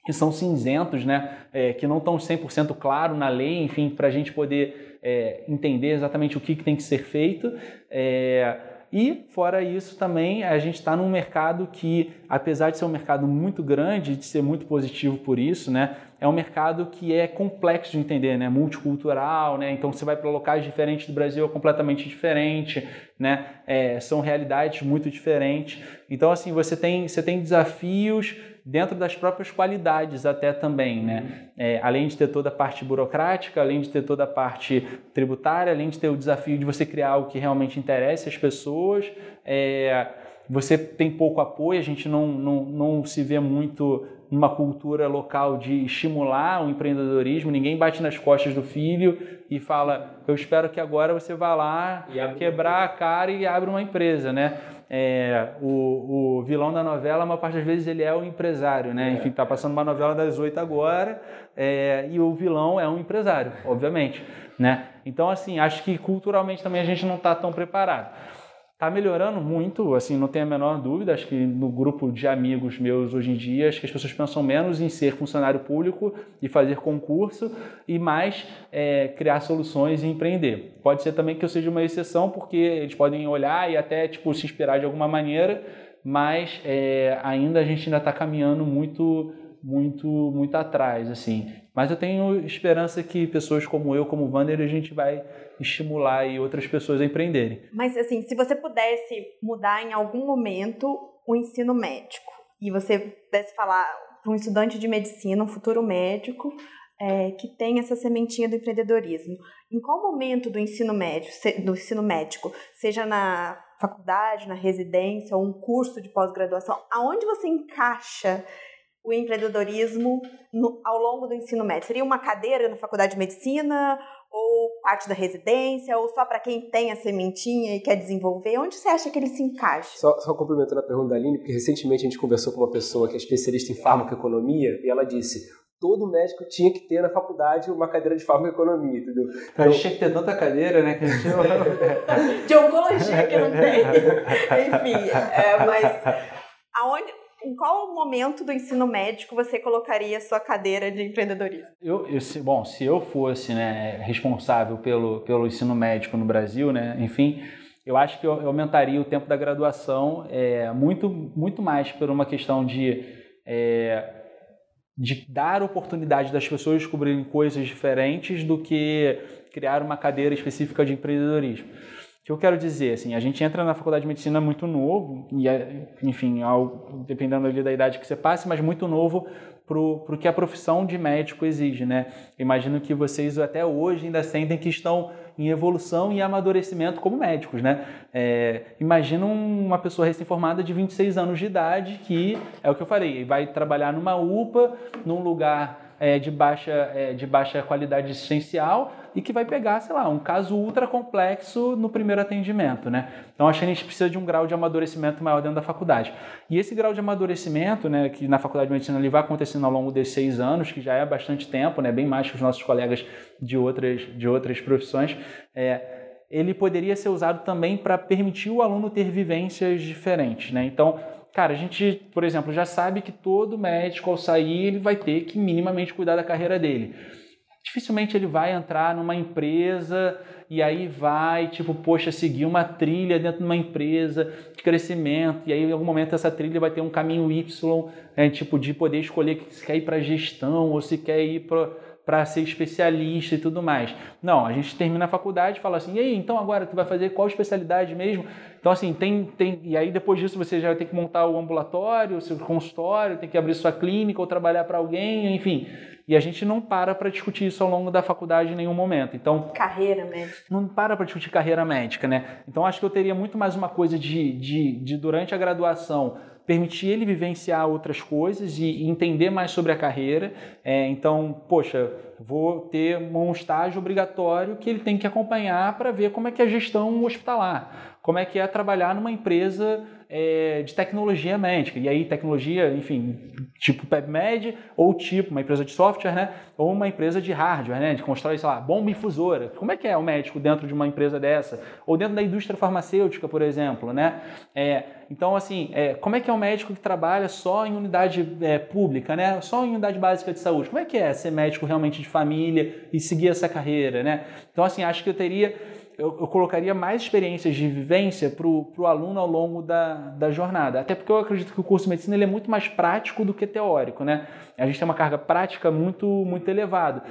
que 0.06 0.14
são 0.14 0.32
cinzentos, 0.32 1.04
né? 1.04 1.38
É, 1.52 1.74
que 1.74 1.88
não 1.88 1.98
estão 1.98 2.18
100% 2.18 2.76
claro 2.78 3.16
na 3.16 3.28
lei, 3.28 3.64
enfim, 3.64 3.90
para 3.90 4.08
a 4.08 4.12
gente 4.12 4.32
poder 4.32 5.00
é, 5.02 5.44
entender 5.48 5.92
exatamente 5.92 6.38
o 6.38 6.42
que, 6.42 6.56
que, 6.56 6.64
tem 6.64 6.76
que 6.76 6.84
ser 6.84 7.00
feito. 7.00 7.52
É, 7.90 8.58
e, 8.94 9.26
fora 9.30 9.62
isso, 9.62 9.98
também 9.98 10.44
a 10.44 10.58
gente 10.58 10.76
está 10.76 10.96
num 10.96 11.10
mercado 11.10 11.68
que, 11.72 12.14
apesar 12.30 12.70
de 12.70 12.78
ser 12.78 12.86
um 12.86 12.90
mercado 12.90 13.28
muito 13.28 13.62
grande, 13.62 14.16
de 14.16 14.24
ser 14.24 14.42
muito 14.42 14.66
positivo 14.66 15.18
por 15.18 15.38
isso, 15.38 15.70
né, 15.70 15.98
é 16.22 16.28
um 16.28 16.32
mercado 16.32 16.86
que 16.86 17.14
é 17.14 17.28
complexo 17.28 17.92
de 17.92 17.98
entender, 17.98 18.38
né, 18.38 18.48
multicultural, 18.48 19.58
né, 19.58 19.70
então 19.72 19.92
você 19.92 20.06
vai 20.06 20.16
para 20.16 20.30
locais 20.30 20.64
diferentes 20.64 21.08
do 21.08 21.14
Brasil, 21.14 21.46
é 21.46 21.50
completamente 21.50 22.08
diferente, 22.08 22.88
né, 23.20 23.46
é, 23.68 24.00
são 24.00 24.22
realidades 24.22 24.82
muito 24.82 25.10
diferentes. 25.10 25.84
Então, 26.10 26.32
assim, 26.32 26.54
você 26.54 26.78
tem, 26.78 27.08
você 27.08 27.22
tem 27.22 27.42
desafios 27.42 28.36
dentro 28.66 28.96
das 28.96 29.16
próprias 29.16 29.52
qualidades 29.52 30.26
até 30.26 30.52
também, 30.52 31.04
né? 31.04 31.50
É, 31.56 31.80
além 31.84 32.08
de 32.08 32.18
ter 32.18 32.28
toda 32.30 32.50
a 32.50 32.52
parte 32.52 32.84
burocrática, 32.84 33.62
além 33.62 33.82
de 33.82 33.90
ter 33.90 34.02
toda 34.02 34.24
a 34.24 34.28
parte 34.28 34.88
tributária, 35.14 35.72
além 35.72 35.90
de 35.90 36.00
ter 36.00 36.10
o 36.10 36.18
desafio 36.18 36.58
de 36.58 36.66
você 36.66 36.84
criar 36.84 37.10
algo 37.10 37.30
que 37.30 37.38
realmente 37.38 37.80
interesse 37.80 38.28
as 38.28 38.36
pessoas, 38.36 39.06
é, 39.46 40.08
você 40.50 40.78
tem 40.78 41.12
pouco 41.12 41.40
apoio, 41.42 41.80
a 41.80 41.84
gente 41.84 42.10
não, 42.10 42.28
não, 42.28 42.64
não 42.66 43.06
se 43.06 43.22
vê 43.22 43.40
muito 43.40 44.08
numa 44.32 44.50
cultura 44.50 45.08
local 45.08 45.58
de 45.58 45.86
estimular 45.86 46.66
o 46.66 46.70
empreendedorismo, 46.70 47.52
ninguém 47.52 47.78
bate 47.78 48.02
nas 48.02 48.18
costas 48.18 48.56
do 48.56 48.64
filho 48.64 49.18
e 49.50 49.60
fala, 49.60 50.16
eu 50.28 50.34
espero 50.34 50.70
que 50.70 50.80
agora 50.80 51.14
você 51.14 51.36
vá 51.36 51.54
lá 51.54 52.08
quebrar 52.38 52.84
a 52.84 52.88
cara 52.88 53.32
e 53.32 53.46
abra 53.46 53.70
uma 53.70 53.82
empresa, 53.82 54.34
né? 54.34 54.58
É, 54.90 55.50
o, 55.62 56.40
o, 56.40 56.44
vilão 56.44 56.72
da 56.72 56.84
novela, 56.84 57.26
uma 57.26 57.38
parte 57.38 57.56
das 57.56 57.66
vezes 57.66 57.88
ele 57.88 58.04
é 58.04 58.14
o 58.14 58.24
empresário, 58.24 58.94
né? 58.94 59.10
É. 59.10 59.14
Enfim, 59.14 59.32
tá 59.32 59.46
passando 59.46 59.72
uma 59.72 59.84
novela 59.84 60.14
das 60.14 60.38
oito 60.38 60.60
agora 60.60 61.22
é, 61.58 62.08
e 62.12 62.20
o 62.20 62.34
vilão 62.34 62.80
é 62.80 62.88
um 62.88 63.00
empresário, 63.00 63.52
obviamente, 63.66 64.24
né? 64.60 64.86
Então, 65.06 65.30
assim, 65.30 65.60
acho 65.60 65.84
que 65.84 65.98
culturalmente 65.98 66.62
também 66.62 66.82
a 66.82 66.86
gente 66.86 67.06
não 67.06 67.16
está 67.16 67.34
tão 67.34 67.52
preparado. 67.52 68.14
Está 68.76 68.92
melhorando 68.92 69.40
muito, 69.40 69.96
assim, 69.96 70.18
não 70.18 70.28
tenho 70.28 70.44
a 70.44 70.50
menor 70.50 70.82
dúvida. 70.82 71.14
Acho 71.14 71.26
que 71.28 71.34
no 71.34 71.70
grupo 71.70 72.12
de 72.12 72.28
amigos 72.28 72.78
meus 72.78 73.14
hoje 73.14 73.32
em 73.32 73.36
dia, 73.36 73.70
acho 73.70 73.80
que 73.80 73.86
as 73.86 73.92
pessoas 73.92 74.12
pensam 74.12 74.44
menos 74.44 74.82
em 74.82 74.90
ser 74.90 75.16
funcionário 75.16 75.62
público 75.62 76.14
e 76.42 76.50
fazer 76.50 76.76
concurso 76.76 77.50
e 77.88 77.98
mais 77.98 78.46
é, 78.74 79.08
criar 79.16 79.40
soluções 79.40 80.04
e 80.04 80.08
empreender. 80.08 80.78
Pode 80.84 81.04
ser 81.04 81.14
também 81.14 81.38
que 81.38 81.46
eu 81.46 81.48
seja 81.48 81.70
uma 81.70 81.84
exceção, 81.84 82.30
porque 82.30 82.58
eles 82.58 82.94
podem 82.94 83.26
olhar 83.26 83.72
e 83.72 83.78
até 83.78 84.10
tipo, 84.10 84.34
se 84.34 84.46
inspirar 84.46 84.78
de 84.78 84.84
alguma 84.84 85.08
maneira, 85.08 85.64
mas 86.04 86.60
é, 86.66 87.18
ainda 87.24 87.62
a 87.62 87.64
gente 87.64 87.88
ainda 87.88 88.00
está 88.00 88.12
caminhando 88.12 88.66
muito, 88.66 89.34
muito, 89.64 90.06
muito 90.36 90.54
atrás, 90.56 91.10
assim. 91.10 91.50
Mas 91.74 91.92
eu 91.92 91.96
tenho 91.96 92.46
esperança 92.46 93.02
que 93.02 93.26
pessoas 93.26 93.66
como 93.66 93.96
eu, 93.96 94.06
como 94.06 94.26
o 94.26 94.30
Vander, 94.30 94.60
a 94.60 94.68
gente 94.68 94.94
vai 94.94 95.24
estimular 95.60 96.26
e 96.26 96.40
outras 96.40 96.68
pessoas 96.68 97.02
a 97.02 97.06
empreenderem. 97.06 97.62
Mas 97.74 97.96
assim, 97.98 98.22
se 98.24 98.36
você 98.36 98.56
pudesse 98.56 99.26
mudar 99.42 99.84
em 99.84 99.94
algum 99.94 100.26
momento 100.26 100.88
o 101.28 101.36
ensino 101.36 101.74
médico 101.74 102.32
e 102.62 102.72
você 102.72 103.00
pudesse 103.00 103.56
falar 103.56 103.86
para 104.22 104.32
um 104.32 104.36
estudante 104.36 104.80
de 104.80 104.88
medicina, 104.88 105.44
um 105.44 105.48
futuro 105.48 105.84
médico, 105.84 106.52
é, 107.00 107.32
que 107.32 107.48
tem 107.58 107.80
essa 107.80 107.96
sementinha 107.96 108.48
do 108.48 108.56
empreendedorismo, 108.56 109.36
em 109.72 109.80
qual 109.82 110.02
momento 110.02 110.50
do 110.50 110.60
ensino 110.60 110.94
médio, 110.94 111.30
do 111.64 111.74
ensino 111.74 112.02
médico, 112.02 112.54
seja 112.74 113.06
na 113.06 113.62
faculdade, 113.80 114.48
na 114.48 114.54
residência 114.54 115.36
ou 115.36 115.44
um 115.44 115.54
curso 115.54 116.02
de 116.02 116.10
pós-graduação, 116.10 116.82
aonde 116.92 117.26
você 117.26 117.48
encaixa 117.48 118.46
o 119.04 119.14
empreendedorismo 119.14 120.22
no, 120.52 120.82
ao 120.84 120.98
longo 120.98 121.28
do 121.28 121.36
ensino 121.36 121.64
médio? 121.64 121.88
Seria 121.88 122.04
uma 122.04 122.18
cadeira 122.18 122.70
na 122.70 122.78
faculdade 122.78 123.14
de 123.14 123.20
medicina 123.20 124.00
ou 124.36 124.70
parte 124.82 125.08
da 125.08 125.16
residência, 125.16 125.98
ou 125.98 126.10
só 126.10 126.26
para 126.26 126.42
quem 126.42 126.70
tem 126.70 126.92
a 126.92 126.96
sementinha 126.98 127.78
e 127.78 127.80
quer 127.80 127.96
desenvolver? 127.96 128.58
Onde 128.60 128.76
você 128.76 128.90
acha 128.90 129.10
que 129.10 129.18
ele 129.18 129.30
se 129.30 129.42
encaixa? 129.42 129.98
Só, 129.98 130.20
só 130.20 130.34
complementando 130.34 130.82
a 130.82 130.84
pergunta 130.84 131.10
da 131.10 131.16
Aline, 131.16 131.38
porque 131.38 131.54
recentemente 131.54 132.02
a 132.02 132.10
gente 132.10 132.20
conversou 132.20 132.52
com 132.52 132.60
uma 132.60 132.72
pessoa 132.72 133.08
que 133.08 133.14
é 133.14 133.18
especialista 133.18 133.72
em 133.72 133.76
farmacoeconomia 133.76 134.78
e 134.84 134.90
ela 134.90 135.06
disse 135.06 135.40
todo 135.80 136.10
médico 136.10 136.44
tinha 136.50 136.72
que 136.74 136.80
ter 136.82 137.02
na 137.02 137.10
faculdade 137.10 137.72
uma 137.72 137.88
cadeira 137.88 138.16
de 138.16 138.26
farmacoeconomia, 138.26 139.00
entendeu? 139.00 139.26
Então, 139.54 139.66
a 139.66 139.70
gente 139.70 139.82
tinha 139.82 139.94
que 139.94 140.00
ter 140.00 140.14
tanta 140.14 140.36
cadeira, 140.36 140.82
né? 140.82 140.96
Que 140.96 141.06
a 141.06 141.08
gente... 141.08 142.48
de 142.48 142.56
oncologia 142.56 143.28
que 143.28 143.38
não 143.38 143.52
tem. 143.52 143.82
Enfim, 144.68 145.10
é, 145.10 145.66
mas 145.66 146.36
aonde 146.74 147.25
em 147.46 147.56
qual 147.56 147.94
momento 147.94 148.44
do 148.44 148.52
ensino 148.52 148.88
médico 148.88 149.36
você 149.36 149.60
colocaria 149.60 150.18
a 150.18 150.22
sua 150.22 150.40
cadeira 150.40 150.92
de 150.92 151.04
empreendedorismo? 151.04 151.68
Eu, 151.82 152.08
eu, 152.08 152.20
bom, 152.44 152.66
se 152.66 152.84
eu 152.84 153.00
fosse 153.00 153.54
né, 153.54 153.98
responsável 154.02 154.78
pelo, 154.78 155.22
pelo 155.22 155.46
ensino 155.46 155.76
médico 155.76 156.18
no 156.18 156.26
Brasil, 156.26 156.74
né, 156.74 156.98
enfim, 157.00 157.44
eu 157.86 157.96
acho 157.96 158.20
que 158.20 158.26
eu 158.26 158.48
aumentaria 158.48 159.00
o 159.00 159.06
tempo 159.06 159.28
da 159.28 159.38
graduação 159.38 160.26
é, 160.30 160.72
muito, 160.72 161.08
muito 161.08 161.62
mais 161.62 161.92
por 161.92 162.10
uma 162.10 162.26
questão 162.26 162.66
de 162.66 163.06
é, 163.46 164.24
de 164.98 165.26
dar 165.30 165.62
oportunidade 165.62 166.32
das 166.32 166.48
pessoas 166.48 166.80
descobrirem 166.80 167.24
coisas 167.24 167.68
diferentes 167.68 168.44
do 168.44 168.58
que 168.58 169.20
criar 169.52 169.82
uma 169.82 169.98
cadeira 169.98 170.34
específica 170.34 170.86
de 170.86 170.94
empreendedorismo. 170.94 171.68
O 172.26 172.28
que 172.28 172.32
eu 172.32 172.38
quero 172.40 172.58
dizer, 172.58 172.94
assim, 172.94 173.14
a 173.14 173.20
gente 173.20 173.44
entra 173.44 173.64
na 173.64 173.76
faculdade 173.76 174.02
de 174.02 174.08
medicina 174.08 174.42
muito 174.42 174.66
novo, 174.66 175.28
e 175.32 175.48
é, 175.48 175.90
enfim, 176.02 176.42
ao, 176.42 177.04
dependendo 177.06 177.46
ali 177.46 177.62
da 177.62 177.72
idade 177.72 178.00
que 178.00 178.08
você 178.08 178.16
passe, 178.16 178.48
mas 178.48 178.60
muito 178.60 178.88
novo 178.88 179.28
para 179.68 179.78
o 179.78 180.18
que 180.20 180.28
a 180.28 180.34
profissão 180.34 180.88
de 180.88 180.98
médico 180.98 181.46
exige, 181.46 181.86
né? 181.86 182.08
Imagino 182.40 182.82
que 182.82 182.96
vocês 182.96 183.38
até 183.38 183.64
hoje 183.64 184.08
ainda 184.08 184.24
sentem 184.24 184.58
que 184.58 184.70
estão 184.70 185.12
em 185.38 185.50
evolução 185.50 186.12
e 186.12 186.20
amadurecimento 186.20 187.00
como 187.00 187.16
médicos, 187.16 187.62
né? 187.62 187.86
É, 188.12 188.62
imagina 188.80 189.24
uma 189.24 189.78
pessoa 189.78 190.08
recém-formada 190.08 190.64
de 190.64 190.74
26 190.74 191.20
anos 191.20 191.38
de 191.38 191.46
idade 191.46 192.00
que, 192.06 192.40
é 192.64 192.72
o 192.72 192.74
que 192.74 192.82
eu 192.82 192.88
falei, 192.88 193.24
vai 193.24 193.46
trabalhar 193.46 193.94
numa 193.94 194.16
UPA, 194.16 194.76
num 195.06 195.22
lugar 195.22 195.85
é, 196.00 196.20
de, 196.20 196.30
baixa, 196.30 196.72
é, 196.72 197.14
de 197.14 197.26
baixa 197.26 197.62
qualidade 197.62 198.12
assistencial 198.12 198.94
e 199.16 199.22
que 199.22 199.32
vai 199.32 199.46
pegar, 199.46 199.80
sei 199.80 199.96
lá, 199.96 200.10
um 200.10 200.20
caso 200.20 200.56
ultra 200.56 200.88
complexo 200.88 201.76
no 201.76 201.90
primeiro 201.90 202.22
atendimento, 202.22 202.90
né? 202.90 203.10
Então 203.34 203.48
acho 203.48 203.60
que 203.60 203.66
a 203.66 203.68
gente 203.68 203.86
precisa 203.86 204.10
de 204.10 204.18
um 204.18 204.26
grau 204.26 204.46
de 204.46 204.54
amadurecimento 204.54 205.24
maior 205.24 205.42
dentro 205.42 205.56
da 205.56 205.62
faculdade. 205.62 206.14
E 206.50 206.58
esse 206.60 206.76
grau 206.76 206.94
de 206.94 207.00
amadurecimento, 207.00 207.90
né, 207.90 208.10
que 208.10 208.28
na 208.28 208.38
faculdade 208.38 208.68
de 208.68 208.74
medicina 208.74 209.00
ele 209.00 209.10
vai 209.10 209.22
acontecendo 209.22 209.66
ao 209.66 209.72
longo 209.72 209.92
desses 209.92 210.14
seis 210.14 210.40
anos, 210.40 210.72
que 210.72 210.82
já 210.82 210.94
é 210.94 211.06
bastante 211.06 211.48
tempo, 211.48 211.82
né, 211.82 211.92
bem 211.92 212.06
mais 212.06 212.30
que 212.30 212.36
os 212.36 212.42
nossos 212.42 212.62
colegas 212.62 213.06
de 213.42 213.58
outras, 213.58 214.02
de 214.18 214.28
outras 214.28 214.60
profissões, 214.60 215.18
é, 215.56 215.96
ele 216.30 216.54
poderia 216.54 216.96
ser 216.96 217.10
usado 217.10 217.44
também 217.46 217.78
para 217.78 217.98
permitir 217.98 218.50
o 218.50 218.62
aluno 218.62 218.90
ter 218.90 219.10
vivências 219.10 219.82
diferentes, 219.82 220.52
né? 220.52 220.66
Então 220.66 221.00
Cara, 221.36 221.52
a 221.52 221.58
gente, 221.58 222.02
por 222.14 222.24
exemplo, 222.24 222.54
já 222.54 222.64
sabe 222.64 223.02
que 223.02 223.12
todo 223.12 223.58
médico 223.58 224.10
ao 224.10 224.16
sair 224.16 224.68
ele 224.68 224.80
vai 224.80 224.96
ter 224.96 225.26
que 225.26 225.38
minimamente 225.38 225.94
cuidar 225.94 226.16
da 226.16 226.24
carreira 226.24 226.58
dele. 226.58 226.96
Dificilmente 227.62 228.16
ele 228.16 228.26
vai 228.26 228.54
entrar 228.54 228.96
numa 228.96 229.14
empresa 229.14 230.18
e 230.50 230.64
aí 230.64 230.88
vai, 230.88 231.50
tipo, 231.50 231.76
poxa, 231.76 232.10
seguir 232.10 232.46
uma 232.46 232.64
trilha 232.64 233.20
dentro 233.20 233.40
de 233.40 233.44
uma 233.44 233.56
empresa 233.58 234.32
de 234.56 234.64
crescimento, 234.64 235.42
e 235.46 235.52
aí 235.52 235.62
em 235.62 235.72
algum 235.74 235.84
momento 235.84 236.16
essa 236.16 236.32
trilha 236.32 236.58
vai 236.58 236.72
ter 236.72 236.80
um 236.80 236.90
caminho 236.90 237.30
Y, 237.30 237.92
né, 238.16 238.30
tipo, 238.30 238.58
de 238.58 238.74
poder 238.74 239.00
escolher 239.02 239.46
se 239.50 239.66
quer 239.66 239.76
ir 239.76 239.82
para 239.82 240.00
gestão 240.00 240.72
ou 240.72 240.80
se 240.80 240.98
quer 240.98 241.22
ir 241.22 241.42
para 241.42 241.70
para 242.06 242.24
ser 242.26 242.42
especialista 242.42 243.36
e 243.36 243.38
tudo 243.38 243.64
mais. 243.64 243.94
Não, 244.22 244.46
a 244.46 244.54
gente 244.54 244.76
termina 244.76 245.06
a 245.06 245.08
faculdade 245.08 245.58
e 245.58 245.62
fala 245.62 245.78
assim, 245.78 245.96
e 245.96 246.00
aí, 246.00 246.16
então 246.16 246.38
agora 246.38 246.66
tu 246.66 246.76
vai 246.76 246.86
fazer 246.86 247.10
qual 247.10 247.28
especialidade 247.28 247.96
mesmo? 247.96 248.26
Então 248.60 248.72
assim, 248.72 248.94
tem, 248.94 249.26
tem 249.38 249.60
e 249.64 249.76
aí 249.76 249.92
depois 249.92 250.20
disso 250.20 250.38
você 250.38 250.60
já 250.60 250.76
tem 250.76 250.86
que 250.86 250.96
montar 250.96 251.26
o 251.28 251.38
ambulatório, 251.38 252.18
o 252.18 252.22
seu 252.22 252.38
consultório, 252.38 253.18
tem 253.18 253.28
que 253.28 253.38
abrir 253.38 253.56
sua 253.56 253.72
clínica 253.72 254.22
ou 254.22 254.28
trabalhar 254.28 254.64
para 254.66 254.78
alguém, 254.78 255.36
enfim. 255.36 255.68
E 256.08 256.16
a 256.16 256.20
gente 256.20 256.46
não 256.46 256.62
para 256.62 256.94
para 256.94 257.10
discutir 257.10 257.48
isso 257.48 257.64
ao 257.64 257.70
longo 257.70 257.90
da 257.90 258.04
faculdade 258.04 258.54
em 258.54 258.56
nenhum 258.56 258.76
momento. 258.76 259.16
Então, 259.16 259.50
carreira 259.56 260.06
médica. 260.06 260.44
Não 260.52 260.68
para 260.68 260.96
para 260.96 261.06
discutir 261.06 261.32
carreira 261.32 261.66
médica, 261.66 262.08
né? 262.08 262.42
Então 262.48 262.64
acho 262.64 262.80
que 262.80 262.86
eu 262.86 262.92
teria 262.92 263.16
muito 263.16 263.38
mais 263.40 263.56
uma 263.56 263.68
coisa 263.68 263.98
de, 263.98 264.32
de, 264.34 264.74
de 264.84 264.98
durante 264.98 265.34
a 265.34 265.38
graduação 265.38 266.18
permitir 266.46 266.88
ele 266.88 267.06
vivenciar 267.06 267.68
outras 267.68 268.02
coisas 268.02 268.60
e 268.60 268.84
entender 268.84 269.30
mais 269.30 269.52
sobre 269.52 269.72
a 269.72 269.76
carreira. 269.76 270.34
É, 270.64 270.88
então, 270.88 271.42
poxa, 271.50 271.92
vou 272.20 272.62
ter 272.62 272.98
um 272.98 273.32
estágio 273.32 273.80
obrigatório 273.80 274.56
que 274.58 274.70
ele 274.70 274.80
tem 274.80 274.98
que 274.98 275.08
acompanhar 275.08 275.78
para 275.78 275.92
ver 275.92 276.12
como 276.12 276.28
é 276.28 276.32
que 276.32 276.42
é 276.42 276.46
a 276.46 276.50
gestão 276.50 277.04
hospitalar, 277.04 277.98
como 278.02 278.20
é 278.20 278.26
que 278.26 278.38
é 278.38 278.48
trabalhar 278.48 278.94
numa 278.94 279.12
empresa 279.12 279.84
é, 280.18 280.64
de 280.64 280.74
tecnologia 280.74 281.38
médica. 281.38 281.78
E 281.78 281.90
aí, 281.90 282.06
tecnologia, 282.06 282.74
enfim, 282.74 283.20
tipo 283.60 283.86
PebMed, 283.86 284.58
ou 284.78 284.94
tipo 284.94 285.32
uma 285.32 285.42
empresa 285.42 285.66
de 285.66 285.72
software, 285.72 286.14
né? 286.14 286.30
Ou 286.58 286.72
uma 286.72 286.88
empresa 286.88 287.22
de 287.22 287.34
hardware, 287.34 287.82
né? 287.82 287.96
De 287.96 288.02
constrói, 288.02 288.38
sei 288.38 288.48
lá, 288.48 288.62
bomba 288.62 288.90
infusora. 288.90 289.52
Como 289.58 289.74
é 289.74 289.76
que 289.76 289.86
é 289.86 289.98
o 289.98 290.02
médico 290.02 290.40
dentro 290.40 290.66
de 290.66 290.74
uma 290.74 290.88
empresa 290.88 291.20
dessa? 291.20 291.62
Ou 291.86 291.98
dentro 291.98 292.16
da 292.16 292.24
indústria 292.24 292.56
farmacêutica, 292.56 293.28
por 293.28 293.42
exemplo, 293.42 293.92
né? 293.92 294.22
É, 294.56 294.84
então, 295.12 295.36
assim, 295.36 295.70
é, 295.74 295.96
como 295.96 296.16
é 296.16 296.22
que 296.22 296.30
é 296.30 296.34
o 296.34 296.38
médico 296.38 296.74
que 296.74 296.80
trabalha 296.80 297.28
só 297.28 297.68
em 297.68 297.76
unidade 297.76 298.26
é, 298.40 298.58
pública, 298.58 299.18
né? 299.18 299.42
Só 299.42 299.66
em 299.66 299.72
unidade 299.72 300.00
básica 300.00 300.32
de 300.32 300.40
saúde? 300.40 300.70
Como 300.70 300.80
é 300.80 300.86
que 300.86 300.98
é 300.98 301.12
ser 301.12 301.30
médico 301.30 301.66
realmente 301.66 302.02
de 302.02 302.08
família 302.08 302.88
e 302.94 303.02
seguir 303.02 303.28
essa 303.28 303.50
carreira, 303.50 304.02
né? 304.02 304.24
Então, 304.50 304.64
assim, 304.64 304.82
acho 304.82 305.04
que 305.04 305.10
eu 305.10 305.14
teria 305.14 305.54
eu, 305.98 306.18
eu, 306.20 306.28
colocaria 306.28 306.74
mais 306.74 307.02
experiências 307.02 307.56
de 307.56 307.68
vivência 307.68 308.30
para 308.30 308.48
o 308.48 308.86
aluno 308.86 309.20
ao 309.20 309.28
longo 309.28 309.62
da, 309.62 309.94
da 309.94 310.32
jornada. 310.32 310.80
Até 310.82 310.94
porque 310.94 311.12
eu 311.12 311.18
acredito 311.18 311.54
que 311.54 311.60
o 311.60 311.64
curso 311.64 311.86
de 311.86 311.90
medicina 311.90 312.16
ele 312.16 312.24
é 312.24 312.28
muito 312.28 312.50
mais 312.50 312.68
prático 312.68 313.24
do 313.24 313.34
que 313.34 313.48
teórico, 313.48 314.04
né? 314.04 314.28
A 314.58 314.66
gente 314.66 314.80
tem 314.80 314.86
uma 314.86 314.94
carga 314.94 315.18
prática 315.18 315.70
muito, 315.70 316.08
muito 316.08 316.50
elevada. 316.50 317.04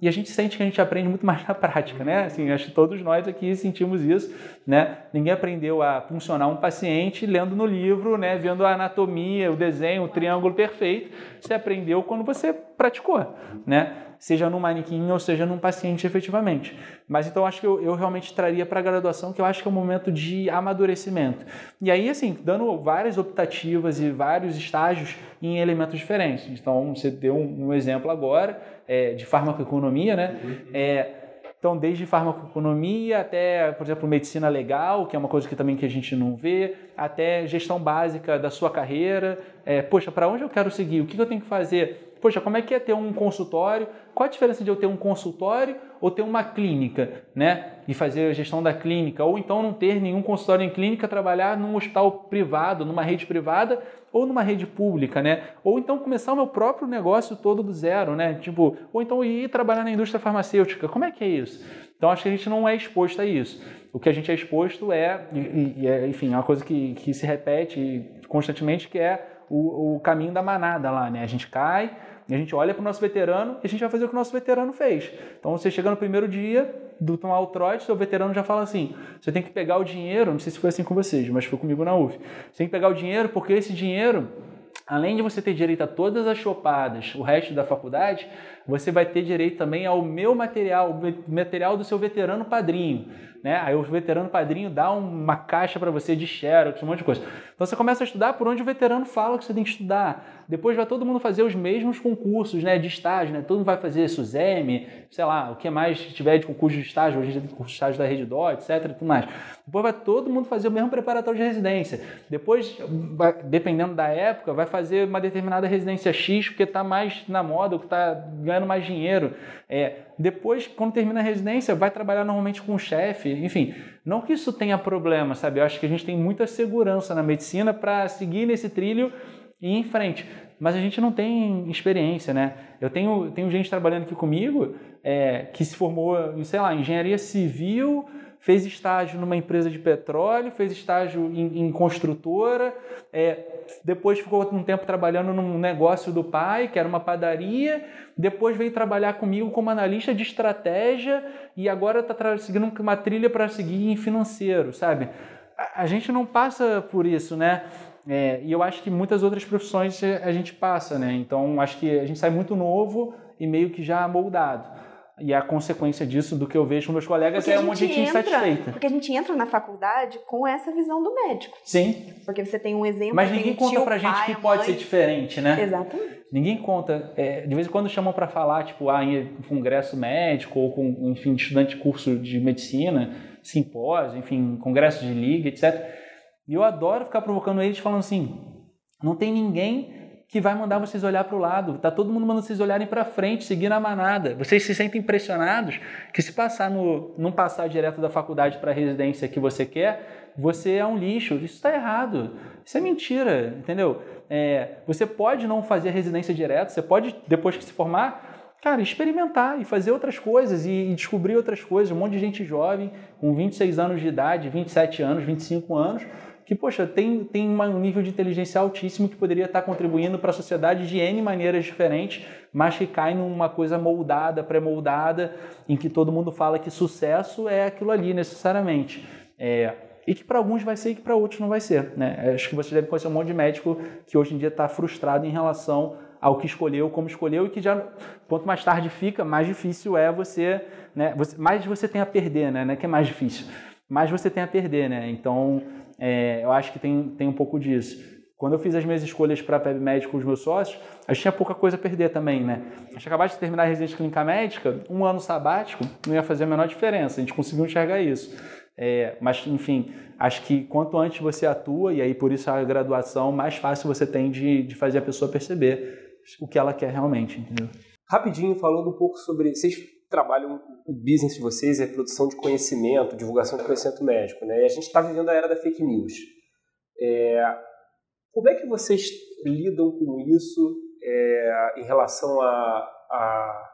E 0.00 0.06
a 0.06 0.10
gente 0.10 0.30
sente 0.30 0.56
que 0.56 0.62
a 0.62 0.66
gente 0.66 0.80
aprende 0.80 1.08
muito 1.08 1.26
mais 1.26 1.46
na 1.48 1.54
prática, 1.54 2.04
né? 2.04 2.24
Assim, 2.24 2.50
acho 2.50 2.66
que 2.66 2.72
todos 2.72 3.00
nós 3.02 3.26
aqui 3.26 3.54
sentimos 3.56 4.02
isso, 4.02 4.34
né? 4.66 4.98
Ninguém 5.12 5.32
aprendeu 5.32 5.82
a 5.82 6.00
funcionar 6.00 6.46
um 6.48 6.56
paciente 6.56 7.26
lendo 7.26 7.56
no 7.56 7.66
livro, 7.66 8.16
né? 8.16 8.36
Vendo 8.36 8.64
a 8.64 8.74
anatomia, 8.74 9.50
o 9.50 9.56
desenho, 9.56 10.04
o 10.04 10.08
triângulo 10.08 10.54
perfeito. 10.54 11.10
Você 11.40 11.54
aprendeu 11.54 12.02
quando 12.02 12.24
você 12.24 12.52
praticou, 12.52 13.34
né? 13.66 13.96
seja 14.22 14.48
num 14.48 14.60
manequim 14.60 15.10
ou 15.10 15.18
seja 15.18 15.44
num 15.44 15.58
paciente 15.58 16.06
efetivamente. 16.06 16.78
Mas 17.08 17.26
então 17.26 17.44
acho 17.44 17.60
que 17.60 17.66
eu, 17.66 17.82
eu 17.82 17.96
realmente 17.96 18.32
traria 18.32 18.64
para 18.64 18.78
a 18.78 18.82
graduação, 18.82 19.32
que 19.32 19.40
eu 19.40 19.44
acho 19.44 19.60
que 19.60 19.66
é 19.66 19.70
um 19.70 19.74
momento 19.74 20.12
de 20.12 20.48
amadurecimento. 20.48 21.44
E 21.80 21.90
aí, 21.90 22.08
assim, 22.08 22.38
dando 22.40 22.78
várias 22.78 23.18
optativas 23.18 23.98
e 23.98 24.10
vários 24.10 24.56
estágios 24.56 25.16
em 25.42 25.58
elementos 25.58 25.98
diferentes. 25.98 26.46
Então, 26.48 26.91
você 26.94 27.10
deu 27.10 27.36
um, 27.36 27.68
um 27.68 27.74
exemplo 27.74 28.10
agora 28.10 28.60
é, 28.86 29.14
de 29.14 29.24
farmacoeconomia, 29.24 30.16
né? 30.16 30.36
É, 30.72 31.10
então, 31.58 31.76
desde 31.76 32.04
farmacoeconomia 32.06 33.20
até, 33.20 33.70
por 33.72 33.84
exemplo, 33.84 34.08
medicina 34.08 34.48
legal, 34.48 35.06
que 35.06 35.14
é 35.14 35.18
uma 35.18 35.28
coisa 35.28 35.48
que 35.48 35.54
também 35.54 35.76
que 35.76 35.86
a 35.86 35.88
gente 35.88 36.16
não 36.16 36.34
vê, 36.34 36.74
até 36.96 37.46
gestão 37.46 37.78
básica 37.78 38.36
da 38.36 38.50
sua 38.50 38.68
carreira. 38.68 39.38
É, 39.64 39.80
poxa, 39.80 40.10
para 40.10 40.26
onde 40.26 40.42
eu 40.42 40.48
quero 40.48 40.72
seguir? 40.72 41.00
O 41.00 41.06
que 41.06 41.16
eu 41.16 41.26
tenho 41.26 41.40
que 41.40 41.46
fazer 41.46 42.12
Poxa, 42.22 42.40
como 42.40 42.56
é 42.56 42.62
que 42.62 42.72
é 42.72 42.78
ter 42.78 42.92
um 42.92 43.12
consultório? 43.12 43.88
Qual 44.14 44.28
a 44.28 44.30
diferença 44.30 44.62
de 44.62 44.70
eu 44.70 44.76
ter 44.76 44.86
um 44.86 44.96
consultório 44.96 45.74
ou 46.00 46.08
ter 46.08 46.22
uma 46.22 46.44
clínica, 46.44 47.24
né? 47.34 47.72
E 47.88 47.92
fazer 47.92 48.30
a 48.30 48.32
gestão 48.32 48.62
da 48.62 48.72
clínica, 48.72 49.24
ou 49.24 49.36
então 49.36 49.60
não 49.60 49.72
ter 49.72 50.00
nenhum 50.00 50.22
consultório 50.22 50.64
em 50.64 50.70
clínica, 50.70 51.08
trabalhar 51.08 51.58
num 51.58 51.74
hospital 51.74 52.12
privado, 52.30 52.84
numa 52.84 53.02
rede 53.02 53.26
privada 53.26 53.82
ou 54.12 54.26
numa 54.26 54.42
rede 54.42 54.66
pública, 54.66 55.22
né? 55.22 55.42
Ou 55.64 55.78
então 55.78 55.98
começar 55.98 56.32
o 56.32 56.36
meu 56.36 56.46
próprio 56.46 56.86
negócio 56.86 57.34
todo 57.34 57.62
do 57.62 57.72
zero, 57.72 58.14
né? 58.14 58.34
Tipo, 58.34 58.76
ou 58.92 59.00
então 59.00 59.24
ir 59.24 59.48
trabalhar 59.48 59.84
na 59.84 59.90
indústria 59.90 60.20
farmacêutica. 60.20 60.88
Como 60.88 61.04
é 61.04 61.10
que 61.10 61.24
é 61.24 61.28
isso? 61.28 61.64
Então 61.96 62.10
acho 62.10 62.22
que 62.22 62.28
a 62.28 62.32
gente 62.32 62.48
não 62.48 62.68
é 62.68 62.74
exposto 62.74 63.20
a 63.22 63.24
isso. 63.24 63.64
O 63.92 63.98
que 63.98 64.08
a 64.08 64.12
gente 64.12 64.30
é 64.30 64.34
exposto 64.34 64.92
é, 64.92 65.26
e, 65.32 65.82
e 65.82 65.86
é 65.86 66.06
enfim, 66.06 66.32
é 66.32 66.36
uma 66.36 66.42
coisa 66.42 66.64
que, 66.64 66.94
que 66.94 67.14
se 67.14 67.24
repete 67.26 68.04
constantemente, 68.28 68.88
que 68.88 68.98
é 68.98 69.24
o, 69.48 69.96
o 69.96 70.00
caminho 70.00 70.32
da 70.32 70.42
manada 70.42 70.90
lá, 70.90 71.10
né? 71.10 71.22
A 71.22 71.26
gente 71.26 71.46
cai, 71.48 71.90
a 72.34 72.38
gente 72.38 72.54
olha 72.54 72.72
para 72.72 72.80
o 72.80 72.84
nosso 72.84 73.00
veterano 73.00 73.56
e 73.62 73.66
a 73.66 73.68
gente 73.68 73.80
vai 73.80 73.88
fazer 73.88 74.04
o 74.04 74.08
que 74.08 74.14
o 74.14 74.18
nosso 74.18 74.32
veterano 74.32 74.72
fez. 74.72 75.10
Então 75.38 75.52
você 75.52 75.70
chega 75.70 75.90
no 75.90 75.96
primeiro 75.96 76.28
dia 76.28 76.74
do 77.00 77.16
tomar 77.16 77.40
o 77.40 77.46
trote, 77.46 77.84
seu 77.84 77.96
veterano 77.96 78.32
já 78.32 78.42
fala 78.44 78.62
assim: 78.62 78.94
você 79.20 79.32
tem 79.32 79.42
que 79.42 79.50
pegar 79.50 79.78
o 79.78 79.84
dinheiro, 79.84 80.32
não 80.32 80.38
sei 80.38 80.52
se 80.52 80.58
foi 80.58 80.68
assim 80.68 80.84
com 80.84 80.94
vocês, 80.94 81.28
mas 81.28 81.44
foi 81.44 81.58
comigo 81.58 81.84
na 81.84 81.94
UF. 81.94 82.18
Você 82.50 82.58
tem 82.58 82.66
que 82.66 82.72
pegar 82.72 82.88
o 82.88 82.94
dinheiro 82.94 83.28
porque 83.28 83.52
esse 83.52 83.72
dinheiro, 83.72 84.28
além 84.86 85.16
de 85.16 85.22
você 85.22 85.42
ter 85.42 85.54
direito 85.54 85.82
a 85.82 85.86
todas 85.86 86.26
as 86.26 86.38
chopadas, 86.38 87.14
o 87.14 87.22
resto 87.22 87.52
da 87.54 87.64
faculdade, 87.64 88.28
você 88.66 88.90
vai 88.90 89.06
ter 89.06 89.22
direito 89.22 89.58
também 89.58 89.86
ao 89.86 90.02
meu 90.02 90.34
material, 90.34 90.90
o 90.90 91.30
material 91.32 91.76
do 91.76 91.84
seu 91.84 91.98
veterano 91.98 92.44
padrinho 92.44 93.08
né? 93.42 93.60
Aí 93.60 93.74
o 93.74 93.82
veterano 93.82 94.28
padrinho 94.28 94.70
dá 94.70 94.92
uma 94.92 95.36
caixa 95.36 95.78
para 95.80 95.90
você 95.90 96.14
de 96.14 96.26
xerox, 96.26 96.80
um 96.80 96.86
monte 96.86 96.98
de 96.98 97.04
coisa. 97.04 97.20
Então 97.54 97.66
você 97.66 97.74
começa 97.74 98.04
a 98.04 98.06
estudar 98.06 98.34
por 98.34 98.46
onde 98.46 98.62
o 98.62 98.64
veterano 98.64 99.04
fala 99.04 99.36
que 99.36 99.44
você 99.44 99.52
tem 99.52 99.64
que 99.64 99.70
estudar. 99.70 100.44
Depois 100.46 100.76
vai 100.76 100.86
todo 100.86 101.04
mundo 101.04 101.18
fazer 101.18 101.42
os 101.42 101.54
mesmos 101.54 101.98
concursos, 101.98 102.62
né, 102.62 102.78
de 102.78 102.86
estágio, 102.86 103.34
né? 103.34 103.42
Todo 103.42 103.58
mundo 103.58 103.66
vai 103.66 103.78
fazer 103.78 104.06
SUSEM, 104.08 104.86
sei 105.10 105.24
lá, 105.24 105.50
o 105.50 105.56
que 105.56 105.68
mais 105.70 105.98
tiver 105.98 106.38
de 106.38 106.46
concurso 106.46 106.76
de 106.76 106.82
estágio, 106.82 107.20
hoje 107.20 107.32
tem 107.32 107.42
concurso 107.42 107.68
de 107.68 107.74
estágio 107.74 107.98
da 107.98 108.06
Rede 108.06 108.24
Dó, 108.24 108.50
etc, 108.52 108.92
tudo 108.92 109.06
mais. 109.06 109.26
Depois 109.66 109.82
vai 109.82 109.92
todo 109.92 110.30
mundo 110.30 110.46
fazer 110.46 110.68
o 110.68 110.70
mesmo 110.70 110.90
preparatório 110.90 111.38
de 111.38 111.44
residência. 111.44 112.00
Depois, 112.28 112.78
dependendo 113.44 113.94
da 113.94 114.08
época, 114.08 114.52
vai 114.52 114.66
fazer 114.66 115.08
uma 115.08 115.20
determinada 115.20 115.66
residência 115.66 116.12
X 116.12 116.48
porque 116.48 116.64
está 116.64 116.84
mais 116.84 117.24
na 117.28 117.42
moda, 117.42 117.74
ou 117.74 117.78
que 117.80 117.86
está 117.86 118.14
ganhando 118.14 118.51
mais 118.60 118.84
dinheiro. 118.84 119.34
É, 119.68 119.96
depois, 120.18 120.66
quando 120.66 120.92
termina 120.92 121.20
a 121.20 121.22
residência, 121.22 121.74
vai 121.74 121.90
trabalhar 121.90 122.24
normalmente 122.24 122.62
com 122.62 122.74
o 122.74 122.78
chefe, 122.78 123.30
enfim. 123.30 123.74
Não 124.04 124.20
que 124.20 124.32
isso 124.32 124.52
tenha 124.52 124.76
problema, 124.78 125.34
sabe? 125.34 125.60
Eu 125.60 125.64
acho 125.64 125.80
que 125.80 125.86
a 125.86 125.88
gente 125.88 126.04
tem 126.04 126.16
muita 126.16 126.46
segurança 126.46 127.14
na 127.14 127.22
medicina 127.22 127.72
para 127.72 128.06
seguir 128.08 128.46
nesse 128.46 128.68
trilho 128.68 129.12
e 129.60 129.68
ir 129.68 129.78
em 129.78 129.84
frente. 129.84 130.26
Mas 130.58 130.76
a 130.76 130.80
gente 130.80 131.00
não 131.00 131.10
tem 131.10 131.68
experiência, 131.70 132.32
né? 132.32 132.54
Eu 132.80 132.88
tenho, 132.88 133.30
tenho 133.32 133.50
gente 133.50 133.68
trabalhando 133.68 134.04
aqui 134.04 134.14
comigo 134.14 134.76
é, 135.02 135.46
que 135.52 135.64
se 135.64 135.74
formou 135.74 136.36
em, 136.36 136.44
sei 136.44 136.60
lá, 136.60 136.74
engenharia 136.74 137.18
civil, 137.18 138.06
fez 138.42 138.66
estágio 138.66 139.20
numa 139.20 139.36
empresa 139.36 139.70
de 139.70 139.78
petróleo, 139.78 140.50
fez 140.50 140.72
estágio 140.72 141.30
em, 141.32 141.60
em 141.60 141.70
construtora, 141.70 142.74
é, 143.12 143.38
depois 143.84 144.18
ficou 144.18 144.42
um 144.52 144.64
tempo 144.64 144.84
trabalhando 144.84 145.32
num 145.32 145.58
negócio 145.58 146.12
do 146.12 146.24
pai, 146.24 146.66
que 146.66 146.76
era 146.76 146.88
uma 146.88 146.98
padaria, 146.98 147.84
depois 148.18 148.56
veio 148.56 148.72
trabalhar 148.72 149.12
comigo 149.14 149.48
como 149.52 149.70
analista 149.70 150.12
de 150.12 150.24
estratégia 150.24 151.24
e 151.56 151.68
agora 151.68 152.00
está 152.00 152.36
seguindo 152.36 152.72
uma 152.80 152.96
trilha 152.96 153.30
para 153.30 153.46
seguir 153.48 153.92
em 153.92 153.96
financeiro, 153.96 154.72
sabe? 154.72 155.08
A, 155.56 155.82
a 155.82 155.86
gente 155.86 156.10
não 156.10 156.26
passa 156.26 156.84
por 156.90 157.06
isso, 157.06 157.36
né? 157.36 157.62
É, 158.08 158.40
e 158.42 158.50
eu 158.50 158.60
acho 158.60 158.82
que 158.82 158.90
muitas 158.90 159.22
outras 159.22 159.44
profissões 159.44 160.02
a 160.02 160.32
gente 160.32 160.52
passa, 160.52 160.98
né? 160.98 161.12
Então 161.12 161.60
acho 161.60 161.78
que 161.78 161.96
a 161.96 162.04
gente 162.04 162.18
sai 162.18 162.30
muito 162.30 162.56
novo 162.56 163.14
e 163.38 163.46
meio 163.46 163.70
que 163.70 163.84
já 163.84 164.08
moldado. 164.08 164.68
E 165.20 165.32
a 165.34 165.42
consequência 165.42 166.06
disso, 166.06 166.36
do 166.36 166.46
que 166.46 166.56
eu 166.56 166.66
vejo 166.66 166.86
com 166.86 166.92
meus 166.94 167.06
colegas, 167.06 167.44
porque 167.44 167.56
é 167.56 167.60
um 167.60 167.64
monte 167.64 167.86
de 167.86 167.94
gente 167.94 168.08
insatisfeita. 168.08 168.72
Porque 168.72 168.86
a 168.86 168.90
gente 168.90 169.12
entra 169.12 169.36
na 169.36 169.46
faculdade 169.46 170.18
com 170.26 170.46
essa 170.46 170.72
visão 170.72 171.02
do 171.02 171.14
médico. 171.14 171.56
Sim. 171.64 172.14
Porque 172.24 172.44
você 172.44 172.58
tem 172.58 172.74
um 172.74 172.84
exemplo. 172.86 173.14
Mas 173.14 173.30
ninguém 173.30 173.54
conta 173.54 173.76
tio, 173.76 173.84
pra 173.84 173.98
gente 173.98 174.12
pai, 174.12 174.26
que 174.26 174.40
pode 174.40 174.58
mãe. 174.58 174.66
ser 174.66 174.76
diferente, 174.76 175.40
né? 175.40 175.62
Exatamente. 175.62 176.22
Ninguém 176.32 176.56
conta. 176.62 177.12
É, 177.14 177.46
de 177.46 177.54
vez 177.54 177.66
em 177.66 177.70
quando 177.70 177.88
chamam 177.90 178.12
para 178.12 178.26
falar, 178.26 178.64
tipo, 178.64 178.88
ah, 178.88 179.04
em 179.04 179.36
congresso 179.48 179.96
médico 179.96 180.58
ou 180.58 180.72
com, 180.72 181.10
enfim, 181.10 181.34
estudante 181.34 181.76
de 181.76 181.82
curso 181.82 182.16
de 182.16 182.40
medicina, 182.40 183.14
simpósio, 183.42 184.18
enfim, 184.18 184.56
congresso 184.56 185.04
de 185.04 185.12
liga, 185.12 185.48
etc. 185.50 185.88
E 186.48 186.54
eu 186.54 186.64
adoro 186.64 187.04
ficar 187.04 187.20
provocando 187.20 187.60
eles 187.60 187.78
falando 187.78 188.00
assim: 188.00 188.40
não 189.02 189.14
tem 189.14 189.30
ninguém 189.30 190.01
que 190.32 190.40
vai 190.40 190.54
mandar 190.54 190.78
vocês 190.78 191.04
olhar 191.04 191.24
para 191.24 191.36
o 191.36 191.38
lado. 191.38 191.76
Tá 191.76 191.90
todo 191.90 192.10
mundo 192.10 192.24
mandando 192.24 192.46
vocês 192.46 192.58
olharem 192.58 192.86
para 192.86 193.04
frente, 193.04 193.44
seguir 193.44 193.68
na 193.68 193.78
manada. 193.78 194.34
Vocês 194.34 194.62
se 194.62 194.74
sentem 194.74 194.98
impressionados 194.98 195.78
que 196.10 196.22
se 196.22 196.32
passar 196.32 196.70
no, 196.70 197.14
não 197.18 197.30
passar 197.30 197.68
direto 197.68 198.00
da 198.00 198.08
faculdade 198.08 198.56
para 198.56 198.70
a 198.70 198.74
residência 198.74 199.28
que 199.28 199.38
você 199.38 199.66
quer, 199.66 200.32
você 200.34 200.76
é 200.76 200.86
um 200.86 200.96
lixo. 200.96 201.34
Isso 201.34 201.56
está 201.56 201.74
errado. 201.74 202.30
Isso 202.64 202.78
é 202.78 202.80
mentira, 202.80 203.54
entendeu? 203.58 204.00
É, 204.30 204.76
você 204.86 205.04
pode 205.04 205.46
não 205.46 205.62
fazer 205.62 205.90
residência 205.90 206.32
direto. 206.32 206.70
Você 206.70 206.80
pode 206.80 207.14
depois 207.28 207.54
que 207.58 207.64
se 207.64 207.72
formar, 207.74 208.54
cara, 208.62 208.80
experimentar 208.80 209.60
e 209.60 209.66
fazer 209.66 209.90
outras 209.90 210.18
coisas 210.18 210.64
e 210.64 210.94
descobrir 210.94 211.36
outras 211.36 211.62
coisas. 211.62 211.94
Um 211.94 211.98
monte 211.98 212.12
de 212.12 212.18
gente 212.18 212.42
jovem 212.42 212.90
com 213.20 213.34
26 213.34 213.78
anos 213.78 214.00
de 214.00 214.08
idade, 214.08 214.48
27 214.48 215.02
anos, 215.02 215.24
25 215.24 215.76
anos 215.76 216.06
que, 216.44 216.54
poxa, 216.54 216.86
tem, 216.86 217.24
tem 217.24 217.48
um 217.48 217.78
nível 217.78 218.02
de 218.02 218.10
inteligência 218.10 218.60
altíssimo 218.60 219.08
que 219.08 219.16
poderia 219.16 219.44
estar 219.44 219.62
contribuindo 219.62 220.18
para 220.18 220.30
a 220.30 220.32
sociedade 220.32 220.86
de 220.86 220.98
N 220.98 221.22
maneiras 221.22 221.64
diferentes, 221.64 222.26
mas 222.52 222.76
que 222.76 222.86
cai 222.86 223.14
numa 223.14 223.48
coisa 223.48 223.78
moldada, 223.78 224.42
pré-moldada, 224.42 225.34
em 225.68 225.76
que 225.76 225.88
todo 225.88 226.12
mundo 226.12 226.32
fala 226.32 226.58
que 226.58 226.70
sucesso 226.70 227.48
é 227.48 227.66
aquilo 227.66 227.90
ali, 227.90 228.12
necessariamente. 228.12 229.06
É, 229.38 229.74
e 230.06 230.14
que 230.14 230.24
para 230.24 230.38
alguns 230.38 230.62
vai 230.62 230.76
ser 230.76 230.90
e 230.90 230.94
que 230.96 231.02
para 231.02 231.14
outros 231.14 231.40
não 231.40 231.48
vai 231.48 231.60
ser. 231.60 231.92
Né? 231.96 232.32
Acho 232.34 232.48
que 232.48 232.54
você 232.54 232.74
deve 232.74 232.88
conhecer 232.88 233.08
um 233.08 233.12
monte 233.12 233.28
de 233.28 233.34
médico 233.34 233.78
que 234.06 234.18
hoje 234.18 234.34
em 234.34 234.38
dia 234.38 234.48
está 234.48 234.68
frustrado 234.68 235.24
em 235.26 235.30
relação 235.30 235.96
ao 236.20 236.38
que 236.38 236.46
escolheu, 236.46 236.88
como 236.88 237.08
escolheu, 237.08 237.46
e 237.46 237.50
que 237.50 237.60
já, 237.60 237.84
quanto 238.28 238.46
mais 238.46 238.62
tarde 238.62 238.88
fica, 238.88 239.24
mais 239.24 239.46
difícil 239.46 239.96
é 239.96 240.12
você, 240.12 240.64
né? 240.94 241.12
Você, 241.16 241.36
mais 241.36 241.66
você 241.66 241.88
tem 241.88 242.00
a 242.00 242.06
perder, 242.06 242.52
né? 242.52 242.64
É 242.70 242.76
que 242.76 242.86
é 242.86 242.88
mais 242.88 243.08
difícil, 243.08 243.46
mais 243.88 244.08
você 244.08 244.30
tem 244.30 244.40
a 244.40 244.46
perder, 244.46 244.88
né? 244.88 245.10
Então, 245.10 245.60
é, 245.98 246.40
eu 246.42 246.52
acho 246.52 246.72
que 246.72 246.78
tem, 246.78 247.14
tem 247.16 247.28
um 247.28 247.32
pouco 247.32 247.58
disso. 247.58 248.12
Quando 248.36 248.54
eu 248.54 248.58
fiz 248.58 248.74
as 248.74 248.84
minhas 248.84 249.02
escolhas 249.04 249.40
para 249.40 249.56
a 249.56 249.60
PebMed 249.60 250.08
com 250.08 250.16
os 250.16 250.24
meus 250.24 250.40
sócios, 250.40 250.80
a 251.06 251.14
gente 251.14 251.22
tinha 251.22 251.32
pouca 251.32 251.54
coisa 251.54 251.76
a 251.76 251.78
perder 251.78 252.10
também, 252.10 252.42
né? 252.42 252.60
A 252.88 252.94
gente 252.94 253.06
acabou 253.06 253.26
de 253.26 253.36
terminar 253.36 253.62
a 253.62 253.66
residência 253.66 253.96
clínica 253.96 254.24
médica, 254.24 254.80
um 254.90 255.04
ano 255.04 255.20
sabático 255.20 255.84
não 256.06 256.14
ia 256.14 256.24
fazer 256.24 256.42
a 256.42 256.46
menor 256.48 256.66
diferença, 256.66 257.20
a 257.20 257.22
gente 257.22 257.32
conseguiu 257.32 257.64
enxergar 257.64 258.00
isso. 258.00 258.36
É, 258.76 259.16
mas, 259.20 259.46
enfim, 259.46 259.92
acho 260.18 260.42
que 260.42 260.64
quanto 260.64 260.98
antes 260.98 261.20
você 261.20 261.46
atua, 261.46 261.94
e 261.94 262.02
aí 262.02 262.14
por 262.14 262.32
isso 262.32 262.50
a 262.50 262.64
graduação, 262.64 263.30
mais 263.30 263.56
fácil 263.56 263.86
você 263.86 264.04
tem 264.04 264.28
de, 264.28 264.64
de 264.64 264.74
fazer 264.74 264.98
a 264.98 265.02
pessoa 265.02 265.30
perceber 265.30 266.20
o 266.40 266.48
que 266.48 266.58
ela 266.58 266.72
quer 266.72 266.90
realmente, 266.90 267.38
entendeu? 267.38 267.68
Rapidinho, 268.08 268.56
falando 268.56 268.90
um 268.90 268.96
pouco 268.98 269.18
sobre. 269.18 269.54
Vocês 269.54 269.74
trabalham, 270.10 270.60
o 270.86 270.92
business 270.92 271.34
de 271.34 271.40
vocês 271.40 271.80
é 271.80 271.86
produção 271.86 272.28
de 272.28 272.36
conhecimento, 272.36 273.16
divulgação 273.16 273.58
de 273.58 273.64
conhecimento 273.64 274.04
médico, 274.04 274.44
né? 274.44 274.62
E 274.62 274.64
a 274.64 274.68
gente 274.68 274.84
está 274.84 275.00
vivendo 275.00 275.28
a 275.28 275.34
era 275.34 275.48
da 275.48 275.56
fake 275.56 275.82
news. 275.82 276.12
É, 277.00 277.42
como 278.32 278.48
é 278.48 278.54
que 278.54 278.66
vocês 278.66 279.08
lidam 279.44 279.90
com 279.92 280.20
isso 280.28 280.76
é, 281.02 281.80
em 281.80 281.84
relação 281.84 282.40
a, 282.40 282.88
a, 283.10 283.70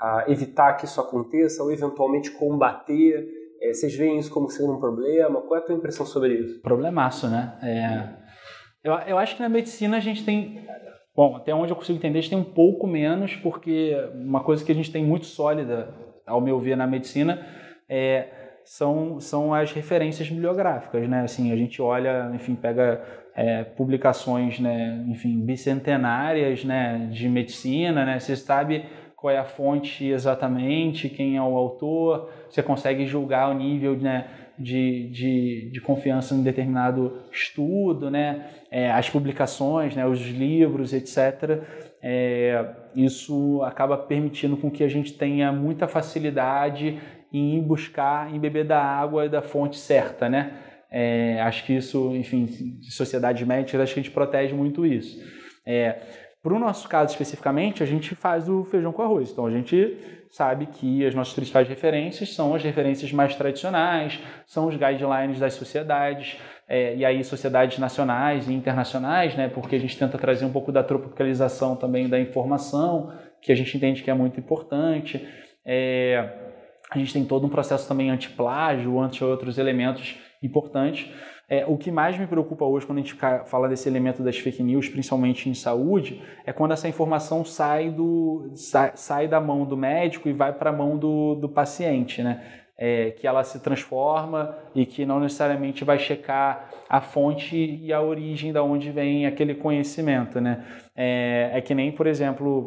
a, 0.00 0.24
evitar 0.28 0.74
que 0.74 0.84
isso 0.84 1.00
aconteça 1.00 1.62
ou 1.62 1.72
eventualmente 1.72 2.30
combater? 2.32 3.28
É, 3.60 3.72
vocês 3.72 3.94
veem 3.94 4.18
isso 4.18 4.32
como 4.32 4.48
sendo 4.48 4.72
um 4.72 4.80
problema? 4.80 5.40
Qual 5.42 5.56
é 5.56 5.58
a 5.58 5.64
tua 5.64 5.74
impressão 5.74 6.04
sobre 6.04 6.34
isso? 6.34 6.60
Problemaço, 6.62 7.28
né? 7.28 7.58
É, 7.62 8.88
eu, 8.88 8.92
eu 9.06 9.18
acho 9.18 9.36
que 9.36 9.42
na 9.42 9.48
medicina 9.48 9.96
a 9.96 10.00
gente 10.00 10.24
tem 10.24 10.66
Bom, 11.14 11.36
até 11.36 11.54
onde 11.54 11.70
eu 11.70 11.76
consigo 11.76 11.98
entender, 11.98 12.18
a 12.18 12.22
gente 12.22 12.30
tem 12.30 12.38
um 12.38 12.54
pouco 12.54 12.86
menos, 12.86 13.36
porque 13.36 13.94
uma 14.14 14.42
coisa 14.42 14.64
que 14.64 14.72
a 14.72 14.74
gente 14.74 14.90
tem 14.90 15.04
muito 15.04 15.26
sólida, 15.26 15.94
ao 16.26 16.40
meu 16.40 16.58
ver, 16.58 16.76
na 16.76 16.86
medicina, 16.86 17.46
é, 17.88 18.28
são, 18.64 19.20
são 19.20 19.52
as 19.52 19.72
referências 19.72 20.28
bibliográficas, 20.28 21.08
né? 21.08 21.22
Assim, 21.22 21.52
a 21.52 21.56
gente 21.56 21.80
olha, 21.80 22.30
enfim, 22.34 22.54
pega 22.54 23.02
é, 23.34 23.64
publicações, 23.64 24.60
né, 24.60 25.04
enfim, 25.08 25.40
bicentenárias, 25.44 26.64
né, 26.64 27.08
de 27.10 27.28
medicina, 27.28 28.04
né? 28.04 28.18
Você 28.18 28.36
sabe 28.36 28.84
qual 29.16 29.32
é 29.32 29.38
a 29.38 29.44
fonte 29.44 30.06
exatamente, 30.06 31.08
quem 31.08 31.36
é 31.36 31.42
o 31.42 31.56
autor, 31.56 32.30
você 32.48 32.62
consegue 32.62 33.06
julgar 33.06 33.50
o 33.50 33.54
nível, 33.54 33.96
né, 33.96 34.26
de, 34.58 35.08
de, 35.10 35.70
de 35.72 35.80
confiança 35.80 36.34
em 36.34 36.42
determinado 36.42 37.20
estudo, 37.32 38.10
né? 38.10 38.46
É, 38.70 38.90
as 38.90 39.08
publicações, 39.10 39.94
né? 39.96 40.06
os 40.06 40.20
livros, 40.20 40.92
etc. 40.92 41.62
É, 42.02 42.64
isso 42.94 43.62
acaba 43.62 43.96
permitindo 43.96 44.56
com 44.56 44.70
que 44.70 44.84
a 44.84 44.88
gente 44.88 45.14
tenha 45.14 45.52
muita 45.52 45.88
facilidade 45.88 46.98
em 47.32 47.60
buscar, 47.62 48.32
em 48.34 48.38
beber 48.38 48.64
da 48.64 48.82
água 48.82 49.28
da 49.28 49.40
fonte 49.40 49.78
certa, 49.78 50.28
né? 50.28 50.52
É, 50.90 51.40
acho 51.40 51.64
que 51.64 51.72
isso, 51.72 52.14
enfim, 52.14 52.78
sociedade 52.82 53.46
médica, 53.46 53.82
acho 53.82 53.94
que 53.94 54.00
a 54.00 54.02
gente 54.02 54.12
protege 54.12 54.52
muito 54.52 54.84
isso. 54.84 55.18
É, 55.64 56.00
para 56.42 56.54
o 56.54 56.58
nosso 56.58 56.88
caso 56.88 57.12
especificamente, 57.12 57.82
a 57.82 57.86
gente 57.86 58.14
faz 58.14 58.48
o 58.48 58.64
feijão 58.64 58.92
com 58.92 59.00
arroz. 59.00 59.30
Então 59.30 59.46
a 59.46 59.50
gente 59.50 59.96
sabe 60.28 60.66
que 60.66 61.06
as 61.06 61.14
nossas 61.14 61.34
principais 61.34 61.68
referências 61.68 62.34
são 62.34 62.54
as 62.54 62.62
referências 62.62 63.12
mais 63.12 63.36
tradicionais, 63.36 64.18
são 64.46 64.66
os 64.66 64.74
guidelines 64.74 65.38
das 65.38 65.54
sociedades, 65.54 66.36
é, 66.72 66.96
e 66.96 67.04
aí 67.04 67.22
sociedades 67.22 67.78
nacionais 67.78 68.48
e 68.48 68.54
internacionais, 68.54 69.36
né, 69.36 69.46
porque 69.46 69.76
a 69.76 69.78
gente 69.78 69.98
tenta 69.98 70.16
trazer 70.16 70.46
um 70.46 70.50
pouco 70.50 70.72
da 70.72 70.82
tropicalização 70.82 71.76
também 71.76 72.08
da 72.08 72.18
informação, 72.18 73.12
que 73.42 73.52
a 73.52 73.54
gente 73.54 73.76
entende 73.76 74.02
que 74.02 74.10
é 74.10 74.14
muito 74.14 74.40
importante. 74.40 75.22
É, 75.66 76.30
a 76.90 76.96
gente 76.96 77.12
tem 77.12 77.26
todo 77.26 77.46
um 77.46 77.50
processo 77.50 77.86
também 77.86 78.08
anti-plágio, 78.08 78.98
anti 78.98 79.22
outros 79.22 79.58
elementos 79.58 80.16
importantes. 80.42 81.12
É, 81.46 81.66
o 81.66 81.76
que 81.76 81.90
mais 81.90 82.18
me 82.18 82.26
preocupa 82.26 82.64
hoje 82.64 82.86
quando 82.86 83.00
a 83.00 83.02
gente 83.02 83.18
fala 83.44 83.68
desse 83.68 83.86
elemento 83.86 84.22
das 84.22 84.38
fake 84.38 84.62
news, 84.62 84.88
principalmente 84.88 85.50
em 85.50 85.54
saúde, 85.54 86.22
é 86.46 86.54
quando 86.54 86.72
essa 86.72 86.88
informação 86.88 87.44
sai, 87.44 87.90
do, 87.90 88.50
sai, 88.54 88.92
sai 88.94 89.28
da 89.28 89.38
mão 89.38 89.66
do 89.66 89.76
médico 89.76 90.26
e 90.26 90.32
vai 90.32 90.54
para 90.54 90.70
a 90.70 90.72
mão 90.72 90.96
do, 90.96 91.34
do 91.34 91.50
paciente, 91.50 92.22
né? 92.22 92.61
É, 92.78 93.10
que 93.10 93.26
ela 93.26 93.44
se 93.44 93.60
transforma 93.60 94.56
e 94.74 94.84
que 94.86 95.04
não 95.04 95.20
necessariamente 95.20 95.84
vai 95.84 95.98
checar 95.98 96.70
a 96.88 97.00
fonte 97.00 97.54
e 97.54 97.92
a 97.92 98.00
origem 98.00 98.52
da 98.52 98.62
onde 98.62 98.90
vem 98.90 99.26
aquele 99.26 99.54
conhecimento, 99.54 100.40
né? 100.40 100.64
É, 100.96 101.50
é, 101.52 101.60
que 101.60 101.74
nem, 101.74 101.92
por 101.92 102.06
exemplo, 102.06 102.66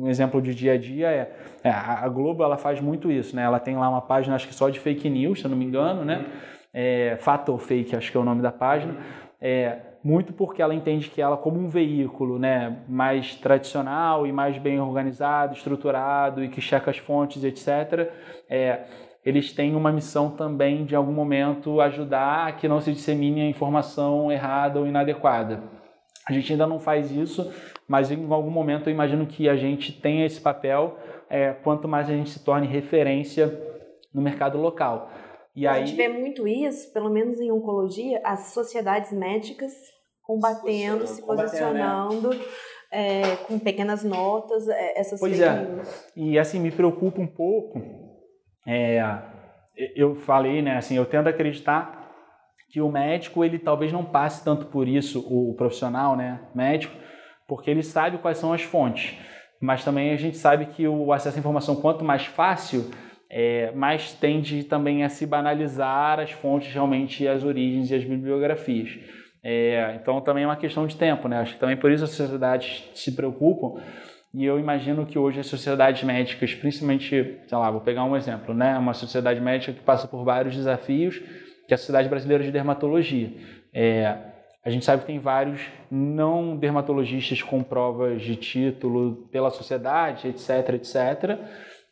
um 0.00 0.06
exemplo 0.06 0.40
de 0.40 0.54
dia 0.54 0.74
a 0.74 0.78
dia 0.78 1.08
é, 1.08 1.32
é, 1.64 1.70
a 1.70 2.08
Globo 2.08 2.44
ela 2.44 2.56
faz 2.56 2.80
muito 2.80 3.10
isso, 3.10 3.34
né? 3.34 3.42
Ela 3.42 3.58
tem 3.58 3.74
lá 3.76 3.88
uma 3.88 4.02
página 4.02 4.36
acho 4.36 4.46
que 4.46 4.54
só 4.54 4.68
de 4.68 4.78
fake 4.78 5.08
news, 5.08 5.40
se 5.40 5.46
eu 5.46 5.50
não 5.50 5.56
me 5.56 5.64
engano, 5.64 6.04
né? 6.04 6.26
é, 6.72 7.16
Fato 7.20 7.52
ou 7.52 7.58
Fake, 7.58 7.96
acho 7.96 8.10
que 8.10 8.16
é 8.16 8.20
o 8.20 8.24
nome 8.24 8.42
da 8.42 8.52
página, 8.52 8.96
é, 9.40 9.78
muito 10.02 10.32
porque 10.32 10.62
ela 10.62 10.74
entende 10.74 11.10
que 11.10 11.20
ela, 11.20 11.36
como 11.36 11.58
um 11.58 11.68
veículo 11.68 12.38
né, 12.38 12.78
mais 12.88 13.34
tradicional 13.34 14.26
e 14.26 14.32
mais 14.32 14.58
bem 14.58 14.80
organizado, 14.80 15.54
estruturado 15.54 16.42
e 16.42 16.48
que 16.48 16.60
checa 16.60 16.90
as 16.90 16.98
fontes, 16.98 17.42
etc., 17.42 18.10
é, 18.48 18.84
eles 19.24 19.52
têm 19.52 19.74
uma 19.74 19.92
missão 19.92 20.30
também 20.30 20.84
de, 20.84 20.94
em 20.94 20.96
algum 20.96 21.12
momento, 21.12 21.80
ajudar 21.80 22.48
a 22.48 22.52
que 22.52 22.68
não 22.68 22.80
se 22.80 22.92
dissemine 22.92 23.42
a 23.42 23.48
informação 23.48 24.30
errada 24.30 24.78
ou 24.78 24.86
inadequada. 24.86 25.62
A 26.26 26.32
gente 26.32 26.52
ainda 26.52 26.66
não 26.66 26.78
faz 26.78 27.10
isso, 27.10 27.50
mas 27.86 28.10
em 28.10 28.30
algum 28.30 28.50
momento 28.50 28.88
eu 28.88 28.92
imagino 28.92 29.26
que 29.26 29.48
a 29.48 29.56
gente 29.56 29.92
tenha 29.92 30.26
esse 30.26 30.40
papel, 30.40 30.98
é, 31.28 31.52
quanto 31.52 31.88
mais 31.88 32.08
a 32.08 32.12
gente 32.12 32.30
se 32.30 32.44
torne 32.44 32.66
referência 32.66 33.58
no 34.12 34.20
mercado 34.20 34.58
local. 34.58 35.10
E 35.54 35.66
a 35.66 35.72
aí... 35.72 35.86
gente 35.86 35.96
vê 35.96 36.08
muito 36.08 36.46
isso, 36.46 36.92
pelo 36.92 37.10
menos 37.10 37.40
em 37.40 37.50
oncologia, 37.50 38.20
as 38.24 38.52
sociedades 38.52 39.12
médicas 39.12 39.72
combatendo, 40.22 41.06
se, 41.06 41.24
posicionando. 41.24 42.30
Né? 42.30 42.40
É, 42.90 43.36
com 43.46 43.58
pequenas 43.58 44.02
notas, 44.02 44.66
é, 44.66 44.98
essas 44.98 45.20
pois 45.20 45.36
fake 45.36 45.44
é. 45.44 45.82
E 46.16 46.38
assim, 46.38 46.58
me 46.58 46.70
preocupa 46.70 47.20
um 47.20 47.26
pouco. 47.26 48.07
É, 48.68 49.02
eu 49.96 50.14
falei, 50.14 50.60
né, 50.60 50.76
assim, 50.76 50.94
eu 50.94 51.06
tendo 51.06 51.26
a 51.26 51.30
acreditar 51.30 52.06
que 52.70 52.82
o 52.82 52.92
médico, 52.92 53.42
ele 53.42 53.58
talvez 53.58 53.90
não 53.90 54.04
passe 54.04 54.44
tanto 54.44 54.66
por 54.66 54.86
isso, 54.86 55.20
o 55.20 55.54
profissional, 55.54 56.14
né, 56.14 56.40
médico, 56.54 56.94
porque 57.46 57.70
ele 57.70 57.82
sabe 57.82 58.18
quais 58.18 58.36
são 58.36 58.52
as 58.52 58.62
fontes. 58.62 59.16
Mas 59.58 59.82
também 59.82 60.12
a 60.12 60.16
gente 60.16 60.36
sabe 60.36 60.66
que 60.66 60.86
o 60.86 61.12
acesso 61.12 61.38
à 61.38 61.40
informação, 61.40 61.76
quanto 61.76 62.04
mais 62.04 62.26
fácil, 62.26 62.90
é, 63.30 63.72
mais 63.72 64.12
tende 64.12 64.62
também 64.64 65.02
a 65.02 65.08
se 65.08 65.26
banalizar 65.26 66.20
as 66.20 66.30
fontes 66.30 66.72
realmente, 66.72 67.26
as 67.26 67.42
origens 67.44 67.90
e 67.90 67.94
as 67.94 68.04
bibliografias. 68.04 68.98
É, 69.42 69.98
então 70.00 70.20
também 70.20 70.44
é 70.44 70.46
uma 70.46 70.56
questão 70.56 70.86
de 70.86 70.96
tempo, 70.96 71.26
né? 71.26 71.38
Acho 71.38 71.54
que 71.54 71.60
também 71.60 71.76
por 71.76 71.90
isso 71.90 72.04
as 72.04 72.10
sociedades 72.10 72.84
se 72.94 73.12
preocupam. 73.12 73.80
E 74.34 74.44
eu 74.44 74.58
imagino 74.58 75.06
que 75.06 75.18
hoje 75.18 75.40
as 75.40 75.46
sociedades 75.46 76.02
médicas, 76.02 76.54
principalmente, 76.54 77.08
sei 77.46 77.58
lá, 77.58 77.70
vou 77.70 77.80
pegar 77.80 78.04
um 78.04 78.16
exemplo, 78.16 78.54
né? 78.54 78.76
Uma 78.76 78.92
sociedade 78.92 79.40
médica 79.40 79.72
que 79.72 79.80
passa 79.80 80.06
por 80.06 80.22
vários 80.22 80.54
desafios, 80.54 81.18
que 81.66 81.72
é 81.72 81.74
a 81.74 81.78
Sociedade 81.78 82.08
Brasileira 82.08 82.44
de 82.44 82.50
Dermatologia. 82.50 83.32
É, 83.72 84.16
a 84.64 84.70
gente 84.70 84.84
sabe 84.84 85.00
que 85.00 85.06
tem 85.06 85.18
vários 85.18 85.60
não 85.90 86.56
dermatologistas 86.56 87.40
com 87.40 87.62
provas 87.62 88.20
de 88.20 88.36
título 88.36 89.28
pela 89.32 89.50
sociedade, 89.50 90.28
etc, 90.28 90.74
etc, 90.74 91.38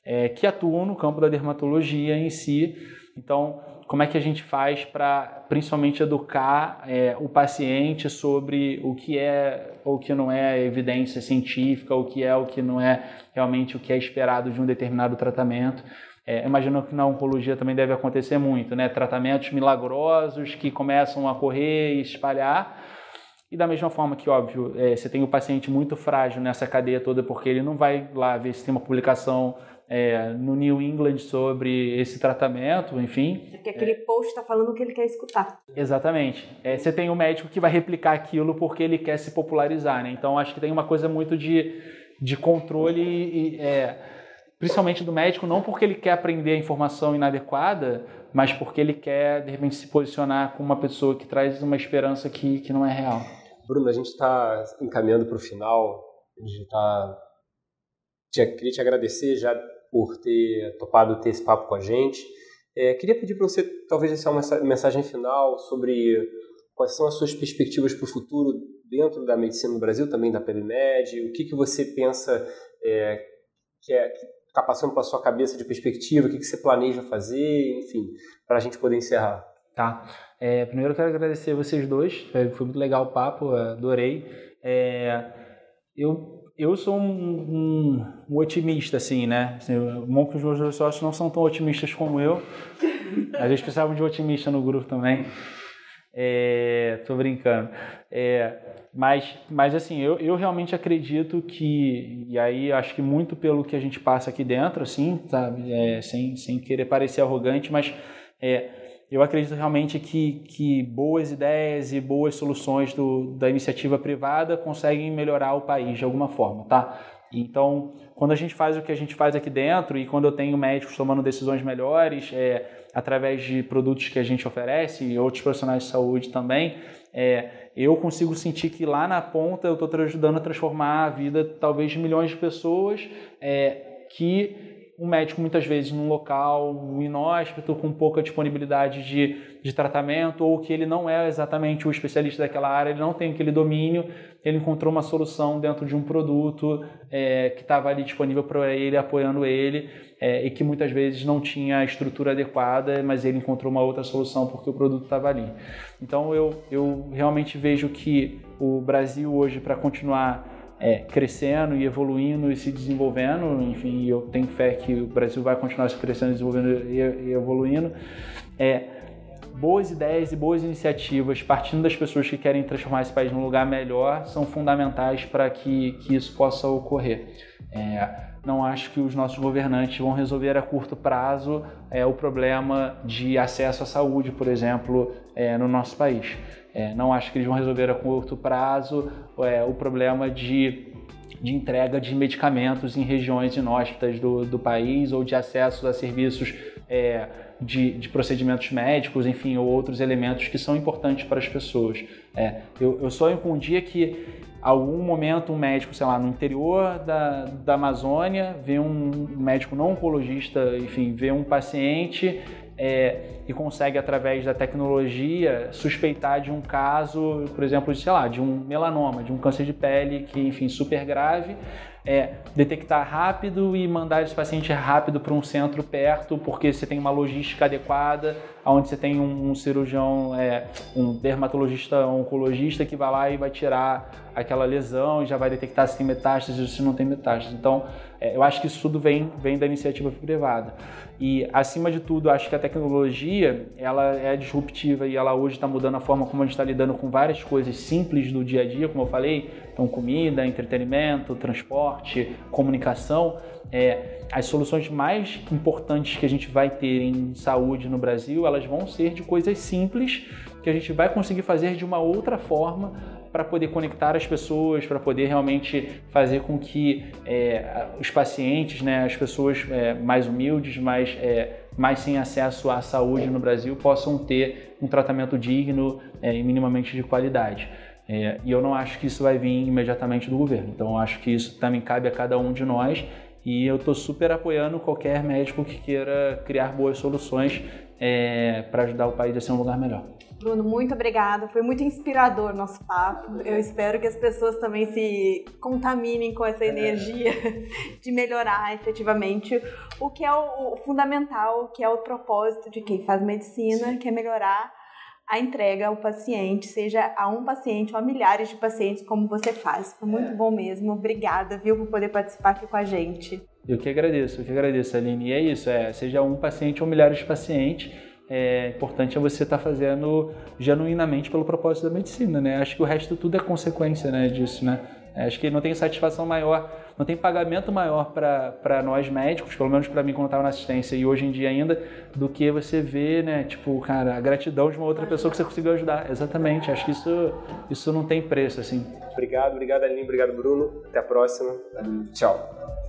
é, 0.05 0.29
que 0.29 0.47
atuam 0.47 0.85
no 0.85 0.95
campo 0.95 1.21
da 1.21 1.29
dermatologia 1.29 2.19
em 2.19 2.29
si. 2.29 2.77
Então, 3.17 3.61
como 3.87 4.03
é 4.03 4.07
que 4.07 4.19
a 4.19 4.21
gente 4.21 4.43
faz 4.43 4.85
para 4.85 5.45
principalmente 5.49 6.03
educar 6.03 6.83
é, 6.89 7.17
o 7.21 7.29
paciente 7.29 8.11
sobre 8.11 8.81
o 8.83 8.95
que 8.95 9.17
é 9.17 9.75
ou 9.85 9.99
que 9.99 10.13
não 10.13 10.31
é 10.31 10.61
evidência 10.65 11.21
científica, 11.21 11.95
o 11.95 12.05
que 12.05 12.25
é 12.25 12.35
o 12.35 12.47
que 12.47 12.61
não 12.61 12.81
é 12.81 13.03
realmente 13.33 13.77
o 13.77 13.81
que 13.81 13.93
é 13.93 13.97
esperado 13.97 14.51
de 14.51 14.61
um 14.61 14.67
determinado 14.67 15.15
tratamento. 15.15 15.85
É, 16.27 16.45
imagino 16.45 16.83
que 16.83 16.93
na 16.93 17.07
oncologia 17.07 17.57
também 17.57 17.77
deve 17.77 17.93
acontecer 17.93 18.37
muito, 18.37 18.75
né? 18.75 18.89
Tratamentos 18.89 19.53
milagrosos 19.53 20.57
que 20.57 20.73
começam 20.73 21.29
a 21.29 21.35
correr 21.37 21.95
e 21.95 22.01
espalhar. 22.01 22.83
E 23.49 23.57
da 23.57 23.69
mesma 23.69 23.89
forma 23.89 24.17
que, 24.17 24.29
óbvio, 24.29 24.75
é, 24.77 24.97
você 24.97 25.09
tem 25.09 25.23
o 25.23 25.29
paciente 25.29 25.71
muito 25.71 25.95
frágil 25.95 26.43
nessa 26.43 26.67
cadeia 26.67 26.99
toda, 26.99 27.23
porque 27.23 27.49
ele 27.49 27.63
não 27.63 27.77
vai 27.77 28.11
lá 28.13 28.37
ver 28.37 28.53
se 28.53 28.65
tem 28.65 28.75
uma 28.75 28.81
publicação 28.81 29.55
é, 29.89 30.31
no 30.31 30.57
New 30.57 30.83
England 30.83 31.19
sobre 31.19 31.99
esse 31.99 32.19
tratamento, 32.19 32.99
enfim. 33.01 33.49
Porque 33.53 33.71
aquele 33.71 33.93
é, 33.93 34.05
post 34.05 34.29
está 34.29 34.43
falando 34.43 34.71
o 34.71 34.75
que 34.75 34.83
ele 34.83 34.93
quer 34.93 35.05
escutar. 35.05 35.61
Exatamente. 35.75 36.49
É, 36.65 36.77
você 36.77 36.93
tem 36.93 37.09
o 37.09 37.13
um 37.13 37.17
médico 37.17 37.49
que 37.49 37.61
vai 37.61 37.71
replicar 37.71 38.13
aquilo 38.13 38.55
porque 38.55 38.83
ele 38.83 38.99
quer 38.99 39.17
se 39.17 39.31
popularizar, 39.31 40.03
né? 40.03 40.11
Então 40.11 40.39
acho 40.39 40.55
que 40.55 40.61
tem 40.61 40.73
uma 40.73 40.87
coisa 40.87 41.09
muito 41.09 41.37
de, 41.37 41.81
de 42.21 42.37
controle 42.37 43.01
e, 43.01 43.61
é, 43.61 43.97
principalmente 44.59 45.05
do 45.05 45.13
médico, 45.13 45.47
não 45.47 45.63
porque 45.63 45.85
ele 45.85 45.95
quer 45.95 46.13
aprender 46.13 46.53
a 46.53 46.59
informação 46.59 47.15
inadequada, 47.15 48.05
mas 48.33 48.53
porque 48.53 48.81
ele 48.81 48.95
quer 48.95 49.45
de 49.45 49.53
repente 49.53 49.77
se 49.77 49.87
posicionar 49.87 50.57
com 50.57 50.63
uma 50.65 50.81
pessoa 50.81 51.17
que 51.17 51.27
traz 51.27 51.63
uma 51.63 51.77
esperança 51.77 52.29
que, 52.29 52.61
que 52.61 52.73
não 52.73 52.85
é 52.85 52.93
real. 52.93 53.21
Bruno, 53.69 53.89
a 53.89 53.93
gente 53.93 54.07
está 54.07 54.65
encaminhando 54.81 55.27
para 55.27 55.37
o 55.37 55.41
final. 55.41 56.05
A 56.39 56.47
gente 56.47 56.63
está 56.63 57.19
queria 58.45 58.71
te 58.71 58.81
agradecer 58.81 59.37
já 59.37 59.55
por 59.97 60.19
ter 60.19 60.77
topado 60.79 61.19
ter 61.23 61.31
esse 61.31 61.43
papo 61.43 61.69
com 61.69 61.75
a 61.75 61.81
gente. 61.81 62.23
É, 62.77 62.93
queria 62.93 63.19
pedir 63.19 63.35
para 63.35 63.49
você 63.49 63.63
talvez 63.89 64.13
deixar 64.13 64.31
uma 64.31 64.43
mensagem 64.63 65.03
final 65.03 65.59
sobre 65.59 66.29
quais 66.75 66.95
são 66.95 67.07
as 67.07 67.15
suas 67.15 67.35
perspectivas 67.35 67.95
para 67.95 68.05
o 68.05 68.09
futuro 68.09 68.59
dentro 68.91 69.25
da 69.25 69.39
medicina 69.39 69.73
no 69.73 69.81
Brasil, 69.81 70.11
também 70.11 70.31
da 70.31 70.39
PebMed, 70.39 71.29
o 71.29 71.33
que, 71.33 71.45
que 71.45 71.57
você 71.57 71.87
pensa 71.87 72.47
é, 72.85 73.25
que 73.83 73.95
é, 73.95 74.13
está 74.47 74.63
passando 74.63 74.91
pela 74.91 75.03
sua 75.03 75.23
cabeça 75.23 75.57
de 75.57 75.65
perspectiva, 75.65 76.29
o 76.29 76.31
que, 76.31 76.37
que 76.37 76.45
você 76.45 76.59
planeja 76.59 77.03
fazer, 77.03 77.79
enfim, 77.79 78.07
para 78.47 78.59
a 78.59 78.61
gente 78.61 78.77
poder 78.77 78.97
encerrar. 78.97 79.43
Tá. 79.75 80.07
É, 80.39 80.67
primeiro 80.67 80.93
eu 80.93 80.97
quero 80.97 81.09
agradecer 81.09 81.55
vocês 81.55 81.89
dois, 81.89 82.21
foi 82.31 82.67
muito 82.67 82.79
legal 82.79 83.05
o 83.05 83.13
papo, 83.13 83.49
adorei. 83.53 84.27
É, 84.63 85.33
eu 85.97 86.36
eu 86.59 86.77
sou 86.77 86.97
um, 86.97 87.11
um, 87.11 88.13
um, 88.31 88.37
otimista, 88.37 88.97
assim, 88.97 89.27
né? 89.27 89.57
Assim, 89.59 89.75
bom 90.07 90.27
que 90.27 90.37
os 90.37 90.43
meus 90.43 90.75
sócios 90.75 91.03
não 91.03 91.13
são 91.13 91.29
tão 91.29 91.43
otimistas 91.43 91.93
como 91.93 92.21
eu. 92.21 92.43
A 93.39 93.49
gente 93.49 93.63
precisava 93.63 93.95
de 93.95 94.03
um 94.03 94.07
otimista 94.07 94.51
no 94.51 94.63
grupo 94.63 94.87
também. 94.87 95.27
É, 96.15 97.03
tô 97.07 97.15
brincando. 97.15 97.69
É, 98.11 98.57
mas, 98.95 99.37
mas 99.51 99.75
assim, 99.75 100.01
eu, 100.01 100.19
eu 100.19 100.35
realmente 100.35 100.75
acredito 100.75 101.43
que, 101.43 102.25
e 102.29 102.39
aí 102.39 102.73
acho 102.73 102.95
que 102.95 103.03
muito 103.03 103.37
pelo 103.37 103.63
que 103.63 103.77
a 103.77 103.81
gente 103.81 104.01
passa 104.01 104.31
aqui 104.31 104.43
dentro, 104.43 104.83
assim, 104.83 105.21
sabe? 105.29 105.71
É, 105.71 106.01
sem, 106.01 106.35
sem 106.37 106.59
querer 106.59 106.87
parecer 106.87 107.21
arrogante, 107.21 107.71
mas 107.71 107.93
é, 108.41 108.71
eu 109.11 109.23
acredito 109.23 109.55
realmente 109.55 109.99
que, 110.01 110.43
que 110.49 110.83
boas 110.83 111.31
ideias 111.31 111.93
e 111.93 112.01
boas 112.01 112.35
soluções 112.35 112.93
do, 112.93 113.35
da 113.39 113.49
iniciativa 113.49 113.99
privada 113.99 114.57
conseguem 114.57 115.11
melhorar 115.11 115.55
o 115.55 115.61
país 115.61 115.97
de 115.97 116.05
alguma 116.05 116.29
forma, 116.29 116.65
tá? 116.65 117.01
Então, 117.33 117.93
quando 118.15 118.33
a 118.33 118.35
gente 118.35 118.55
faz 118.55 118.77
o 118.77 118.83
que 118.83 118.91
a 118.91 118.97
gente 118.97 119.15
faz 119.15 119.37
aqui 119.37 119.51
dentro 119.51 119.99
e 119.99 120.07
quando 120.07 120.25
eu 120.25 120.33
tenho 120.33 120.57
médicos 120.57 120.97
tomando 120.97 121.23
decisões 121.23 121.63
melhores, 121.63 122.31
é, 122.33 122.87
através 122.95 123.43
de 123.43 123.63
produtos 123.63 124.09
que 124.09 124.19
a 124.19 124.23
gente 124.23 124.47
oferece 124.47 125.05
e 125.05 125.19
outros 125.19 125.43
profissionais 125.43 125.85
de 125.85 125.89
saúde 125.91 126.31
também, 126.31 126.77
é, 127.13 127.71
eu 127.77 127.97
consigo 127.97 128.35
sentir 128.35 128.71
que 128.71 128.87
lá 128.87 129.07
na 129.07 129.21
ponta 129.21 129.69
eu 129.69 129.75
estou 129.75 130.01
ajudando 130.01 130.37
a 130.37 130.41
transformar 130.41 131.05
a 131.05 131.11
vida 131.11 131.45
talvez 131.45 131.93
de 131.93 131.99
milhões 131.99 132.31
de 132.31 132.37
pessoas 132.37 133.07
é, 133.41 134.07
que 134.11 134.66
um 134.99 135.07
médico 135.07 135.41
muitas 135.41 135.67
vezes 135.67 135.93
num 135.93 136.09
local 136.09 136.99
inóspito, 137.01 137.75
com 137.75 137.93
pouca 137.93 138.23
disponibilidade 138.23 139.07
de, 139.07 139.37
de 139.63 139.73
tratamento, 139.73 140.45
ou 140.45 140.61
que 140.61 140.73
ele 140.73 140.87
não 140.87 141.09
é 141.09 141.29
exatamente 141.29 141.87
o 141.87 141.91
especialista 141.91 142.43
daquela 142.43 142.69
área, 142.69 142.91
ele 142.91 143.01
não 143.01 143.13
tem 143.13 143.33
aquele 143.33 143.53
domínio, 143.53 144.07
ele 144.43 144.57
encontrou 144.57 144.91
uma 144.91 145.03
solução 145.03 145.61
dentro 145.61 145.85
de 145.85 145.95
um 145.95 146.03
produto 146.03 146.83
é, 147.11 147.51
que 147.51 147.63
estava 147.63 147.91
ali 147.91 148.05
disponível 148.05 148.43
para 148.43 148.75
ele, 148.75 148.97
apoiando 148.97 149.45
ele, 149.45 149.91
é, 150.19 150.47
e 150.47 150.51
que 150.51 150.65
muitas 150.65 150.91
vezes 150.91 151.25
não 151.25 151.41
tinha 151.41 151.79
a 151.79 151.85
estrutura 151.85 152.31
adequada, 152.31 153.03
mas 153.03 153.25
ele 153.25 153.37
encontrou 153.37 153.71
uma 153.71 153.83
outra 153.83 154.03
solução 154.03 154.47
porque 154.47 154.71
o 154.71 154.73
produto 154.73 155.05
estava 155.05 155.29
ali. 155.29 155.47
Então 156.01 156.35
eu, 156.35 156.63
eu 156.71 157.11
realmente 157.13 157.59
vejo 157.59 157.91
que 157.91 158.41
o 158.59 158.81
Brasil 158.81 159.35
hoje, 159.35 159.61
para 159.61 159.77
continuar 159.77 160.56
é, 160.79 160.99
crescendo 160.99 161.77
e 161.77 161.85
evoluindo 161.85 162.51
e 162.51 162.57
se 162.57 162.71
desenvolvendo. 162.71 163.63
Enfim, 163.63 164.07
eu 164.07 164.23
tenho 164.33 164.47
fé 164.47 164.75
que 164.75 164.95
o 164.95 165.07
Brasil 165.07 165.43
vai 165.43 165.57
continuar 165.57 165.89
se 165.89 165.97
crescendo, 165.97 166.33
desenvolvendo 166.33 166.91
e, 166.91 167.33
evoluindo. 167.33 167.93
É, 168.59 168.85
boas 169.55 169.91
ideias 169.91 170.33
e 170.33 170.37
boas 170.37 170.63
iniciativas, 170.63 171.43
partindo 171.43 171.83
das 171.83 171.97
pessoas 171.97 172.29
que 172.29 172.37
querem 172.37 172.63
transformar 172.63 173.03
esse 173.03 173.13
país 173.13 173.33
num 173.33 173.43
lugar 173.43 173.67
melhor, 173.67 174.27
são 174.27 174.45
fundamentais 174.45 175.25
para 175.25 175.49
que, 175.49 175.93
que 176.03 176.15
isso 176.15 176.37
possa 176.37 176.69
ocorrer. 176.69 177.27
É, 177.73 178.27
não 178.45 178.65
acho 178.65 178.93
que 178.93 179.01
os 179.01 179.15
nossos 179.15 179.39
governantes 179.39 179.99
vão 179.99 180.13
resolver 180.13 180.57
a 180.57 180.63
curto 180.63 180.95
prazo 180.95 181.65
é, 181.91 182.07
o 182.07 182.13
problema 182.13 182.97
de 183.05 183.37
acesso 183.37 183.83
à 183.83 183.87
saúde, 183.87 184.31
por 184.31 184.47
exemplo, 184.47 185.13
é, 185.35 185.59
no 185.59 185.67
nosso 185.67 185.97
país. 185.97 186.37
É, 186.77 186.93
não 186.95 187.11
acho 187.11 187.33
que 187.33 187.39
eles 187.39 187.49
vão 187.49 187.57
resolver 187.57 187.89
a 187.89 187.95
curto 187.95 188.37
prazo 188.37 189.11
é, 189.39 189.65
o 189.65 189.73
problema 189.73 190.29
de, 190.29 190.89
de 191.41 191.55
entrega 191.55 191.99
de 191.99 192.15
medicamentos 192.15 192.99
em 192.99 193.03
regiões 193.03 193.57
inóspitas 193.57 194.21
do, 194.21 194.45
do 194.45 194.59
país 194.59 195.11
ou 195.11 195.25
de 195.25 195.35
acesso 195.35 195.87
a 195.89 195.95
serviços 195.95 196.53
é, 196.87 197.29
de, 197.59 197.93
de, 197.93 198.11
procedimentos 198.11 198.71
médicos, 198.73 199.25
enfim, 199.25 199.57
ou 199.57 199.67
outros 199.67 200.01
elementos 200.03 200.49
que 200.49 200.59
são 200.59 200.77
importantes 200.77 201.25
para 201.25 201.39
as 201.39 201.49
pessoas. 201.49 202.05
É, 202.37 202.57
eu, 202.79 203.01
eu 203.01 203.11
sonho 203.11 203.39
com 203.39 203.53
um 203.53 203.59
dia 203.59 203.81
que 203.81 204.27
algum 204.61 204.99
momento 204.99 205.55
um 205.55 205.59
médico, 205.59 205.95
sei 205.95 206.07
lá, 206.07 206.19
no 206.19 206.29
interior 206.29 206.99
da, 206.99 207.47
da 207.47 207.73
Amazônia, 207.73 208.55
vê 208.63 208.79
um 208.79 209.11
médico 209.35 209.75
não 209.75 209.93
oncologista, 209.93 210.77
enfim, 210.77 211.15
vê 211.15 211.33
um 211.33 211.43
paciente 211.43 212.43
é, 212.79 213.41
e 213.49 213.53
consegue, 213.53 213.97
através 213.97 214.45
da 214.45 214.53
tecnologia, 214.53 215.69
suspeitar 215.73 216.41
de 216.41 216.51
um 216.51 216.61
caso, 216.61 217.45
por 217.55 217.65
exemplo, 217.65 217.93
de, 217.93 218.01
sei 218.01 218.13
lá, 218.13 218.29
de 218.29 218.41
um 218.41 218.65
melanoma, 218.67 219.23
de 219.23 219.33
um 219.33 219.39
câncer 219.39 219.65
de 219.65 219.73
pele 219.73 220.25
que, 220.25 220.41
enfim, 220.41 220.69
super 220.69 221.05
grave, 221.05 221.57
é, 222.05 222.35
detectar 222.55 223.09
rápido 223.09 223.75
e 223.77 223.89
mandar 223.89 224.23
esse 224.23 224.35
paciente 224.35 224.73
rápido 224.73 225.19
para 225.19 225.35
um 225.35 225.43
centro 225.43 225.83
perto, 225.83 226.39
porque 226.39 226.73
você 226.73 226.87
tem 226.87 226.99
uma 226.99 227.11
logística 227.11 227.65
adequada, 227.65 228.37
onde 228.67 228.89
você 228.89 228.97
tem 228.97 229.21
um, 229.21 229.51
um 229.51 229.55
cirurgião, 229.55 230.35
é, 230.35 230.67
um 230.95 231.15
dermatologista 231.15 232.07
oncologista 232.07 232.85
que 232.85 232.97
vai 232.97 233.11
lá 233.11 233.31
e 233.31 233.37
vai 233.37 233.51
tirar 233.51 234.11
aquela 234.35 234.65
lesão 234.65 235.23
e 235.23 235.27
já 235.27 235.37
vai 235.37 235.49
detectar 235.49 235.89
se 235.89 235.97
tem 235.97 236.07
metástase 236.07 236.61
ou 236.61 236.67
se 236.67 236.83
não 236.83 236.93
tem 236.93 237.07
metástase. 237.07 237.55
Então, 237.55 237.85
é, 238.21 238.37
eu 238.37 238.43
acho 238.43 238.61
que 238.61 238.67
isso 238.67 238.81
tudo 238.83 238.99
vem, 238.99 239.31
vem 239.39 239.57
da 239.57 239.65
iniciativa 239.67 240.11
privada. 240.11 240.75
E, 241.19 241.49
acima 241.53 241.91
de 241.91 242.01
tudo, 242.01 242.29
acho 242.29 242.49
que 242.49 242.55
a 242.55 242.59
tecnologia 242.59 243.67
ela 243.79 244.15
é 244.15 244.37
disruptiva 244.37 245.07
e 245.07 245.17
ela 245.17 245.35
hoje 245.35 245.55
está 245.55 245.67
mudando 245.67 245.95
a 245.95 246.01
forma 246.01 246.27
como 246.27 246.43
a 246.43 246.47
gente 246.47 246.53
está 246.53 246.65
lidando 246.65 246.93
com 246.93 247.09
várias 247.09 247.43
coisas 247.43 247.77
simples 247.77 248.31
do 248.31 248.45
dia 248.45 248.63
a 248.63 248.69
dia, 248.69 248.89
como 248.89 249.05
eu 249.05 249.09
falei, 249.09 249.51
então 249.73 249.87
comida, 249.87 250.47
entretenimento, 250.47 251.35
transporte, 251.35 252.37
comunicação, 252.51 253.39
é, 253.73 254.21
as 254.31 254.47
soluções 254.47 254.89
mais 254.89 255.41
importantes 255.51 256.19
que 256.19 256.27
a 256.27 256.29
gente 256.29 256.49
vai 256.49 256.69
ter 256.69 257.03
em 257.03 257.35
saúde 257.35 257.89
no 257.89 257.97
Brasil, 257.97 258.47
elas 258.57 258.65
vão 258.65 258.87
ser 258.87 259.13
de 259.13 259.23
coisas 259.23 259.59
simples 259.59 260.27
que 260.63 260.71
a 260.71 260.73
gente 260.73 260.93
vai 260.93 261.13
conseguir 261.13 261.43
fazer 261.43 261.77
de 261.77 261.85
uma 261.85 261.99
outra 261.99 262.39
forma 262.39 262.95
para 263.31 263.45
poder 263.45 263.69
conectar 263.69 264.17
as 264.17 264.27
pessoas, 264.27 264.87
para 264.87 264.99
poder 264.99 265.27
realmente 265.27 266.01
fazer 266.09 266.41
com 266.41 266.59
que 266.59 267.05
é, 267.27 267.87
os 268.01 268.11
pacientes, 268.11 268.81
né, 268.81 269.05
as 269.05 269.15
pessoas 269.15 269.65
é, 269.71 269.93
mais 269.93 270.27
humildes, 270.27 270.79
mais, 270.79 271.11
é, 271.21 271.61
mais 271.77 271.99
sem 271.99 272.17
acesso 272.17 272.71
à 272.71 272.81
saúde 272.81 273.27
no 273.27 273.39
Brasil, 273.39 273.77
possam 273.77 274.19
ter 274.19 274.77
um 274.81 274.89
tratamento 274.89 275.39
digno 275.39 276.01
é, 276.23 276.35
e 276.35 276.43
minimamente 276.43 276.97
de 276.97 277.03
qualidade. 277.03 277.69
É, 278.09 278.41
e 278.45 278.51
eu 278.51 278.63
não 278.63 278.75
acho 278.75 278.99
que 278.99 279.07
isso 279.07 279.23
vai 279.23 279.37
vir 279.37 279.67
imediatamente 279.67 280.31
do 280.31 280.39
governo. 280.39 280.71
Então, 280.75 280.93
eu 280.93 280.97
acho 280.97 281.21
que 281.21 281.31
isso 281.31 281.59
também 281.61 281.81
cabe 281.81 282.09
a 282.09 282.11
cada 282.11 282.39
um 282.39 282.53
de 282.53 282.65
nós 282.65 283.05
e 283.45 283.65
eu 283.67 283.77
estou 283.77 283.95
super 283.95 284.33
apoiando 284.33 284.81
qualquer 284.81 285.23
médico 285.23 285.65
que 285.65 285.79
queira 285.79 286.43
criar 286.45 286.73
boas 286.73 286.99
soluções 286.99 287.63
é, 287.99 288.63
para 288.71 288.85
ajudar 288.85 289.07
o 289.07 289.13
país 289.13 289.37
a 289.37 289.41
ser 289.41 289.53
um 289.53 289.57
lugar 289.57 289.79
melhor. 289.79 290.05
Bruno, 290.39 290.63
muito 290.63 290.93
obrigada. 290.95 291.49
Foi 291.49 291.63
muito 291.63 291.83
inspirador 291.83 292.55
nosso 292.55 292.85
papo. 292.85 293.41
Eu 293.41 293.59
espero 293.59 293.99
que 293.99 294.07
as 294.07 294.17
pessoas 294.17 294.59
também 294.59 294.93
se 294.93 295.45
contaminem 295.61 296.35
com 296.35 296.45
essa 296.45 296.65
energia 296.65 297.33
de 298.03 298.13
melhorar 298.13 298.75
efetivamente 298.75 299.61
o 299.99 300.11
que 300.11 300.25
é 300.25 300.33
o 300.33 300.77
fundamental, 300.85 301.69
que 301.75 301.83
é 301.83 301.89
o 301.89 301.99
propósito 301.99 302.71
de 302.71 302.83
quem 302.83 303.03
faz 303.05 303.23
medicina, 303.23 303.97
que 303.97 304.09
é 304.09 304.11
melhorar 304.11 304.71
a 305.29 305.41
entrega 305.41 305.89
ao 305.89 305.97
paciente, 305.97 306.67
seja 306.67 307.13
a 307.17 307.29
um 307.29 307.45
paciente 307.45 307.93
ou 307.93 307.99
a 307.99 308.03
milhares 308.03 308.49
de 308.49 308.57
pacientes, 308.57 309.05
como 309.05 309.27
você 309.27 309.53
faz. 309.53 309.95
Foi 309.99 310.09
muito 310.09 310.37
bom 310.37 310.51
mesmo. 310.51 310.93
Obrigada, 310.93 311.59
viu, 311.59 311.77
por 311.77 311.89
poder 311.89 312.11
participar 312.11 312.51
aqui 312.51 312.67
com 312.67 312.77
a 312.77 312.85
gente. 312.85 313.43
Eu 313.69 313.79
que 313.79 313.89
agradeço, 313.89 314.41
eu 314.41 314.45
que 314.45 314.53
agradeço, 314.53 314.97
Aline. 314.97 315.29
E 315.29 315.33
é 315.33 315.41
isso, 315.41 315.69
é, 315.69 315.93
seja 315.93 316.23
um 316.23 316.37
paciente 316.37 316.83
ou 316.83 316.89
milhares 316.89 317.19
de 317.19 317.25
pacientes, 317.25 317.91
é 318.29 318.73
importante 318.77 319.17
é 319.17 319.21
você 319.21 319.45
estar 319.45 319.59
tá 319.59 319.63
fazendo 319.63 320.33
genuinamente 320.59 321.31
pelo 321.31 321.45
propósito 321.45 321.89
da 321.89 321.95
medicina, 321.95 322.41
né? 322.41 322.57
Acho 322.57 322.75
que 322.77 322.83
o 322.83 322.85
resto 322.85 323.17
tudo 323.17 323.37
é 323.37 323.41
consequência, 323.41 324.11
né, 324.11 324.29
disso, 324.29 324.65
né? 324.65 324.81
É, 325.15 325.25
acho 325.25 325.41
que 325.41 325.49
não 325.49 325.61
tem 325.61 325.73
satisfação 325.75 326.27
maior, 326.27 326.71
não 326.99 327.07
tem 327.07 327.17
pagamento 327.17 327.73
maior 327.73 328.13
para 328.13 328.83
nós 328.83 329.09
médicos, 329.09 329.55
pelo 329.55 329.71
menos 329.71 329.89
para 329.89 330.03
mim 330.03 330.13
quando 330.13 330.27
estava 330.27 330.43
na 330.43 330.51
assistência 330.51 330.95
e 330.95 331.07
hoje 331.07 331.25
em 331.25 331.31
dia 331.31 331.49
ainda, 331.49 331.81
do 332.15 332.29
que 332.29 332.51
você 332.51 332.83
ver, 332.83 333.25
né, 333.25 333.45
tipo, 333.45 333.81
cara, 333.81 334.15
a 334.15 334.21
gratidão 334.21 334.71
de 334.71 334.77
uma 334.77 334.87
outra 334.87 335.07
pessoa 335.07 335.31
que 335.31 335.37
você 335.37 335.45
conseguiu 335.45 335.73
ajudar. 335.73 336.11
Exatamente, 336.11 336.71
acho 336.71 336.85
que 336.85 336.91
isso, 336.91 337.33
isso 337.71 337.93
não 337.93 338.05
tem 338.05 338.21
preço, 338.21 338.61
assim. 338.61 338.85
Obrigado, 339.13 339.53
obrigado 339.53 339.85
Aline, 339.85 340.03
obrigado 340.03 340.35
Bruno. 340.35 340.83
Até 340.89 340.99
a 340.99 341.03
próxima. 341.03 341.55
Tchau. 342.13 342.86